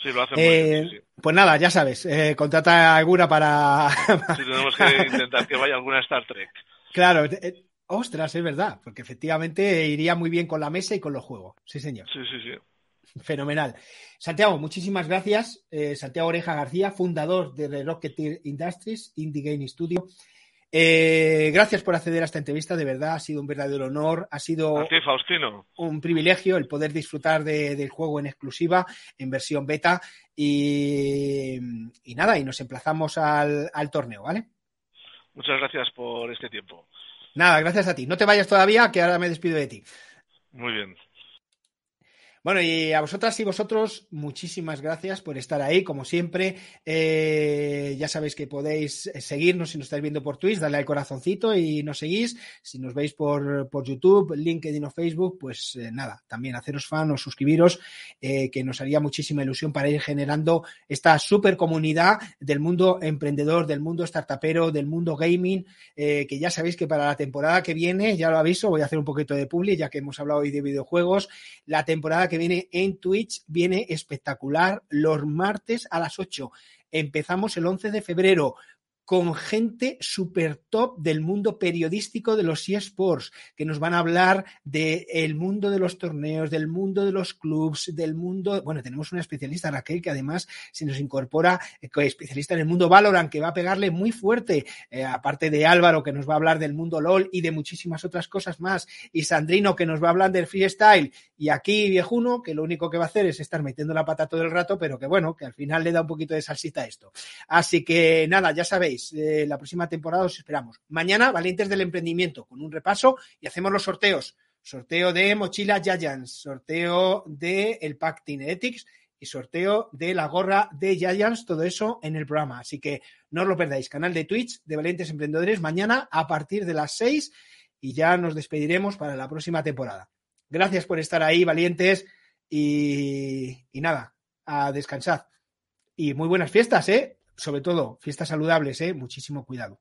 Sí, 0.03 0.13
lo 0.13 0.23
hacen 0.23 0.37
muy 0.37 0.71
bien, 0.71 0.87
eh, 0.95 1.03
Pues 1.21 1.37
nada, 1.37 1.57
ya 1.59 1.71
sabes, 1.71 2.07
eh, 2.07 2.35
contrata 2.37 2.97
alguna 2.97 3.29
para... 3.29 3.91
sí, 4.37 4.45
tenemos 4.45 4.75
que 4.75 4.85
intentar 5.13 5.47
que 5.47 5.57
vaya 5.57 5.75
alguna 5.75 6.01
Star 6.01 6.27
Trek. 6.27 6.49
Claro, 6.93 7.27
eh, 7.27 7.67
ostras, 7.87 8.35
es 8.35 8.43
verdad, 8.43 8.81
porque 8.83 9.03
efectivamente 9.03 9.87
iría 9.87 10.15
muy 10.15 10.31
bien 10.31 10.47
con 10.47 10.61
la 10.61 10.71
mesa 10.71 10.95
y 10.95 11.01
con 11.01 11.13
los 11.13 11.25
juegos. 11.25 11.57
Sí, 11.67 11.81
señor. 11.81 12.09
Sí, 12.11 12.21
sí, 12.31 12.41
sí. 12.43 13.21
Fenomenal. 13.23 13.75
Santiago, 14.19 14.57
muchísimas 14.59 15.09
gracias. 15.09 15.67
Santiago 15.97 16.29
Oreja 16.29 16.55
García, 16.55 16.93
fundador 16.93 17.55
de 17.55 17.83
Rocketeer 17.83 18.41
Industries, 18.45 19.13
Indie 19.17 19.43
Game 19.43 19.67
Studio. 19.67 20.07
Eh, 20.73 21.51
gracias 21.53 21.83
por 21.83 21.97
acceder 21.97 22.23
a 22.23 22.27
esta 22.27 22.39
entrevista, 22.39 22.77
de 22.77 22.85
verdad, 22.85 23.15
ha 23.15 23.19
sido 23.19 23.41
un 23.41 23.47
verdadero 23.47 23.87
honor, 23.87 24.29
ha 24.31 24.39
sido 24.39 24.87
un 25.77 26.01
privilegio 26.01 26.57
el 26.57 26.69
poder 26.69 26.93
disfrutar 26.93 27.43
del 27.43 27.89
juego 27.89 28.21
en 28.21 28.27
exclusiva, 28.27 28.87
en 29.19 29.31
versión 29.31 29.67
beta, 29.67 30.01
y, 30.37 31.59
nada, 32.15 32.39
y 32.39 32.45
nos 32.45 32.61
emplazamos 32.61 33.19
al, 33.19 33.69
al 33.75 33.91
torneo, 33.91 34.23
¿vale? 34.23 34.45
Muchas 35.35 35.59
gracias 35.59 35.91
por 35.91 36.33
este 36.33 36.49
tiempo. 36.49 36.87
Nada, 37.35 37.61
gracias 37.61 37.89
a 37.89 37.95
ti. 37.95 38.07
No 38.07 38.17
te 38.17 38.25
vayas 38.25 38.49
todavía, 38.49 38.91
que 38.93 39.03
ahora 39.03 39.19
me 39.19 39.29
despido 39.29 39.57
de 39.57 39.67
ti. 39.67 39.83
Muy 40.53 40.73
bien. 40.73 40.97
Bueno, 42.43 42.63
y 42.63 42.95
a 42.95 43.03
vosotras 43.03 43.39
y 43.39 43.45
vosotros, 43.45 44.07
muchísimas 44.11 44.81
gracias 44.81 45.21
por 45.21 45.37
estar 45.37 45.61
ahí, 45.61 45.85
como 45.85 46.07
siempre. 46.07 46.57
Eh, 46.87 47.97
ya 47.99 48.09
sabéis 48.09 48.35
que 48.35 48.47
podéis 48.47 49.11
seguirnos 49.19 49.69
si 49.69 49.77
nos 49.77 49.89
estáis 49.89 50.01
viendo 50.01 50.23
por 50.23 50.39
Twitch, 50.39 50.59
darle 50.59 50.79
al 50.79 50.87
corazoncito 50.87 51.55
y 51.55 51.83
nos 51.83 51.99
seguís. 51.99 52.39
Si 52.63 52.79
nos 52.79 52.95
veis 52.95 53.13
por, 53.13 53.69
por 53.69 53.85
YouTube, 53.85 54.35
LinkedIn 54.35 54.83
o 54.87 54.91
Facebook, 54.91 55.37
pues 55.39 55.77
eh, 55.77 55.91
nada, 55.93 56.25
también 56.27 56.57
haceros 56.57 56.87
fan 56.87 57.11
o 57.11 57.19
suscribiros, 57.19 57.79
eh, 58.23 58.51
que 58.51 58.65
nos 58.65 58.81
haría 58.81 59.01
muchísima 59.01 59.43
ilusión 59.43 59.71
para 59.71 59.91
ir 59.91 60.01
generando 60.01 60.65
esta 60.89 61.19
super 61.19 61.59
comunidad 61.59 62.21
del 62.41 62.59
mundo 62.59 63.01
emprendedor, 63.03 63.67
del 63.67 63.81
mundo 63.81 64.07
startupero, 64.07 64.71
del 64.71 64.87
mundo 64.87 65.15
gaming, 65.15 65.67
que 65.95 66.39
ya 66.39 66.51
sabéis 66.51 66.77
que 66.77 66.87
para 66.87 67.05
la 67.05 67.17
temporada 67.17 67.63
que 67.63 67.75
viene, 67.75 68.17
ya 68.17 68.31
lo 68.31 68.39
aviso, 68.39 68.71
voy 68.71 68.81
a 68.81 68.87
hacer 68.87 68.99
un 68.99 69.05
poquito 69.05 69.35
de 69.35 69.47
publi, 69.47 69.77
ya 69.77 69.91
que 69.91 69.99
hemos 69.99 70.19
hablado 70.19 70.41
hoy 70.41 70.51
de 70.51 70.63
videojuegos, 70.63 71.29
la 71.67 71.85
temporada 71.85 72.30
que 72.31 72.39
viene 72.39 72.69
en 72.73 72.97
Twitch 72.97 73.43
viene 73.47 73.85
espectacular 73.91 74.83
los 74.89 75.27
martes 75.27 75.87
a 75.91 76.01
las 76.01 76.19
8. 76.19 76.51
Empezamos 76.91 77.59
el 77.59 77.67
11 77.67 77.91
de 77.91 78.01
febrero 78.01 78.55
con 79.11 79.35
gente 79.35 79.99
super 79.99 80.55
top 80.55 80.97
del 81.01 81.21
mundo 81.21 81.59
periodístico 81.59 82.37
de 82.37 82.45
los 82.45 82.69
eSports, 82.69 83.33
que 83.57 83.65
nos 83.65 83.81
van 83.81 83.93
a 83.93 83.99
hablar 83.99 84.45
del 84.63 85.35
mundo 85.35 85.69
de 85.71 85.81
los 85.81 85.99
torneos, 85.99 86.49
del 86.49 86.69
mundo 86.69 87.05
de 87.05 87.11
los 87.11 87.35
clubs, 87.35 87.91
del 87.93 88.15
mundo. 88.15 88.63
Bueno, 88.63 88.85
tenemos 88.85 89.11
una 89.11 89.21
especialista, 89.21 89.69
Raquel, 89.69 90.01
que 90.01 90.11
además 90.11 90.47
se 90.71 90.87
nos 90.87 91.01
incorpora, 91.01 91.59
eh, 91.83 91.91
especialista 91.93 92.55
en 92.55 92.61
el 92.61 92.67
mundo 92.67 92.89
Valorant, 92.89 93.29
que 93.29 93.41
va 93.41 93.49
a 93.49 93.53
pegarle 93.53 93.91
muy 93.91 94.13
fuerte, 94.13 94.65
eh, 94.93 95.05
aparte 95.05 95.51
de 95.51 95.67
Álvaro, 95.67 96.05
que 96.05 96.13
nos 96.13 96.29
va 96.29 96.35
a 96.35 96.37
hablar 96.37 96.61
del 96.61 96.75
mundo 96.75 97.01
LOL 97.01 97.29
y 97.33 97.41
de 97.41 97.51
muchísimas 97.51 98.05
otras 98.05 98.29
cosas 98.29 98.61
más, 98.61 98.87
y 99.13 99.25
Sandrino, 99.25 99.75
que 99.75 99.87
nos 99.87 100.01
va 100.01 100.07
a 100.07 100.11
hablar 100.11 100.31
del 100.31 100.47
freestyle, 100.47 101.13
y 101.37 101.49
aquí 101.49 101.91
Viejuno, 101.91 102.45
que 102.45 102.55
lo 102.55 102.63
único 102.63 102.89
que 102.89 102.99
va 102.99 103.07
a 103.07 103.09
hacer 103.09 103.27
es 103.27 103.41
estar 103.41 103.61
metiendo 103.61 103.93
la 103.93 104.05
pata 104.05 104.29
todo 104.29 104.43
el 104.43 104.53
rato, 104.53 104.79
pero 104.79 105.01
que 105.01 105.09
bueno, 105.09 105.35
que 105.35 105.47
al 105.47 105.53
final 105.53 105.83
le 105.83 105.91
da 105.91 106.03
un 106.03 106.07
poquito 106.07 106.35
de 106.35 106.43
salsita 106.43 106.83
a 106.83 106.87
esto. 106.87 107.11
Así 107.49 107.85
que 107.85 108.29
nada, 108.29 108.53
ya 108.53 108.63
sabéis 108.63 109.00
la 109.13 109.57
próxima 109.59 109.89
temporada 109.89 110.25
os 110.25 110.39
esperamos. 110.39 110.81
Mañana, 110.89 111.33
Valientes 111.33 111.69
del 111.69 111.81
Emprendimiento, 111.81 112.45
con 112.45 112.61
un 112.61 112.71
repaso 112.71 113.17
y 113.41 113.47
hacemos 113.47 113.73
los 113.73 113.83
sorteos. 113.83 114.37
Sorteo 114.63 115.13
de 115.13 115.35
Mochila 115.35 115.81
Giants, 115.81 116.33
sorteo 116.33 117.25
de 117.27 117.79
el 117.81 117.97
Pack 117.97 118.23
Ethics 118.27 118.87
y 119.19 119.27
sorteo 119.27 119.89
de 119.93 120.15
la 120.15 120.27
gorra 120.27 120.69
de 120.73 120.97
Giants, 120.97 121.47
todo 121.47 121.63
eso 121.63 121.99
en 122.03 122.17
el 122.17 122.27
programa. 122.27 122.61
Así 122.61 122.79
que 122.79 123.03
no 123.31 123.43
os 123.43 123.49
lo 123.49 123.57
perdáis. 123.57 123.89
Canal 123.89 124.13
de 124.13 124.25
Twitch 124.25 124.63
de 124.65 124.77
Valientes 124.77 125.11
Emprendedores 125.11 125.61
mañana 125.61 126.09
a 126.11 126.27
partir 126.27 126.65
de 126.67 126.75
las 126.75 126.97
6 126.97 127.33
y 127.81 127.95
ya 127.95 128.17
nos 128.17 128.35
despediremos 128.35 128.97
para 128.97 129.17
la 129.17 129.29
próxima 129.29 129.63
temporada. 129.63 130.11
Gracias 130.49 130.85
por 130.85 130.99
estar 130.99 131.23
ahí, 131.23 131.45
valientes, 131.45 132.05
y, 132.49 133.67
y 133.73 133.81
nada, 133.81 134.15
a 134.45 134.73
descansar. 134.73 135.29
Y 135.95 136.15
muy 136.15 136.29
buenas 136.29 136.51
fiestas, 136.51 136.89
¿eh? 136.89 137.20
Sobre 137.41 137.63
todo 137.63 137.99
fiestas 138.01 138.29
saludables, 138.29 138.81
¿eh? 138.83 138.93
muchísimo 138.93 139.45
cuidado. 139.45 139.81